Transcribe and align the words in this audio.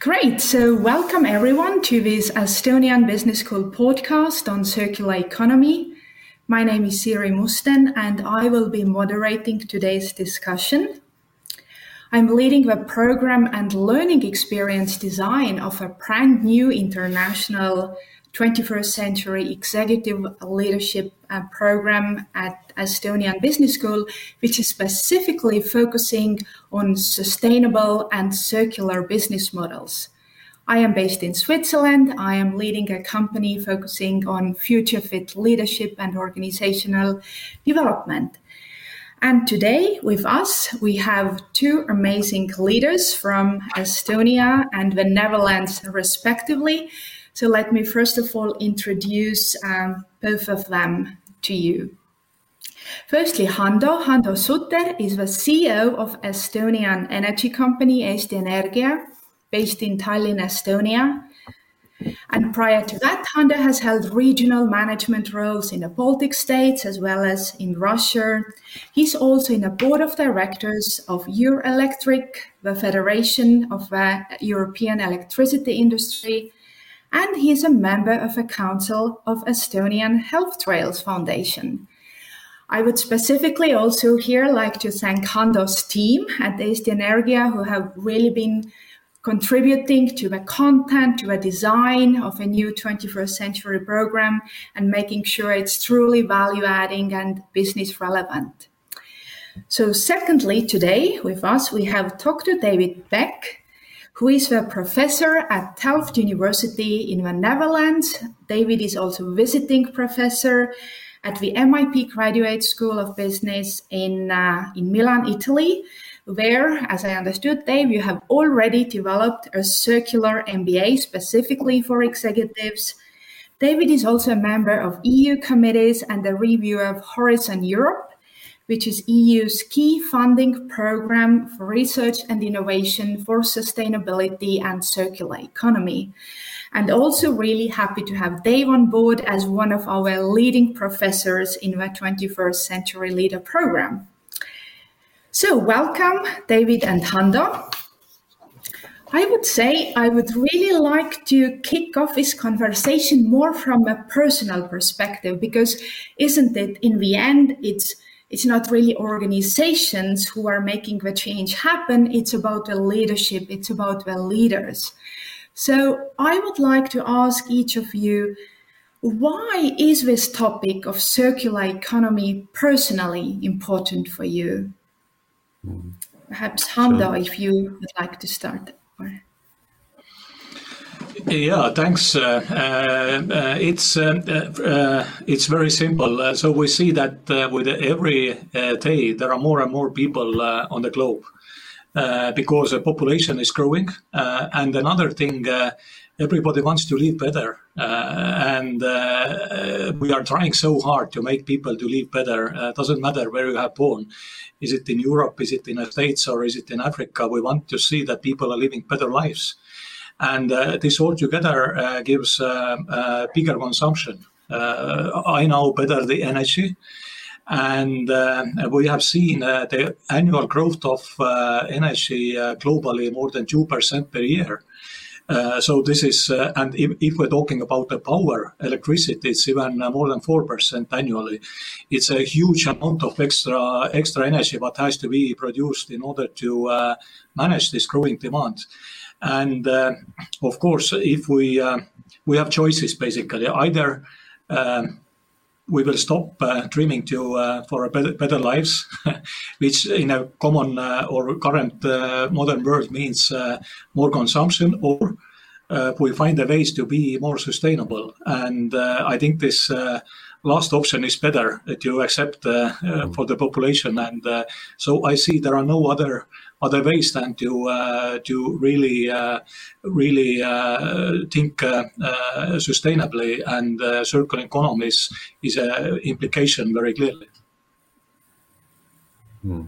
Great. 0.00 0.40
So, 0.40 0.74
welcome 0.74 1.26
everyone 1.26 1.82
to 1.82 2.00
this 2.00 2.30
Estonian 2.30 3.06
Business 3.06 3.40
School 3.40 3.64
podcast 3.64 4.50
on 4.50 4.64
circular 4.64 5.16
economy. 5.16 5.92
My 6.48 6.64
name 6.64 6.86
is 6.86 7.02
Siri 7.02 7.28
Musten, 7.28 7.92
and 7.94 8.22
I 8.22 8.48
will 8.48 8.70
be 8.70 8.82
moderating 8.82 9.58
today's 9.58 10.14
discussion. 10.14 11.02
I'm 12.12 12.34
leading 12.34 12.66
the 12.66 12.78
program 12.78 13.44
and 13.52 13.74
learning 13.74 14.24
experience 14.24 14.96
design 14.96 15.60
of 15.60 15.82
a 15.82 15.90
brand 15.90 16.44
new 16.44 16.70
international 16.70 17.94
21st 18.32 18.84
century 18.84 19.52
executive 19.52 20.24
leadership 20.42 21.12
uh, 21.30 21.42
program 21.52 22.26
at 22.34 22.72
Estonian 22.76 23.40
Business 23.40 23.74
School, 23.74 24.06
which 24.40 24.58
is 24.58 24.68
specifically 24.68 25.60
focusing 25.60 26.38
on 26.72 26.96
sustainable 26.96 28.08
and 28.12 28.34
circular 28.34 29.02
business 29.02 29.52
models. 29.52 30.08
I 30.68 30.78
am 30.78 30.94
based 30.94 31.24
in 31.24 31.34
Switzerland. 31.34 32.14
I 32.16 32.36
am 32.36 32.56
leading 32.56 32.92
a 32.92 33.02
company 33.02 33.58
focusing 33.58 34.26
on 34.28 34.54
future 34.54 35.00
fit 35.00 35.34
leadership 35.34 35.96
and 35.98 36.16
organizational 36.16 37.20
development. 37.66 38.38
And 39.22 39.46
today 39.46 39.98
with 40.02 40.24
us, 40.24 40.72
we 40.80 40.96
have 40.96 41.42
two 41.52 41.84
amazing 41.88 42.52
leaders 42.56 43.12
from 43.12 43.60
Estonia 43.76 44.64
and 44.72 44.92
the 44.92 45.04
Netherlands, 45.04 45.82
respectively, 45.84 46.90
so 47.32 47.48
let 47.48 47.72
me 47.72 47.84
first 47.84 48.18
of 48.18 48.34
all 48.34 48.54
introduce 48.58 49.56
um, 49.64 50.04
both 50.20 50.48
of 50.48 50.66
them 50.66 51.18
to 51.42 51.54
you. 51.54 51.96
Firstly, 53.08 53.46
Hando. 53.46 54.02
Hando 54.04 54.36
Sutter 54.36 54.94
is 54.98 55.16
the 55.16 55.24
CEO 55.24 55.94
of 55.94 56.20
Estonian 56.22 57.06
energy 57.10 57.50
company 57.50 58.00
Eesti 58.02 58.42
Energia, 58.42 59.04
based 59.50 59.82
in 59.82 59.98
Tallinn, 59.98 60.40
Estonia. 60.40 61.24
And 62.30 62.54
prior 62.54 62.82
to 62.82 62.98
that, 63.00 63.26
Hando 63.34 63.56
has 63.56 63.80
held 63.80 64.14
regional 64.14 64.66
management 64.66 65.34
roles 65.34 65.70
in 65.72 65.80
the 65.80 65.88
Baltic 65.88 66.32
states 66.32 66.86
as 66.86 66.98
well 66.98 67.22
as 67.22 67.54
in 67.56 67.78
Russia. 67.78 68.42
He's 68.94 69.14
also 69.14 69.52
in 69.52 69.60
the 69.60 69.70
board 69.70 70.00
of 70.00 70.16
directors 70.16 71.00
of 71.08 71.26
Eurelectric, 71.26 72.28
the 72.62 72.74
Federation 72.74 73.70
of 73.70 73.90
the 73.90 74.24
European 74.40 75.00
Electricity 75.00 75.72
Industry, 75.72 76.52
and 77.12 77.36
he 77.36 77.50
is 77.50 77.64
a 77.64 77.70
member 77.70 78.12
of 78.12 78.36
a 78.38 78.44
council 78.44 79.22
of 79.26 79.44
Estonian 79.44 80.20
Health 80.20 80.58
Trails 80.58 81.00
Foundation. 81.00 81.88
I 82.68 82.82
would 82.82 82.98
specifically 82.98 83.72
also 83.72 84.16
here 84.16 84.46
like 84.46 84.78
to 84.80 84.92
thank 84.92 85.26
Hando's 85.26 85.82
team 85.82 86.26
at 86.38 86.58
Eesti 86.58 86.94
Energia 86.94 87.52
who 87.52 87.64
have 87.64 87.92
really 87.96 88.30
been 88.30 88.72
contributing 89.22 90.14
to 90.16 90.28
the 90.28 90.38
content, 90.40 91.18
to 91.18 91.26
the 91.26 91.36
design 91.36 92.22
of 92.22 92.40
a 92.40 92.46
new 92.46 92.72
21st 92.72 93.30
century 93.30 93.80
program 93.80 94.40
and 94.74 94.88
making 94.88 95.24
sure 95.24 95.52
it's 95.52 95.82
truly 95.82 96.22
value 96.22 96.64
adding 96.64 97.12
and 97.12 97.42
business 97.52 98.00
relevant. 98.00 98.68
So 99.68 99.92
secondly, 99.92 100.64
today 100.64 101.18
with 101.22 101.44
us, 101.44 101.72
we 101.72 101.84
have 101.86 102.18
Dr. 102.18 102.56
David 102.58 103.10
Peck, 103.10 103.64
who 104.20 104.28
is 104.28 104.52
a 104.52 104.62
professor 104.64 105.46
at 105.48 105.76
Delft 105.76 106.18
University 106.18 107.10
in 107.10 107.22
the 107.22 107.32
Netherlands. 107.32 108.22
David 108.48 108.82
is 108.82 108.94
also 108.94 109.34
visiting 109.34 109.90
professor 109.94 110.74
at 111.24 111.38
the 111.38 111.54
MIP 111.54 112.10
Graduate 112.10 112.62
School 112.62 112.98
of 112.98 113.16
Business 113.16 113.80
in, 113.88 114.30
uh, 114.30 114.66
in 114.76 114.92
Milan, 114.92 115.26
Italy, 115.26 115.84
where, 116.26 116.84
as 116.92 117.02
I 117.02 117.14
understood, 117.14 117.64
Dave, 117.64 117.90
you 117.90 118.02
have 118.02 118.20
already 118.28 118.84
developed 118.84 119.48
a 119.54 119.64
circular 119.64 120.44
MBA 120.46 120.98
specifically 120.98 121.80
for 121.80 122.02
executives. 122.02 122.96
David 123.58 123.88
is 123.88 124.04
also 124.04 124.32
a 124.32 124.36
member 124.36 124.78
of 124.78 125.00
EU 125.02 125.38
committees 125.38 126.02
and 126.02 126.22
the 126.26 126.34
reviewer 126.34 126.84
of 126.84 127.02
Horizon 127.16 127.64
Europe, 127.64 128.09
which 128.70 128.86
is 128.86 129.02
EU's 129.08 129.64
key 129.64 129.98
funding 129.98 130.68
program 130.68 131.48
for 131.48 131.66
research 131.66 132.18
and 132.28 132.40
innovation 132.40 133.24
for 133.24 133.40
sustainability 133.40 134.62
and 134.62 134.84
circular 134.84 135.38
economy. 135.38 136.12
And 136.72 136.88
also 136.88 137.32
really 137.32 137.66
happy 137.66 138.02
to 138.02 138.14
have 138.14 138.44
Dave 138.44 138.68
on 138.68 138.88
board 138.88 139.22
as 139.22 139.44
one 139.44 139.72
of 139.72 139.88
our 139.88 140.22
leading 140.22 140.72
professors 140.72 141.56
in 141.56 141.72
the 141.72 141.86
21st 141.86 142.54
Century 142.54 143.10
Leader 143.10 143.40
program. 143.40 144.06
So 145.32 145.58
welcome, 145.58 146.24
David 146.46 146.84
and 146.84 147.02
Hando. 147.02 147.74
I 149.12 149.24
would 149.26 149.44
say 149.44 149.92
I 149.94 150.08
would 150.08 150.32
really 150.36 150.78
like 150.78 151.24
to 151.24 151.58
kick 151.64 151.96
off 151.96 152.14
this 152.14 152.34
conversation 152.34 153.28
more 153.28 153.52
from 153.52 153.88
a 153.88 154.04
personal 154.04 154.68
perspective 154.68 155.40
because 155.40 155.82
isn't 156.18 156.56
it 156.56 156.78
in 156.82 157.00
the 157.00 157.16
end 157.16 157.56
it's 157.60 157.96
it's 158.30 158.46
not 158.46 158.70
really 158.70 158.96
organizations 158.96 160.28
who 160.28 160.46
are 160.48 160.60
making 160.60 160.98
the 160.98 161.12
change 161.12 161.54
happen. 161.54 162.12
It's 162.14 162.32
about 162.32 162.66
the 162.66 162.76
leadership. 162.76 163.46
It's 163.48 163.70
about 163.70 164.04
the 164.04 164.16
leaders. 164.16 164.92
So 165.54 166.10
I 166.18 166.38
would 166.38 166.60
like 166.60 166.88
to 166.90 167.02
ask 167.04 167.50
each 167.50 167.76
of 167.76 167.92
you, 167.92 168.36
why 169.00 169.74
is 169.78 170.04
this 170.04 170.30
topic 170.30 170.86
of 170.86 171.00
circular 171.00 171.64
economy 171.64 172.46
personally 172.52 173.38
important 173.42 174.08
for 174.08 174.24
you? 174.24 174.72
Mm. 175.66 175.92
Perhaps 176.28 176.68
Hando, 176.68 177.20
if 177.20 177.40
you 177.40 177.76
would 177.80 177.92
like 177.98 178.20
to 178.20 178.28
start. 178.28 178.72
Yeah, 181.30 181.70
thanks. 181.70 182.16
Uh, 182.16 182.44
uh, 182.50 183.32
uh 183.32 183.56
it's 183.60 183.96
uh, 183.96 184.20
uh, 184.26 184.62
uh, 184.62 185.06
it's 185.28 185.46
very 185.46 185.70
simple. 185.70 186.34
so 186.34 186.50
we 186.50 186.66
see 186.66 186.90
that 186.90 187.28
with 187.52 187.68
every 187.68 188.34
day 188.80 189.12
there 189.12 189.32
are 189.32 189.38
more 189.38 189.60
and 189.62 189.70
more 189.70 189.92
people 189.92 190.42
on 190.42 190.82
the 190.82 190.90
globe 190.90 191.22
because 192.34 192.72
the 192.72 192.80
population 192.80 193.38
is 193.38 193.52
growing. 193.52 193.88
and 194.12 194.74
another 194.74 195.12
thing, 195.12 195.46
everybody 196.18 196.62
wants 196.62 196.84
to 196.86 196.96
live 196.96 197.16
better, 197.18 197.60
and 197.76 198.82
we 200.00 200.12
are 200.12 200.24
trying 200.24 200.52
so 200.52 200.80
hard 200.80 201.12
to 201.12 201.22
make 201.22 201.46
people 201.46 201.76
to 201.76 201.86
live 201.88 202.10
better. 202.10 202.72
doesn't 202.74 203.00
matter 203.00 203.30
where 203.30 203.48
you 203.48 203.56
have 203.56 203.76
born. 203.76 204.06
Is 204.60 204.72
it 204.72 204.88
in 204.88 204.98
Europe? 204.98 205.40
Is 205.40 205.52
it 205.52 205.68
in 205.68 205.76
the 205.76 205.86
States? 205.86 206.26
Or 206.26 206.42
is 206.42 206.56
it 206.56 206.72
in 206.72 206.80
Africa? 206.80 207.28
We 207.28 207.40
want 207.40 207.68
to 207.68 207.78
see 207.78 208.02
that 208.02 208.20
people 208.20 208.52
are 208.52 208.58
living 208.58 208.82
better 208.82 209.08
lives 209.08 209.54
and 210.20 210.52
uh, 210.52 210.76
this 210.76 211.00
altogether 211.00 211.76
uh, 211.76 212.02
gives 212.02 212.40
uh, 212.40 213.26
bigger 213.34 213.58
consumption. 213.58 214.24
I 214.50 215.46
know 215.46 215.72
better 215.72 216.04
the 216.04 216.22
energy, 216.22 216.76
and 217.46 218.08
we 218.70 218.86
have 218.88 219.02
seen 219.02 219.40
the 219.40 219.96
annual 220.10 220.46
growth 220.46 220.84
of 220.84 221.02
energy 221.70 222.34
globally 222.34 223.12
more 223.12 223.30
than 223.30 223.46
two 223.46 223.66
percent 223.66 224.10
per 224.10 224.20
year. 224.20 224.62
Uh, 225.30 225.60
so 225.60 225.80
this 225.80 226.02
is, 226.02 226.28
uh, 226.28 226.52
and 226.56 226.74
if, 226.74 226.90
if, 227.00 227.16
we're 227.16 227.28
talking 227.28 227.62
about 227.62 227.88
the 227.88 228.00
power, 228.00 228.52
electricity, 228.58 229.28
it's 229.28 229.46
even 229.46 229.80
uh, 229.80 229.88
more 229.88 230.08
than 230.08 230.20
four 230.20 230.42
percent 230.42 230.88
annually. 230.92 231.40
It's 231.88 232.10
a 232.10 232.24
huge 232.24 232.66
amount 232.66 233.04
of 233.04 233.20
extra 233.20 233.88
extra 233.92 234.26
energy 234.26 234.58
what 234.58 234.76
has 234.78 234.96
to 234.96 235.08
be 235.08 235.32
produced 235.34 235.92
in 235.92 236.02
order 236.02 236.26
to 236.26 236.96
manage 237.36 237.70
this 237.70 237.86
growing 237.86 238.16
demand. 238.16 238.58
And 239.22 239.66
uh, 239.66 239.92
of 240.42 240.58
course, 240.58 240.92
if 240.92 241.28
we 241.28 241.60
uh, 241.60 241.78
we 242.26 242.36
have 242.36 242.50
choices 242.50 242.94
basically, 242.94 243.46
either 243.46 244.04
um, 244.48 245.00
we 245.68 245.82
will 245.84 245.96
stop 245.96 246.42
uh, 246.42 246.66
dreaming 246.68 247.04
to 247.06 247.36
uh, 247.36 247.62
for 247.64 247.84
a 247.84 247.90
better, 247.90 248.12
better 248.12 248.38
lives, 248.38 248.86
which 249.58 249.86
in 249.86 250.10
a 250.10 250.24
common 250.40 250.78
uh, 250.78 251.06
or 251.08 251.38
current 251.38 251.84
uh, 251.84 252.28
modern 252.32 252.64
world 252.64 252.90
means 252.90 253.32
more 253.94 254.10
consumption, 254.10 254.78
or 254.82 255.16
we 256.00 256.12
find 256.12 256.38
a 256.40 256.46
ways 256.46 256.72
to 256.72 256.84
be 256.84 257.18
more 257.18 257.38
sustainable. 257.38 258.14
And 258.26 258.74
I 258.74 259.16
think 259.18 259.38
this 259.38 259.70
last 260.42 260.72
option 260.72 261.04
is 261.04 261.16
better 261.16 261.62
to 261.80 262.02
accept 262.02 262.42
for 262.42 263.26
the 263.26 263.36
population. 263.38 263.98
And 263.98 264.24
so 264.78 265.04
I 265.04 265.14
see 265.14 265.38
there 265.38 265.56
are 265.56 265.64
no 265.64 265.86
other 265.86 266.26
other 266.62 266.82
ways 266.82 267.12
than 267.12 267.34
to 267.34 267.68
uh, 267.68 268.18
to 268.24 268.58
really 268.58 269.10
uh, 269.10 269.40
really 269.82 270.42
uh, 270.42 271.12
think 271.30 271.58
sustainably 272.58 273.42
and 273.46 274.06
circular 274.06 274.44
economy 274.44 274.86
is, 274.86 275.08
is 275.42 275.56
an 275.56 275.98
implication 276.04 276.72
very 276.74 276.94
clearly. 276.94 277.28
Hmm. 279.42 279.66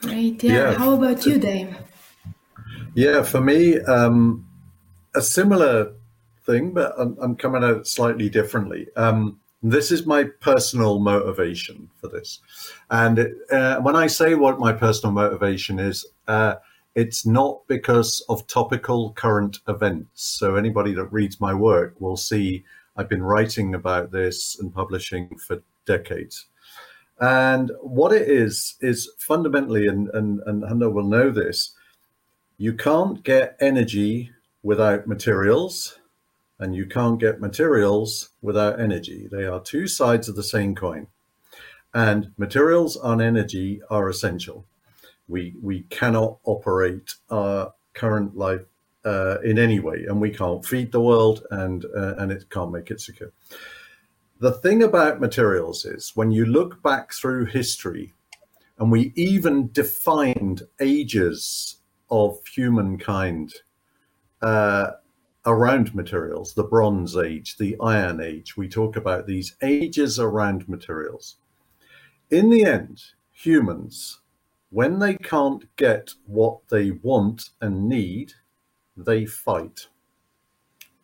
Great. 0.00 0.42
Yeah. 0.42 0.52
yeah. 0.52 0.78
How 0.78 0.92
about 0.92 1.26
you, 1.26 1.38
Dave? 1.38 1.76
Yeah, 2.94 3.22
for 3.22 3.40
me, 3.40 3.78
um, 3.80 4.46
a 5.14 5.20
similar 5.20 5.92
thing, 6.44 6.72
but 6.72 6.94
I'm, 6.98 7.16
I'm, 7.20 7.36
coming 7.36 7.62
at 7.62 7.70
it 7.70 7.86
slightly 7.86 8.28
differently. 8.28 8.88
Um, 8.96 9.40
this 9.62 9.92
is 9.92 10.06
my 10.06 10.24
personal 10.24 10.98
motivation 10.98 11.90
for 12.00 12.08
this. 12.08 12.40
And 12.90 13.34
uh, 13.50 13.80
when 13.80 13.94
I 13.94 14.08
say 14.08 14.34
what 14.34 14.58
my 14.58 14.72
personal 14.72 15.12
motivation 15.12 15.78
is, 15.78 16.04
uh, 16.26 16.56
it's 16.96 17.24
not 17.24 17.66
because 17.68 18.24
of 18.28 18.46
topical 18.48 19.12
current 19.12 19.60
events. 19.68 20.08
So 20.14 20.56
anybody 20.56 20.92
that 20.94 21.12
reads 21.12 21.40
my 21.40 21.54
work 21.54 21.94
will 22.00 22.16
see 22.16 22.64
I've 22.96 23.08
been 23.08 23.22
writing 23.22 23.74
about 23.74 24.10
this 24.10 24.58
and 24.58 24.74
publishing 24.74 25.38
for 25.38 25.62
decades. 25.86 26.46
And 27.20 27.70
what 27.80 28.12
it 28.12 28.28
is, 28.28 28.76
is 28.80 29.10
fundamentally, 29.18 29.86
and, 29.86 30.08
and, 30.08 30.40
and 30.46 30.62
Hando 30.64 30.92
will 30.92 31.06
know 31.06 31.30
this, 31.30 31.74
you 32.56 32.74
can't 32.74 33.22
get 33.22 33.56
energy 33.60 34.32
without 34.62 35.06
materials, 35.06 35.98
and 36.58 36.74
you 36.74 36.86
can't 36.86 37.20
get 37.20 37.40
materials 37.40 38.30
without 38.42 38.80
energy. 38.80 39.28
They 39.30 39.44
are 39.46 39.60
two 39.60 39.86
sides 39.86 40.28
of 40.28 40.36
the 40.36 40.42
same 40.42 40.74
coin. 40.74 41.06
And 41.94 42.32
materials 42.36 42.96
and 42.96 43.20
energy 43.20 43.80
are 43.90 44.08
essential. 44.08 44.64
We, 45.28 45.54
we 45.60 45.82
cannot 45.84 46.38
operate 46.44 47.14
our 47.30 47.72
current 47.94 48.36
life 48.36 48.62
uh, 49.04 49.38
in 49.42 49.58
any 49.58 49.80
way, 49.80 50.04
and 50.08 50.20
we 50.20 50.30
can't 50.30 50.64
feed 50.64 50.92
the 50.92 51.00
world, 51.00 51.46
and 51.50 51.84
uh, 51.96 52.14
and 52.16 52.30
it 52.30 52.48
can't 52.50 52.72
make 52.72 52.90
it 52.90 53.00
secure. 53.00 53.32
The 54.40 54.52
thing 54.52 54.82
about 54.82 55.20
materials 55.20 55.84
is 55.84 56.12
when 56.14 56.30
you 56.30 56.46
look 56.46 56.82
back 56.82 57.12
through 57.12 57.46
history, 57.46 58.12
and 58.78 58.90
we 58.90 59.12
even 59.16 59.70
defined 59.72 60.62
ages 60.80 61.76
of 62.10 62.38
humankind 62.46 63.54
uh, 64.42 64.92
around 65.46 65.94
materials, 65.94 66.54
the 66.54 66.64
Bronze 66.64 67.16
Age, 67.16 67.56
the 67.56 67.76
Iron 67.80 68.20
Age. 68.20 68.56
We 68.56 68.68
talk 68.68 68.96
about 68.96 69.26
these 69.26 69.56
ages 69.62 70.18
around 70.18 70.68
materials. 70.68 71.36
In 72.30 72.48
the 72.48 72.64
end, 72.64 73.02
humans, 73.32 74.20
when 74.70 75.00
they 75.00 75.14
can't 75.16 75.64
get 75.74 76.12
what 76.26 76.60
they 76.68 76.92
want 76.92 77.50
and 77.60 77.88
need, 77.88 78.34
they 78.96 79.26
fight. 79.26 79.88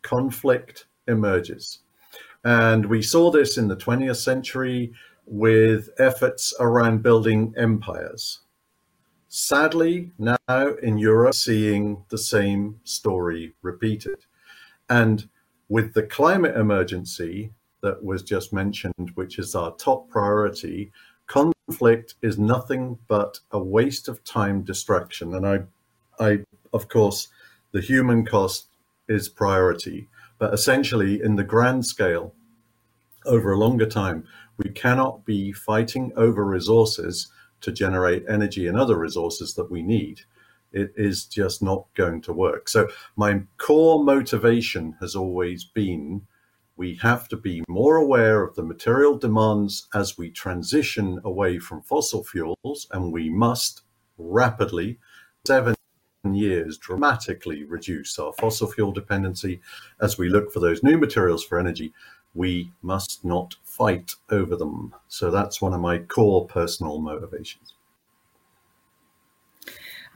Conflict 0.01 0.85
emerges. 1.05 1.79
And 2.45 2.85
we 2.85 3.01
saw 3.01 3.29
this 3.29 3.57
in 3.57 3.67
the 3.67 3.75
20th 3.75 4.15
century 4.15 4.93
with 5.25 5.89
efforts 5.99 6.53
around 6.61 7.03
building 7.03 7.53
empires. 7.57 8.39
Sadly, 9.27 10.11
now 10.17 10.37
in 10.81 10.97
Europe, 10.97 11.33
seeing 11.33 12.05
the 12.07 12.17
same 12.17 12.79
story 12.85 13.53
repeated. 13.61 14.25
And 14.89 15.27
with 15.67 15.93
the 15.93 16.03
climate 16.03 16.55
emergency 16.55 17.51
that 17.81 18.01
was 18.01 18.23
just 18.23 18.53
mentioned, 18.53 19.11
which 19.15 19.37
is 19.37 19.55
our 19.55 19.75
top 19.75 20.07
priority, 20.09 20.93
conflict 21.27 22.15
is 22.21 22.37
nothing 22.37 22.97
but 23.07 23.39
a 23.51 23.59
waste 23.59 24.07
of 24.07 24.23
time 24.23 24.63
distraction. 24.63 25.35
And 25.35 25.45
I, 25.45 25.59
I 26.19 26.39
of 26.73 26.87
course, 26.87 27.27
the 27.71 27.81
human 27.81 28.25
cost 28.25 28.67
is 29.07 29.29
priority. 29.29 30.07
But 30.39 30.53
essentially, 30.53 31.21
in 31.21 31.35
the 31.35 31.43
grand 31.43 31.85
scale, 31.85 32.33
over 33.25 33.51
a 33.51 33.57
longer 33.57 33.85
time, 33.85 34.25
we 34.57 34.69
cannot 34.69 35.25
be 35.25 35.51
fighting 35.51 36.11
over 36.15 36.45
resources 36.45 37.31
to 37.61 37.71
generate 37.71 38.23
energy 38.29 38.67
and 38.67 38.77
other 38.77 38.97
resources 38.97 39.55
that 39.55 39.69
we 39.69 39.81
need. 39.81 40.21
It 40.71 40.93
is 40.95 41.25
just 41.25 41.61
not 41.61 41.85
going 41.95 42.21
to 42.21 42.33
work. 42.33 42.69
So, 42.69 42.87
my 43.15 43.41
core 43.57 44.03
motivation 44.03 44.95
has 44.99 45.15
always 45.15 45.63
been 45.63 46.27
we 46.77 46.93
have 47.01 47.27
to 47.27 47.35
be 47.35 47.63
more 47.67 47.95
aware 47.95 48.43
of 48.43 48.55
the 48.55 48.63
material 48.63 49.17
demands 49.17 49.87
as 49.95 50.17
we 50.17 50.29
transition 50.29 51.19
away 51.23 51.57
from 51.57 51.81
fossil 51.81 52.23
fuels, 52.23 52.87
and 52.91 53.11
we 53.11 53.29
must 53.29 53.81
rapidly, 54.17 54.99
seven 55.45 55.75
years, 56.23 56.77
dramatically 56.77 57.63
reduce 57.63 58.19
our 58.19 58.31
fossil 58.33 58.67
fuel 58.71 58.91
dependency 58.91 59.59
as 59.99 60.17
we 60.17 60.29
look 60.29 60.51
for 60.53 60.59
those 60.59 60.83
new 60.83 60.97
materials 60.97 61.43
for 61.43 61.59
energy. 61.59 61.93
We 62.35 62.71
must 62.83 63.25
not 63.25 63.55
fight 63.63 64.13
over 64.29 64.55
them. 64.55 64.93
So 65.07 65.31
that's 65.31 65.61
one 65.61 65.73
of 65.73 65.81
my 65.81 65.97
core 65.99 66.45
personal 66.45 66.99
motivations. 66.99 67.73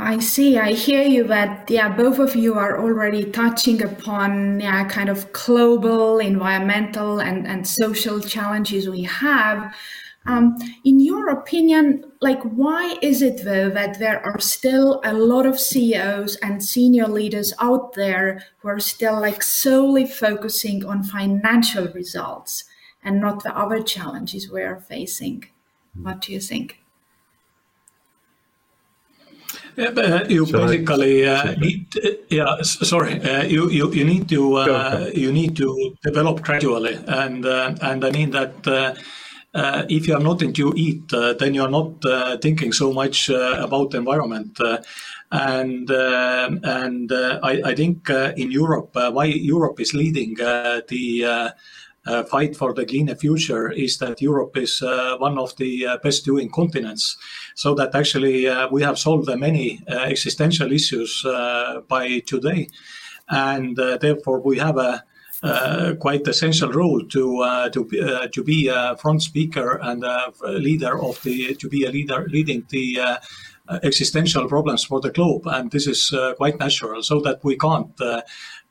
I 0.04 0.18
see. 0.18 0.58
I 0.58 0.72
hear 0.74 1.04
you, 1.04 1.26
but 1.26 1.70
yeah, 1.70 1.96
both 1.96 2.18
of 2.18 2.36
you 2.36 2.56
are 2.56 2.82
already 2.82 3.24
touching 3.24 3.84
upon 3.84 4.60
yeah, 4.60 4.84
kind 4.86 5.10
of 5.10 5.32
global, 5.32 6.18
environmental, 6.18 7.20
and, 7.20 7.46
and 7.46 7.68
social 7.68 8.20
challenges 8.20 8.90
we 8.90 9.04
have. 9.04 9.76
Um, 10.26 10.58
in 10.84 11.00
your 11.00 11.30
opinion, 11.30 12.04
like 12.20 12.42
why 12.42 12.98
is 13.04 13.22
it 13.22 13.44
though 13.44 13.70
that 13.70 14.00
there 14.00 14.26
are 14.26 14.40
still 14.40 15.02
a 15.04 15.14
lot 15.14 15.46
of 15.46 15.60
CEOs 15.60 16.36
and 16.38 16.64
senior 16.64 17.08
leaders 17.08 17.54
out 17.60 17.94
there 17.94 18.44
who 18.58 18.70
are 18.70 18.80
still 18.80 19.22
like 19.22 19.44
solely 19.44 20.08
focusing 20.08 20.84
on 20.84 21.04
financial 21.04 21.88
results 21.90 22.64
and 23.04 23.22
not 23.22 23.44
the 23.44 23.56
other 23.56 23.84
challenges 23.84 24.50
we 24.50 24.64
are 24.64 24.80
facing? 24.80 25.46
What 25.94 26.22
do 26.22 26.34
you 26.34 26.40
think? 26.40 26.81
Uh, 29.78 30.26
you 30.28 30.46
basically 30.46 31.26
uh, 31.26 31.56
need, 31.56 31.88
uh, 31.98 32.10
yeah. 32.30 32.62
Sorry, 32.62 33.22
uh, 33.22 33.44
you, 33.44 33.70
you 33.70 33.92
you 33.94 34.04
need 34.04 34.28
to 34.30 34.56
uh, 34.56 35.10
you 35.14 35.32
need 35.32 35.56
to 35.58 35.96
develop 36.04 36.42
gradually, 36.42 37.00
and 37.08 37.46
uh, 37.46 37.76
and 37.82 38.04
I 38.04 38.12
mean 38.12 38.32
that 38.32 38.68
uh, 39.54 39.84
if 39.90 40.08
you 40.08 40.16
are 40.16 40.20
not 40.22 40.42
into 40.42 40.74
eat, 40.76 41.14
uh, 41.14 41.34
then 41.34 41.54
you 41.54 41.62
are 41.62 41.70
not 41.70 42.04
uh, 42.06 42.38
thinking 42.38 42.72
so 42.72 42.94
much 42.94 43.30
about 43.30 43.92
the 43.92 43.98
environment. 43.98 44.58
and 45.32 45.90
and 45.90 47.12
I, 47.44 47.62
I, 47.66 47.76
think 47.76 48.10
in 48.10 48.52
Europe, 48.52 48.92
why 48.94 49.26
Europe 49.26 49.80
is 49.80 49.94
leading 49.94 50.36
the 50.36 51.54
uh, 52.06 52.24
fight 52.24 52.56
for 52.56 52.74
the 52.74 52.86
cleaner 52.86 53.16
future 53.16 53.72
is 53.72 53.98
that 54.00 54.22
Europe 54.22 54.58
is 54.58 54.82
uh, 54.82 55.18
one 55.18 55.38
of 55.38 55.56
the 55.58 55.86
uh, 55.86 55.98
best 55.98 56.26
doing 56.26 56.50
continents. 56.50 57.18
So 57.56 57.76
that 57.76 57.94
actually 57.94 58.48
we 58.72 58.82
have 58.82 58.98
solved 58.98 59.30
many 59.38 59.82
existential 59.88 60.72
issues 60.72 61.24
by 61.88 62.22
today. 62.26 62.70
And 63.30 63.78
therefore, 63.78 64.42
we 64.42 64.58
have 64.60 64.78
a 64.78 65.04
uh, 65.44 65.96
quite 66.00 66.28
essential 66.28 66.72
role 66.72 67.04
to 67.08 67.42
uh, 67.42 67.68
to 67.70 67.90
uh, 68.00 68.28
to 68.28 68.44
be 68.44 68.68
a 68.68 68.96
front 68.98 69.24
speaker 69.24 69.80
and 69.82 70.04
a 70.04 70.32
leader 70.44 71.02
of 71.02 71.20
the 71.24 71.56
to 71.56 71.68
be 71.68 71.84
a 71.84 71.90
leader 71.90 72.28
leading 72.30 72.64
the 72.70 73.00
existential 73.82 74.48
problems 74.48 74.84
for 74.84 75.02
the 75.02 75.10
globe, 75.10 75.48
and 75.48 75.72
this 75.72 75.88
is 75.88 76.14
quite 76.38 76.60
natural. 76.60 77.02
So 77.02 77.22
that 77.22 77.44
we 77.44 77.58
can't 77.58 77.90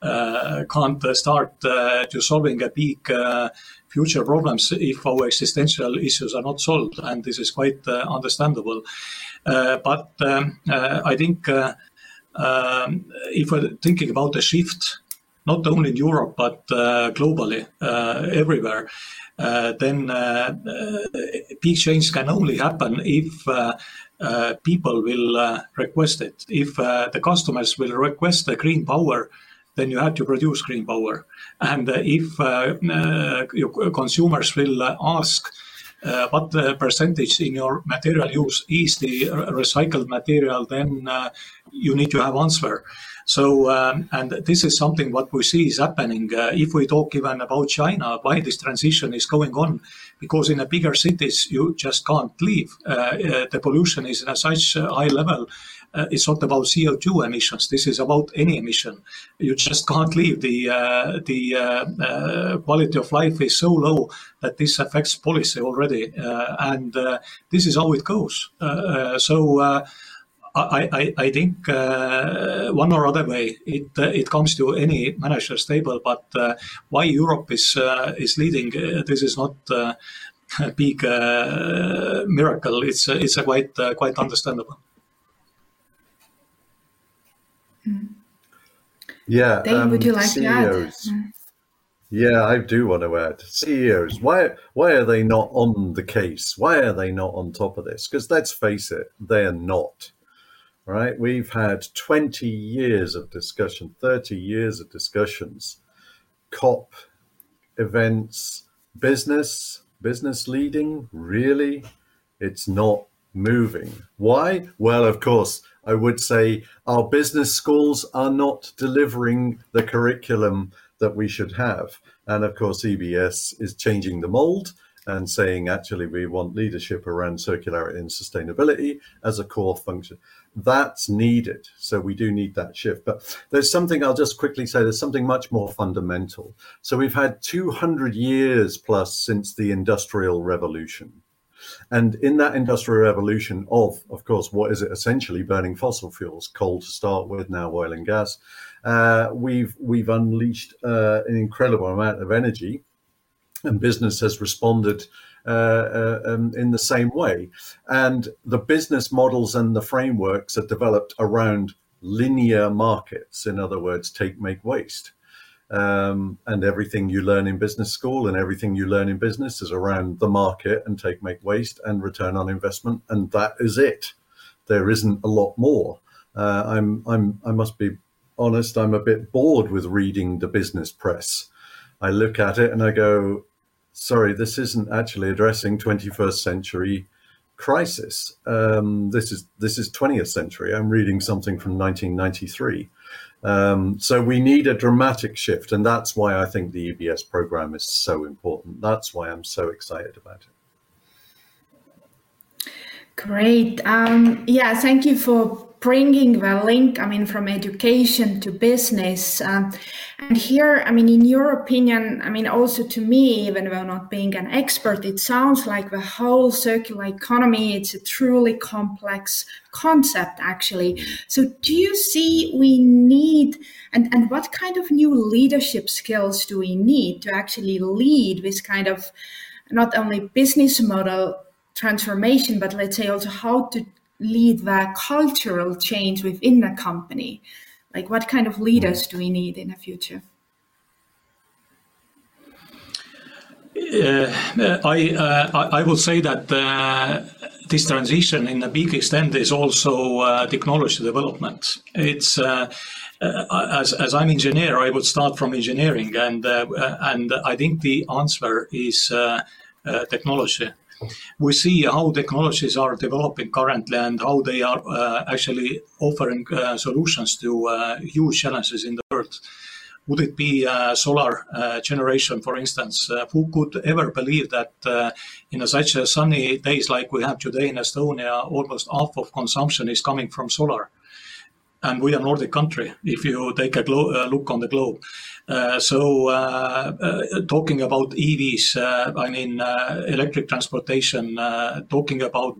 Uh, 0.01 0.63
can't 0.71 1.03
uh, 1.05 1.13
start 1.13 1.53
uh, 1.63 2.03
to 2.05 2.21
solving 2.21 2.61
a 2.63 2.69
big 2.69 3.07
future 3.89 4.25
problems 4.25 4.71
if 4.71 5.05
our 5.05 5.27
existential 5.27 5.97
issues 5.97 6.33
are 6.33 6.41
not 6.41 6.59
solved, 6.59 6.99
and 7.03 7.23
this 7.23 7.37
is 7.37 7.51
quite 7.51 7.87
understandable. 7.87 8.81
but 9.43 10.11
um, 10.21 10.59
I 10.69 11.15
think. 11.17 11.47
Um, 12.33 13.11
if 13.31 13.51
we're 13.51 13.75
thinking 13.81 14.09
about 14.09 14.31
the 14.31 14.41
shift 14.41 15.01
not 15.45 15.65
only 15.67 15.89
in 15.89 15.97
Europe 15.97 16.35
but 16.37 16.63
uh, 16.71 17.11
globally, 17.11 17.67
uh, 17.81 18.27
everywhere, 18.31 18.89
uh, 19.37 19.73
then 19.79 20.07
big 21.61 21.77
change 21.77 22.11
can 22.11 22.29
only 22.29 22.57
happen 22.57 23.01
if 23.03 23.45
people 24.63 25.03
will 25.03 25.59
request 25.77 26.21
it. 26.21 26.45
If 26.47 26.75
the 26.75 27.21
customers 27.23 27.77
will 27.77 27.93
request 27.93 28.45
the 28.45 28.55
green 28.55 28.85
power, 28.85 29.29
then 29.75 29.89
you 29.91 29.99
have 29.99 30.15
to 30.15 30.25
produce 30.25 30.61
green 30.61 30.85
power. 30.85 31.25
And 31.59 31.89
if 31.89 32.39
your 33.53 33.91
consumers 33.91 34.55
will 34.55 34.83
ask, 35.01 35.51
uh, 36.03 36.27
what 36.29 36.51
the 36.51 36.75
percentage 36.75 37.39
in 37.39 37.55
your 37.55 37.83
material 37.85 38.31
use 38.31 38.65
is 38.67 38.97
the 38.97 39.25
recycled 39.51 40.07
material, 40.07 40.65
then 40.65 41.07
uh, 41.07 41.29
you 41.71 41.95
need 41.95 42.11
to 42.11 42.21
have 42.21 42.35
answer. 42.35 42.83
So, 43.25 43.69
um, 43.69 44.09
and 44.11 44.31
this 44.31 44.63
is 44.63 44.75
something 44.77 45.11
what 45.11 45.31
we 45.31 45.43
see 45.43 45.67
is 45.67 45.77
happening. 45.79 46.33
Uh, 46.33 46.49
if 46.53 46.73
we 46.73 46.87
talk 46.87 47.13
even 47.15 47.39
about 47.39 47.69
China, 47.69 48.17
why 48.23 48.41
this 48.41 48.57
transition 48.57 49.13
is 49.13 49.25
going 49.25 49.53
on, 49.53 49.79
because 50.19 50.49
in 50.49 50.57
the 50.57 50.65
bigger 50.65 50.93
cities 50.93 51.47
you 51.51 51.75
just 51.77 52.05
can't 52.05 52.33
leave. 52.41 52.75
Uh, 52.85 52.91
uh, 52.91 53.45
the 53.51 53.59
pollution 53.61 54.05
is 54.05 54.23
at 54.23 54.37
such 54.37 54.75
a 54.75 54.87
high 54.87 55.07
level. 55.07 55.47
Uh, 55.93 56.05
it's 56.11 56.27
not 56.27 56.41
about 56.41 56.65
CO2 56.65 57.25
emissions. 57.25 57.69
This 57.69 57.87
is 57.87 57.99
about 57.99 58.31
any 58.35 58.57
emission. 58.57 59.01
You 59.39 59.55
just 59.55 59.87
can't 59.87 60.15
leave. 60.15 60.41
The 60.41 60.69
uh, 60.69 61.19
the 61.25 61.55
uh, 61.55 62.57
quality 62.59 62.97
of 62.97 63.11
life 63.11 63.41
is 63.41 63.59
so 63.59 63.73
low 63.73 64.09
that 64.41 64.57
this 64.57 64.79
affects 64.79 65.15
policy 65.15 65.59
already, 65.59 66.13
and 66.15 66.93
this 67.51 67.65
is 67.65 67.75
how 67.75 67.93
it 67.93 68.03
goes. 68.03 68.49
so. 69.17 69.83
I, 70.53 70.89
I, 70.91 71.13
I 71.17 71.31
think 71.31 71.69
uh, 71.69 72.71
one 72.71 72.91
or 72.91 73.07
other 73.07 73.25
way 73.25 73.57
it 73.65 73.87
uh, 73.97 74.09
it 74.09 74.29
comes 74.29 74.55
to 74.55 74.75
any 74.75 75.15
manager's 75.17 75.65
table. 75.65 75.99
But 76.03 76.25
uh, 76.35 76.55
why 76.89 77.05
Europe 77.05 77.51
is 77.51 77.77
uh, 77.77 78.13
is 78.17 78.37
leading? 78.37 78.75
Uh, 78.75 79.03
this 79.07 79.23
is 79.23 79.37
not 79.37 79.55
uh, 79.69 79.93
a 80.59 80.71
big 80.71 81.03
miracle. 81.03 82.83
It's 82.83 83.07
it's 83.07 83.37
a 83.37 83.43
quite 83.43 83.73
quite 83.95 84.17
understandable. 84.17 84.79
Yeah. 89.27 89.61
Dave, 89.63 89.75
um, 89.75 89.91
would 89.91 90.03
you 90.03 90.13
like 90.13 90.25
CEOs. 90.25 91.03
to 91.03 91.11
add? 91.11 91.31
Yeah, 92.13 92.43
I 92.43 92.57
do 92.57 92.87
want 92.87 93.03
to 93.03 93.17
add 93.17 93.41
CEOs. 93.41 94.19
Why 94.19 94.51
why 94.73 94.91
are 94.91 95.05
they 95.05 95.23
not 95.23 95.49
on 95.53 95.93
the 95.93 96.03
case? 96.03 96.57
Why 96.57 96.79
are 96.79 96.93
they 96.93 97.11
not 97.11 97.33
on 97.33 97.53
top 97.53 97.77
of 97.77 97.85
this? 97.85 98.07
Because 98.07 98.29
let's 98.29 98.51
face 98.51 98.91
it, 98.91 99.11
they're 99.19 99.53
not. 99.53 100.11
Right? 100.85 101.17
We've 101.17 101.49
had 101.49 101.85
20 101.93 102.47
years 102.47 103.15
of 103.15 103.29
discussion, 103.29 103.95
30 104.01 104.35
years 104.35 104.81
of 104.81 104.89
discussions, 104.91 105.77
COP 106.49 106.93
events, 107.77 108.63
business, 108.99 109.83
business 110.01 110.47
leading, 110.47 111.07
really, 111.13 111.85
it's 112.41 112.67
not 112.67 113.05
moving. 113.33 113.93
Why? 114.17 114.67
Well, 114.77 115.05
of 115.05 115.19
course, 115.19 115.61
I 115.83 115.95
would 115.95 116.19
say 116.19 116.63
our 116.85 117.07
business 117.07 117.53
schools 117.53 118.05
are 118.13 118.31
not 118.31 118.71
delivering 118.77 119.63
the 119.71 119.83
curriculum 119.83 120.71
that 120.99 121.15
we 121.15 121.27
should 121.27 121.53
have. 121.53 121.99
And 122.27 122.43
of 122.43 122.55
course, 122.55 122.83
EBS 122.83 123.59
is 123.59 123.75
changing 123.75 124.21
the 124.21 124.27
mold 124.27 124.73
and 125.07 125.27
saying, 125.27 125.67
actually, 125.67 126.05
we 126.05 126.27
want 126.27 126.55
leadership 126.55 127.07
around 127.07 127.37
circularity 127.37 127.97
and 127.97 128.09
sustainability 128.09 128.99
as 129.23 129.39
a 129.39 129.43
core 129.43 129.75
function. 129.75 130.17
That's 130.55 131.09
needed. 131.09 131.67
So 131.77 131.99
we 131.99 132.13
do 132.13 132.31
need 132.31 132.53
that 132.55 132.77
shift. 132.77 133.03
But 133.03 133.37
there's 133.49 133.71
something 133.71 134.03
I'll 134.03 134.13
just 134.13 134.37
quickly 134.37 134.67
say 134.67 134.83
there's 134.83 134.99
something 134.99 135.25
much 135.25 135.51
more 135.51 135.69
fundamental. 135.69 136.55
So 136.81 136.97
we've 136.97 137.13
had 137.13 137.41
200 137.41 138.13
years 138.13 138.77
plus 138.77 139.17
since 139.17 139.55
the 139.55 139.71
Industrial 139.71 140.43
Revolution. 140.43 141.23
And 141.89 142.15
in 142.15 142.37
that 142.37 142.55
industrial 142.55 143.01
revolution 143.01 143.67
of, 143.71 144.01
of 144.09 144.23
course, 144.25 144.51
what 144.51 144.71
is 144.71 144.81
it 144.81 144.91
essentially 144.91 145.43
burning 145.43 145.75
fossil 145.75 146.11
fuels, 146.11 146.47
coal 146.47 146.81
to 146.81 146.87
start 146.87 147.27
with, 147.27 147.49
now 147.49 147.71
oil 147.71 147.93
and 147.93 148.05
gas, 148.05 148.37
uh, 148.83 149.29
we've 149.33 149.75
we've 149.79 150.09
unleashed 150.09 150.73
uh, 150.83 151.21
an 151.27 151.35
incredible 151.35 151.87
amount 151.87 152.21
of 152.21 152.31
energy, 152.31 152.83
and 153.63 153.79
business 153.79 154.19
has 154.19 154.41
responded 154.41 155.05
uh, 155.45 155.49
uh, 155.49 156.21
um, 156.25 156.51
in 156.55 156.71
the 156.71 156.79
same 156.79 157.09
way. 157.09 157.49
And 157.87 158.27
the 158.45 158.59
business 158.59 159.11
models 159.11 159.55
and 159.55 159.75
the 159.75 159.81
frameworks 159.81 160.57
are 160.57 160.65
developed 160.67 161.13
around 161.19 161.73
linear 162.01 162.69
markets. 162.69 163.45
In 163.45 163.59
other 163.59 163.79
words, 163.79 164.11
take, 164.11 164.39
make, 164.39 164.63
waste. 164.63 165.11
Um, 165.71 166.37
and 166.45 166.65
everything 166.65 167.09
you 167.09 167.21
learn 167.21 167.47
in 167.47 167.57
business 167.57 167.91
school 167.91 168.27
and 168.27 168.35
everything 168.35 168.75
you 168.75 168.87
learn 168.87 169.07
in 169.07 169.17
business 169.17 169.61
is 169.61 169.71
around 169.71 170.19
the 170.19 170.27
market 170.27 170.83
and 170.85 170.99
take, 170.99 171.23
make, 171.23 171.41
waste 171.45 171.79
and 171.85 172.03
return 172.03 172.35
on 172.35 172.49
investment. 172.49 173.03
And 173.07 173.31
that 173.31 173.53
is 173.59 173.77
it. 173.77 174.13
There 174.67 174.89
isn't 174.89 175.21
a 175.23 175.29
lot 175.29 175.57
more. 175.57 175.99
Uh, 176.35 176.63
I'm, 176.65 177.03
I'm, 177.07 177.39
I 177.45 177.51
must 177.51 177.77
be 177.77 177.91
honest, 178.37 178.77
I'm 178.77 178.93
a 178.93 178.99
bit 178.99 179.31
bored 179.31 179.71
with 179.71 179.85
reading 179.85 180.39
the 180.39 180.47
business 180.47 180.91
press. 180.91 181.47
I 182.01 182.09
look 182.09 182.37
at 182.37 182.57
it 182.57 182.71
and 182.71 182.83
I 182.83 182.91
go, 182.91 183.45
sorry, 183.93 184.33
this 184.33 184.57
isn't 184.57 184.91
actually 184.91 185.29
addressing 185.29 185.77
21st 185.77 186.33
century 186.33 187.07
crisis. 187.61 188.35
Um, 188.47 189.11
this 189.11 189.31
is 189.31 189.45
this 189.59 189.77
is 189.77 189.91
20th 189.91 190.27
century. 190.27 190.73
I'm 190.73 190.89
reading 190.89 191.19
something 191.21 191.59
from 191.59 191.77
1993. 191.77 192.89
Um, 193.43 193.99
so 193.99 194.21
we 194.21 194.39
need 194.39 194.67
a 194.67 194.73
dramatic 194.73 195.35
shift, 195.35 195.71
and 195.71 195.85
that's 195.85 196.15
why 196.15 196.39
I 196.39 196.45
think 196.45 196.71
the 196.71 196.93
EBS 196.93 197.29
program 197.29 197.73
is 197.73 197.83
so 197.83 198.25
important. 198.25 198.81
That's 198.81 199.13
why 199.13 199.29
I'm 199.29 199.43
so 199.43 199.69
excited 199.69 200.17
about 200.17 200.41
it. 200.41 202.71
Great. 203.15 203.85
Um, 203.85 204.43
yeah, 204.47 204.79
thank 204.79 205.05
you 205.05 205.17
for 205.17 205.70
bringing 205.81 206.33
the 206.39 206.63
link, 206.63 206.99
I 206.99 207.07
mean, 207.07 207.25
from 207.25 207.47
education 207.47 208.39
to 208.41 208.51
business. 208.51 209.41
Um, 209.41 209.73
and 210.19 210.37
here, 210.37 210.83
I 210.85 210.91
mean, 210.91 211.09
in 211.09 211.25
your 211.25 211.51
opinion, 211.53 212.21
I 212.23 212.29
mean, 212.29 212.45
also 212.45 212.87
to 212.87 213.01
me, 213.01 213.47
even 213.47 213.67
though 213.67 213.83
not 213.83 214.11
being 214.11 214.35
an 214.35 214.45
expert, 214.45 215.03
it 215.03 215.19
sounds 215.19 215.65
like 215.65 215.89
the 215.89 215.99
whole 215.99 216.51
circular 216.51 217.05
economy, 217.05 217.75
it's 217.75 217.95
a 217.95 217.99
truly 217.99 218.53
complex 218.53 219.47
concept, 219.71 220.39
actually. 220.39 221.03
So 221.27 221.51
do 221.63 221.73
you 221.73 221.95
see 221.95 222.53
we 222.55 222.77
need, 222.77 223.57
and, 223.91 224.13
and 224.13 224.29
what 224.29 224.51
kind 224.51 224.77
of 224.77 224.91
new 224.91 225.11
leadership 225.11 225.89
skills 225.89 226.45
do 226.45 226.59
we 226.59 226.75
need 226.75 227.23
to 227.23 227.33
actually 227.33 227.79
lead 227.79 228.43
this 228.43 228.61
kind 228.61 228.87
of 228.87 229.11
not 229.71 229.97
only 229.97 230.19
business 230.19 230.79
model 230.79 231.41
transformation, 231.73 232.59
but 232.59 232.75
let's 232.75 232.97
say 232.97 233.07
also 233.07 233.29
how 233.29 233.65
to 233.69 233.83
lead 234.21 234.59
the 234.59 234.93
cultural 234.95 235.75
change 235.75 236.23
within 236.23 236.61
the 236.61 236.75
company? 236.77 237.41
Like, 237.93 238.09
what 238.09 238.27
kind 238.27 238.47
of 238.47 238.59
leaders 238.59 239.07
do 239.07 239.17
we 239.17 239.29
need 239.29 239.57
in 239.57 239.69
the 239.69 239.75
future? 239.75 240.21
Uh, 243.75 244.31
I, 244.83 245.15
uh, 245.15 245.69
I 245.71 245.83
will 245.83 245.97
say 245.97 246.21
that 246.21 246.51
uh, 246.51 247.21
this 247.69 247.87
transition 247.87 248.47
in 248.47 248.61
a 248.63 248.67
big 248.67 248.93
extent 248.93 249.33
is 249.35 249.51
also 249.51 250.19
uh, 250.19 250.47
technology 250.47 251.03
development. 251.03 251.77
It's 251.95 252.37
uh, 252.37 252.71
uh, 253.21 253.67
as, 253.79 253.93
as 253.93 254.13
I'm 254.13 254.29
engineer, 254.29 254.79
I 254.79 254.89
would 254.89 255.05
start 255.05 255.37
from 255.37 255.53
engineering, 255.53 256.15
and 256.15 256.45
and 256.45 257.33
I 257.45 257.55
think 257.55 257.81
the 257.81 258.05
answer 258.09 258.67
is 258.71 259.11
technology 260.09 260.69
we 261.39 261.53
see 261.53 261.83
how 261.83 262.11
technologies 262.11 262.77
are 262.77 262.95
developing 262.95 263.51
currently 263.51 263.97
and 263.97 264.19
how 264.19 264.41
they 264.41 264.61
are 264.61 264.81
uh, 264.87 265.23
actually 265.31 265.81
offering 265.99 266.45
uh, 266.51 266.77
solutions 266.77 267.37
to 267.37 267.67
uh, 267.67 267.99
huge 267.99 268.41
challenges 268.41 268.83
in 268.85 268.95
the 268.95 269.01
world. 269.11 269.39
Would 270.07 270.19
it 270.19 270.35
be 270.35 270.65
uh, 270.65 270.95
solar 270.95 271.45
uh, 271.53 271.79
generation, 271.81 272.41
for 272.41 272.57
instance? 272.57 273.09
Uh, 273.09 273.25
who 273.31 273.49
could 273.53 273.81
ever 273.85 274.11
believe 274.11 274.49
that 274.49 274.73
in 275.51 275.61
a, 275.61 275.67
such 275.67 275.95
a 275.95 276.07
sunny 276.07 276.57
days 276.57 276.89
like 276.89 277.11
we 277.11 277.23
have 277.23 277.37
today 277.37 277.69
in 277.69 277.75
Estonia, 277.75 278.51
almost 278.51 278.87
half 278.91 279.11
of 279.15 279.31
consumption 279.31 279.87
is 279.87 280.01
coming 280.01 280.27
from 280.29 280.49
solar? 280.49 280.89
and 281.83 282.01
we 282.01 282.13
are 282.13 282.19
a 282.19 282.23
Nordic 282.23 282.51
country. 282.51 282.93
If 283.03 283.25
you 283.25 283.53
take 283.55 283.75
a 283.75 283.83
glo- 283.83 284.13
uh, 284.13 284.27
look 284.27 284.51
on 284.51 284.59
the 284.59 284.67
globe, 284.67 285.01
so 285.79 286.29
uh, 286.29 286.93
uh 287.01 287.41
talking 287.47 287.81
about 287.81 288.11
EVs, 288.11 288.77
uh, 288.77 289.13
I 289.19 289.29
mean 289.29 289.61
uh, 289.61 290.03
electric 290.07 290.47
transportation, 290.47 291.35
talking 291.89 292.21
about 292.21 292.57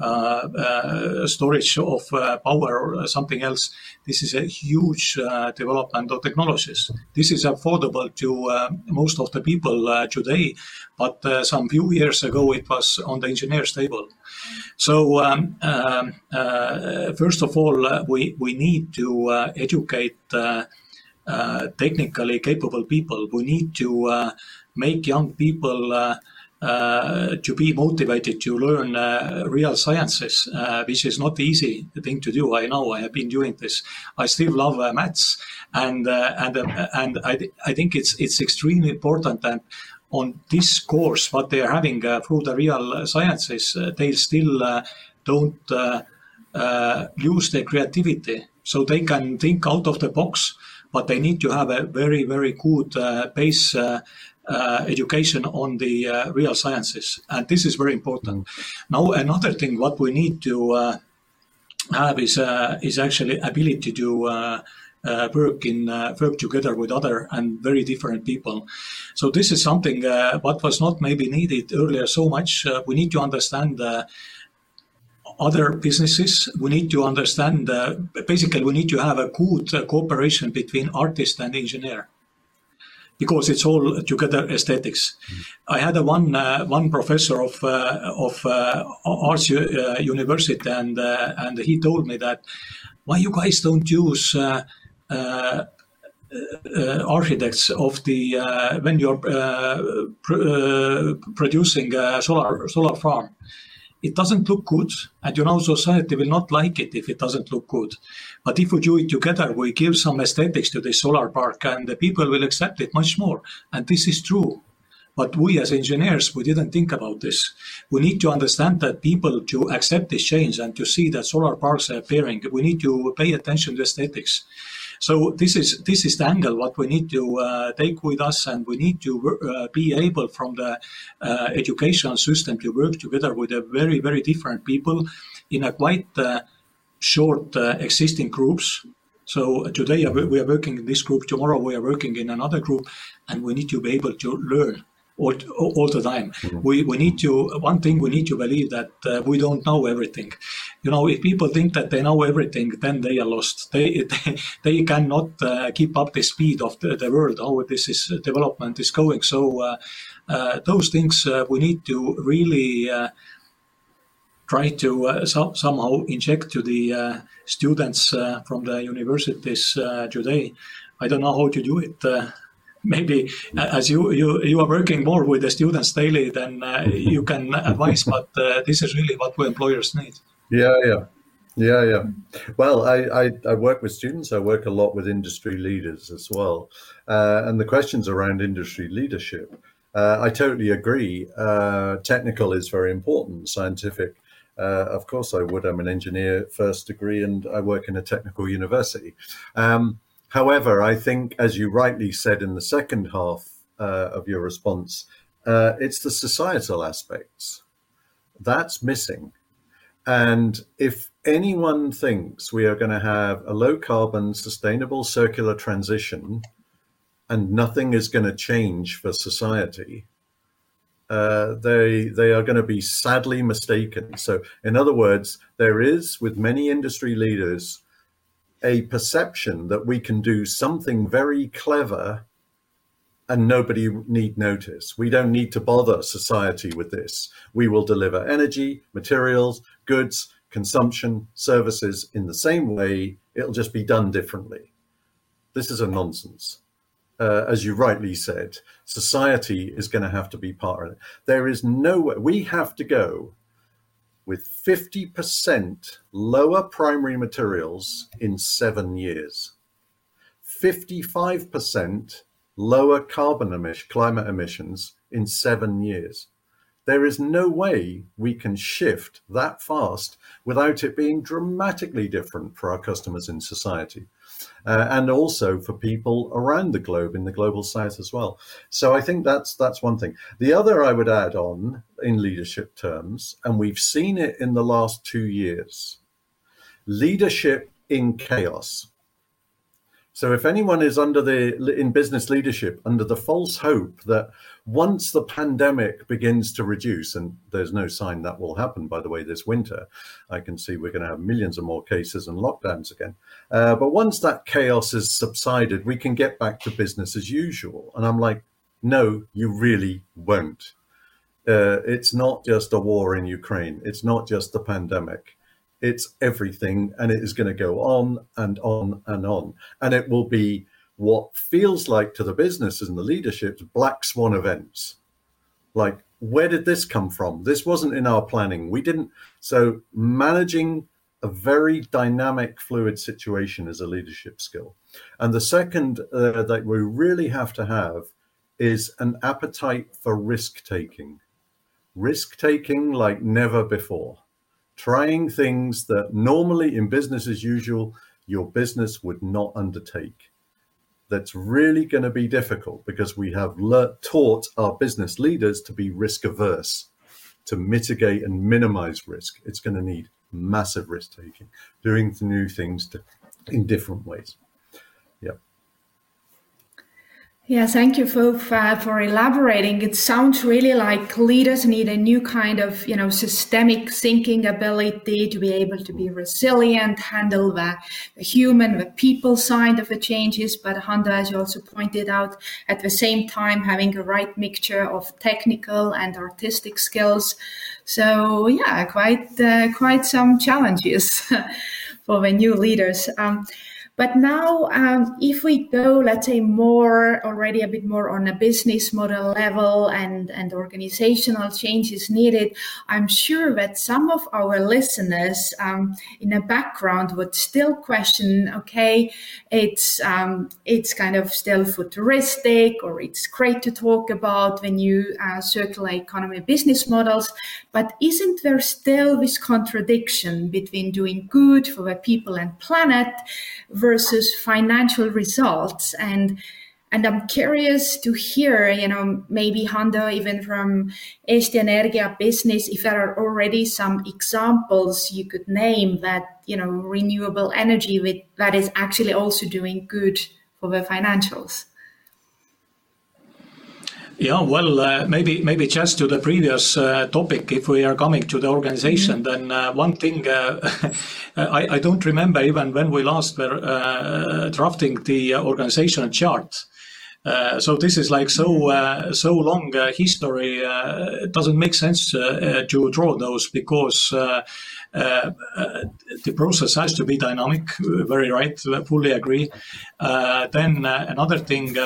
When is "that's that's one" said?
279.24-279.98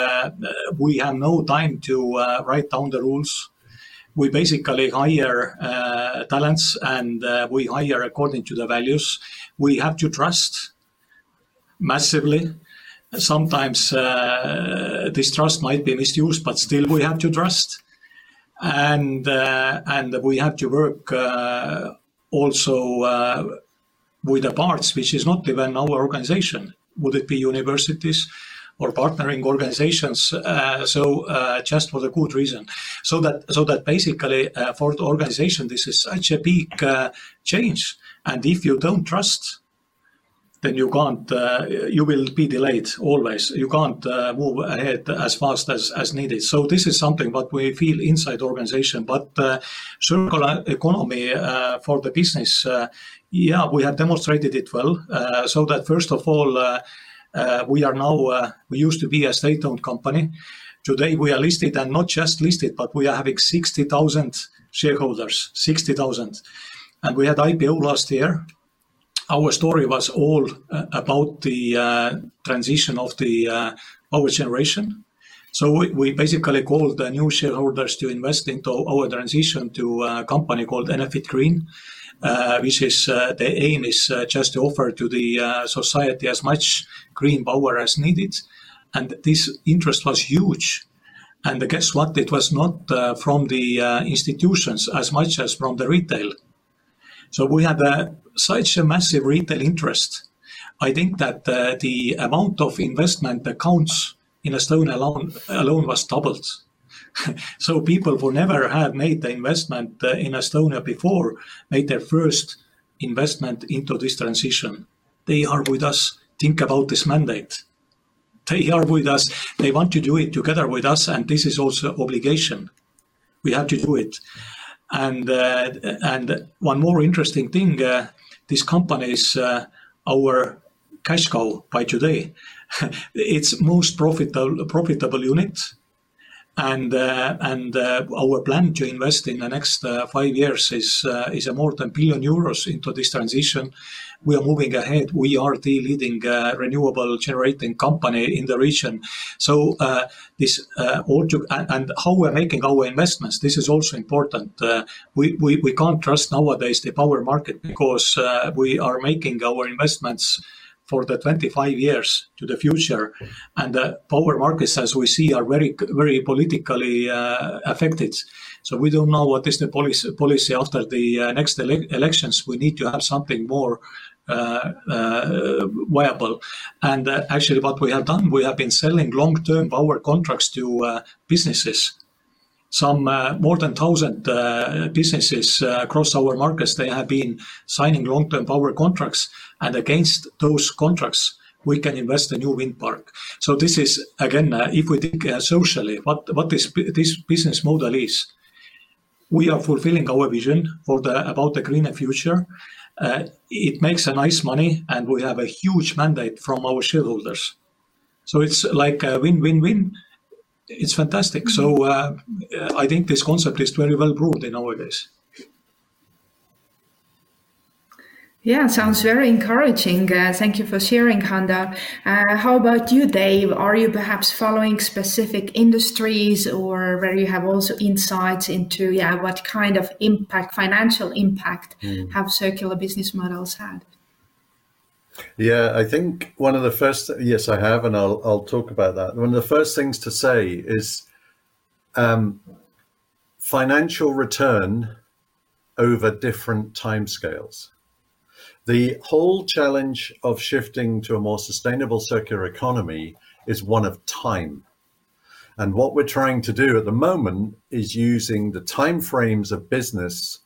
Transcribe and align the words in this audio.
we 0.78 0.98
have 0.98 1.14
no 1.14 1.42
time 1.44 1.78
to 1.80 2.16
write 2.46 2.70
down 2.70 2.90
the 2.90 3.02
rules 3.02 3.50
we 4.14 4.28
basically 4.28 4.90
hire 4.90 5.56
uh, 5.60 6.24
talents 6.24 6.76
and 6.82 7.24
uh, 7.24 7.48
we 7.50 7.66
hire 7.66 8.02
according 8.02 8.44
to 8.44 8.54
the 8.54 8.66
values. 8.66 9.18
We 9.58 9.78
have 9.78 9.96
to 9.98 10.10
trust 10.10 10.72
massively. 11.80 12.54
Sometimes 13.14 13.92
uh, 13.92 15.10
this 15.12 15.30
trust 15.30 15.62
might 15.62 15.84
be 15.84 15.94
misused, 15.94 16.44
but 16.44 16.58
still 16.58 16.86
we 16.86 17.02
have 17.02 17.18
to 17.18 17.30
trust, 17.30 17.82
and 18.62 19.28
and 19.28 20.16
we 20.22 20.38
have 20.38 20.56
to 20.56 20.68
work 20.68 21.12
also 22.32 23.02
uh, 23.02 23.58
with 24.24 24.42
the 24.42 24.52
parts 24.52 24.96
which 24.96 25.14
is 25.14 25.24
not 25.24 25.48
even 25.48 25.76
our 25.76 25.90
organization. 25.90 26.74
Would 26.98 27.14
it 27.14 27.28
be 27.28 27.36
universities 27.36 28.28
or 28.78 28.92
partnering 28.92 29.44
organizations? 29.44 30.32
Uh, 30.32 30.84
so 30.84 31.26
uh, 31.26 31.62
just 31.62 31.90
for 31.90 32.00
the 32.00 32.10
good 32.10 32.34
reason. 32.34 32.66
So 33.04 33.20
that 33.20 33.44
so 33.52 33.64
that 33.64 33.84
basically 33.84 34.54
uh, 34.54 34.72
for 34.72 34.94
the 34.94 35.04
organization 35.04 35.68
this 35.68 35.86
is 35.86 36.00
such 36.00 36.30
a 36.30 36.38
big 36.38 36.82
uh, 36.82 37.10
change. 37.44 37.96
And 38.24 38.44
if 38.44 38.64
you 38.64 38.78
don't 38.78 39.04
trust 39.04 39.61
then 40.62 40.76
you 40.76 40.88
can't 40.90 41.30
uh, 41.32 41.66
you 41.68 42.04
will 42.04 42.26
be 42.34 42.46
delayed 42.46 42.88
always. 43.00 43.50
You 43.50 43.68
can't 43.68 44.04
uh, 44.06 44.32
move 44.32 44.64
ahead 44.64 45.08
as 45.10 45.34
fast 45.34 45.68
as, 45.68 45.90
as 45.96 46.14
needed. 46.14 46.42
So 46.42 46.66
this 46.66 46.86
is 46.86 46.98
something 46.98 47.32
what 47.32 47.52
we 47.52 47.74
feel 47.74 48.00
inside 48.00 48.42
organization. 48.42 49.02
But 49.02 49.30
uh, 49.38 49.58
circular 50.00 50.62
economy 50.66 51.34
uh, 51.34 51.80
for 51.80 52.00
the 52.00 52.12
business 52.12 52.64
uh, 52.64 52.86
yeah 53.30 53.66
we 53.72 53.82
have 53.82 53.96
demonstrated 53.96 54.54
it 54.54 54.72
well. 54.72 55.04
Uh, 55.10 55.48
so 55.48 55.64
that 55.66 55.86
first 55.86 56.12
of 56.12 56.26
all 56.28 56.52
we 57.68 57.82
are 57.82 57.94
now 57.94 58.52
we 58.68 58.78
used 58.78 59.00
to 59.00 59.08
be 59.08 59.24
a 59.24 59.32
state-owned 59.32 59.82
company. 59.82 60.30
Today 60.84 61.16
we 61.16 61.32
are 61.32 61.40
listed 61.40 61.76
and 61.76 61.90
not 61.90 62.08
just 62.08 62.40
listed 62.40 62.76
but 62.76 62.94
we 62.94 63.08
are 63.08 63.16
having 63.16 63.38
60000 63.38 64.36
shareholders 64.70 65.50
60000 65.52 66.40
and 67.02 67.16
we 67.16 67.26
had 67.26 67.36
ipo 67.36 67.78
last 67.78 68.10
year 68.10 68.46
our 69.30 69.52
story 69.52 69.86
was 69.86 70.08
all 70.08 70.48
uh, 70.70 70.86
about 70.92 71.40
the 71.42 71.76
uh, 71.76 72.14
transition 72.44 72.98
of 72.98 73.16
the 73.16 73.48
uh, 73.48 73.72
power 74.10 74.28
generation. 74.28 75.04
So 75.52 75.70
we, 75.70 75.90
we, 75.90 76.12
basically 76.12 76.62
called 76.62 76.96
the 76.96 77.10
new 77.10 77.30
shareholders 77.30 77.96
to 77.96 78.08
invest 78.08 78.48
into 78.48 78.72
our 78.86 79.08
transition 79.08 79.70
to 79.70 80.02
a 80.02 80.24
company 80.24 80.64
called 80.64 80.88
Enefit 80.88 81.26
Green, 81.26 81.66
uh, 82.22 82.58
which 82.60 82.80
is 82.80 83.08
uh, 83.08 83.34
the 83.34 83.62
aim 83.62 83.84
is 83.84 84.10
uh, 84.10 84.24
just 84.24 84.54
to 84.54 84.60
offer 84.60 84.90
to 84.92 85.08
the 85.08 85.66
society 85.66 86.26
as 86.26 86.42
much 86.42 86.86
green 87.14 87.44
power 87.44 87.78
as 87.78 87.98
needed. 87.98 88.34
And 88.94 89.14
this 89.24 89.58
interest 89.66 90.06
was 90.06 90.20
huge. 90.22 90.86
And 91.44 91.68
guess 91.68 91.94
what? 91.94 92.16
It 92.16 92.30
was 92.30 92.52
not 92.52 92.88
from 93.18 93.48
the 93.48 93.80
institutions 94.06 94.88
as 94.88 95.12
much 95.12 95.38
as 95.38 95.54
from 95.54 95.76
the 95.76 95.88
retail. 95.88 96.32
So 97.32 97.46
we 97.46 97.64
had 97.64 97.80
a 97.80 98.16
such 98.36 98.76
a 98.76 98.84
massive 98.84 99.24
retail 99.24 99.60
interest, 99.60 100.28
I 100.82 100.92
think 100.92 101.18
that 101.18 101.48
uh, 101.48 101.76
the 101.78 102.14
amount 102.18 102.60
of 102.60 102.80
investment 102.80 103.46
accounts 103.46 104.16
in 104.42 104.52
Estonia 104.52 104.94
alone, 104.94 105.32
alone 105.48 105.86
was 105.86 106.04
doubled. 106.04 106.44
so 107.58 107.80
people 107.80 108.18
who 108.18 108.32
never 108.32 108.68
had 108.68 108.96
made 108.96 109.22
the 109.22 109.30
investment 109.30 110.02
uh, 110.02 110.10
in 110.10 110.32
Estonia 110.32 110.84
before 110.84 111.36
made 111.70 111.86
their 111.86 112.00
first 112.00 112.56
investment 112.98 113.62
into 113.68 113.96
this 113.96 114.16
transition. 114.16 114.88
They 115.26 115.44
are 115.44 115.62
with 115.62 115.84
us. 115.84 116.18
Think 116.40 116.60
about 116.60 116.88
this 116.88 117.06
mandate. 117.06 117.62
They 118.46 118.70
are 118.70 118.84
with 118.84 119.06
us. 119.06 119.30
They 119.58 119.70
want 119.70 119.92
to 119.92 120.00
do 120.00 120.16
it 120.16 120.32
together 120.32 120.66
with 120.66 120.84
us, 120.84 121.06
and 121.06 121.28
this 121.28 121.46
is 121.46 121.60
also 121.60 121.94
obligation. 121.96 122.70
We 123.44 123.52
have 123.52 123.68
to 123.68 123.76
do 123.76 123.94
it. 123.94 124.18
And 124.92 125.28
uh, 125.30 125.70
and 126.02 126.48
one 126.60 126.80
more 126.80 127.02
interesting 127.02 127.48
thing, 127.48 127.82
uh, 127.82 128.08
this 128.48 128.62
company 128.62 129.12
is 129.12 129.36
uh, 129.36 129.64
our 130.06 130.58
cash 131.02 131.28
cow 131.28 131.64
by 131.72 131.84
today. 131.84 132.34
it's 133.14 133.60
most 133.60 133.96
profitable 133.96 134.66
profitable 134.66 135.24
unit, 135.24 135.58
and 136.58 136.92
uh, 136.92 137.38
and 137.40 137.74
uh, 137.74 138.04
our 138.18 138.42
plan 138.42 138.74
to 138.74 138.86
invest 138.86 139.26
in 139.28 139.38
the 139.38 139.48
next 139.48 139.82
uh, 139.84 140.06
five 140.06 140.36
years 140.36 140.70
is 140.72 141.06
is 141.32 141.46
a 141.46 141.54
more 141.54 141.72
than 141.74 141.90
billion 141.90 142.22
euros 142.22 142.66
into 142.66 142.92
this 142.92 143.10
transition 143.10 143.72
we 144.24 144.36
are 144.36 144.42
moving 144.42 144.74
ahead. 144.74 145.12
We 145.12 145.36
are 145.36 145.56
the 145.56 145.80
leading 145.80 146.26
uh, 146.26 146.54
renewable 146.56 147.18
generating 147.18 147.76
company 147.76 148.36
in 148.36 148.46
the 148.46 148.58
region. 148.58 149.02
So 149.38 149.76
uh, 149.80 150.08
this 150.38 150.66
uh, 150.76 151.02
and, 151.08 151.70
and, 151.70 151.92
how 152.04 152.14
we're 152.14 152.32
making 152.32 152.64
our 152.64 152.86
investments. 152.86 153.40
This 153.40 153.56
is 153.56 153.68
also 153.68 153.96
important. 153.96 154.60
Uh, 154.60 154.84
we, 155.14 155.36
we 155.40 155.56
we 155.56 155.72
can't 155.74 156.02
trust 156.02 156.32
nowadays 156.32 156.80
the 156.80 156.92
power 156.92 157.22
market 157.22 157.62
because 157.62 158.16
uh, 158.16 158.52
we 158.54 158.78
are 158.78 158.98
making 159.00 159.42
our 159.44 159.66
investments 159.66 160.40
for 160.86 161.04
the 161.04 161.16
25 161.16 161.78
years 161.78 162.28
to 162.36 162.46
the 162.46 162.56
future. 162.56 163.14
And 163.56 163.74
the 163.74 164.00
power 164.10 164.38
markets, 164.38 164.76
as 164.76 164.94
we 164.94 165.06
see, 165.06 165.32
are 165.32 165.44
very, 165.44 165.74
very 165.80 166.20
politically 166.20 167.08
uh, 167.08 167.60
affected. 167.64 168.14
So 168.62 168.76
we 168.76 168.90
don't 168.90 169.10
know 169.10 169.26
what 169.26 169.46
is 169.46 169.58
the 169.58 169.68
policy, 169.68 170.12
policy 170.12 170.54
after 170.54 170.84
the 170.84 171.20
uh, 171.20 171.32
next 171.32 171.58
ele- 171.58 171.88
elections. 171.90 172.46
We 172.46 172.56
need 172.58 172.76
to 172.78 172.90
have 172.90 173.02
something 173.02 173.46
more 173.46 173.80
viable. 174.28 176.42
And 176.82 177.08
uh, 177.08 177.22
actually, 177.28 177.60
what 177.60 177.80
we 177.80 177.90
have 177.90 178.04
done, 178.04 178.30
we 178.30 178.44
have 178.44 178.56
been 178.56 178.70
selling 178.70 179.10
long-term 179.10 179.70
power 179.70 179.98
contracts 179.98 180.48
to 180.50 181.00
businesses. 181.28 181.92
Some 182.70 183.04
more 183.04 183.58
than 183.58 183.74
1,000 183.74 184.94
businesses 184.94 185.60
across 185.60 186.14
our 186.14 186.36
markets, 186.36 186.74
they 186.74 186.88
have 186.88 187.06
been 187.06 187.38
signing 187.66 188.04
long-term 188.04 188.46
power 188.46 188.72
contracts, 188.72 189.28
and 189.60 189.76
against 189.76 190.26
those 190.40 190.70
contracts, 190.70 191.34
we 191.64 191.78
can 191.78 191.96
invest 191.96 192.32
a 192.32 192.38
new 192.38 192.50
wind 192.50 192.78
park. 192.78 193.12
So 193.40 193.56
this 193.56 193.78
is 193.78 194.04
again, 194.18 194.52
uh, 194.52 194.68
if 194.72 194.88
we 194.88 194.98
think 194.98 195.26
uh, 195.26 195.40
socially, 195.40 195.98
what 196.04 196.48
this 196.48 197.22
business 197.22 197.64
model 197.64 197.94
is, 197.94 198.26
we 199.30 199.48
are 199.48 199.60
fulfilling 199.60 200.10
our 200.10 200.28
vision 200.28 200.68
about 200.86 201.54
the 201.54 201.62
greener 201.62 201.92
future, 201.92 202.46
uh, 202.98 203.24
it 203.50 203.82
makes 203.82 204.06
a 204.06 204.14
nice 204.14 204.44
money, 204.44 204.84
and 204.88 205.08
we 205.08 205.22
have 205.22 205.38
a 205.38 205.46
huge 205.46 205.96
mandate 205.96 206.38
from 206.38 206.64
our 206.66 206.82
shareholders. 206.82 207.56
So 208.24 208.40
it's 208.40 208.64
like 208.64 209.02
a 209.02 209.18
win-win-win. 209.18 209.92
It's 210.68 210.94
fantastic. 210.94 211.48
So 211.48 211.76
mm-hmm. 211.76 212.44
uh, 212.58 212.78
I 212.78 212.86
think 212.86 213.08
this 213.08 213.22
concept 213.22 213.60
is 213.60 213.70
very 213.70 213.96
well 213.96 214.14
proved 214.14 214.44
in 214.44 214.52
nowadays. 214.52 215.08
Yeah, 218.44 218.66
sounds 218.66 219.02
very 219.02 219.28
encouraging. 219.28 220.12
Uh, 220.12 220.32
thank 220.32 220.58
you 220.58 220.66
for 220.66 220.80
sharing, 220.80 221.20
Hando. 221.20 221.78
Uh, 222.04 222.36
how 222.36 222.56
about 222.56 222.90
you, 222.90 223.06
Dave? 223.06 223.52
Are 223.52 223.76
you 223.76 223.88
perhaps 223.88 224.32
following 224.32 224.80
specific 224.80 225.52
industries 225.54 226.48
or 226.48 226.98
where 226.98 227.14
you 227.14 227.26
have 227.26 227.44
also 227.44 227.76
insights 227.78 228.48
into, 228.48 228.90
yeah, 228.90 229.14
what 229.14 229.44
kind 229.44 229.76
of 229.76 229.92
impact, 230.00 230.56
financial 230.56 231.12
impact, 231.12 231.76
mm. 231.82 232.10
have 232.12 232.32
circular 232.32 232.74
business 232.74 233.14
models 233.14 233.54
had? 233.54 233.84
Yeah, 235.36 235.72
I 235.76 235.84
think 235.84 236.32
one 236.36 236.56
of 236.56 236.62
the 236.62 236.72
first, 236.72 237.12
yes, 237.20 237.48
I 237.48 237.60
have, 237.60 237.84
and 237.84 237.96
I'll, 237.96 238.20
I'll 238.24 238.44
talk 238.44 238.72
about 238.72 238.96
that. 238.96 239.14
One 239.14 239.28
of 239.28 239.34
the 239.34 239.42
first 239.42 239.76
things 239.76 240.00
to 240.00 240.10
say 240.10 240.48
is 240.48 241.04
um, 241.94 242.40
financial 243.38 244.14
return 244.14 244.96
over 245.78 246.10
different 246.10 246.72
timescales. 246.72 247.68
The 248.64 248.96
whole 249.02 249.44
challenge 249.44 250.14
of 250.22 250.40
shifting 250.40 251.00
to 251.02 251.16
a 251.16 251.20
more 251.20 251.40
sustainable 251.40 251.98
circular 251.98 252.44
economy 252.44 253.16
is 253.48 253.60
one 253.60 253.84
of 253.84 254.06
time. 254.06 254.62
And 255.58 255.74
what 255.74 255.96
we're 255.96 256.04
trying 256.04 256.42
to 256.42 256.52
do 256.52 256.78
at 256.78 256.84
the 256.84 256.92
moment 256.92 257.56
is 257.72 257.96
using 257.96 258.52
the 258.52 258.60
time 258.60 259.00
frames 259.00 259.50
of 259.50 259.68
business 259.68 260.38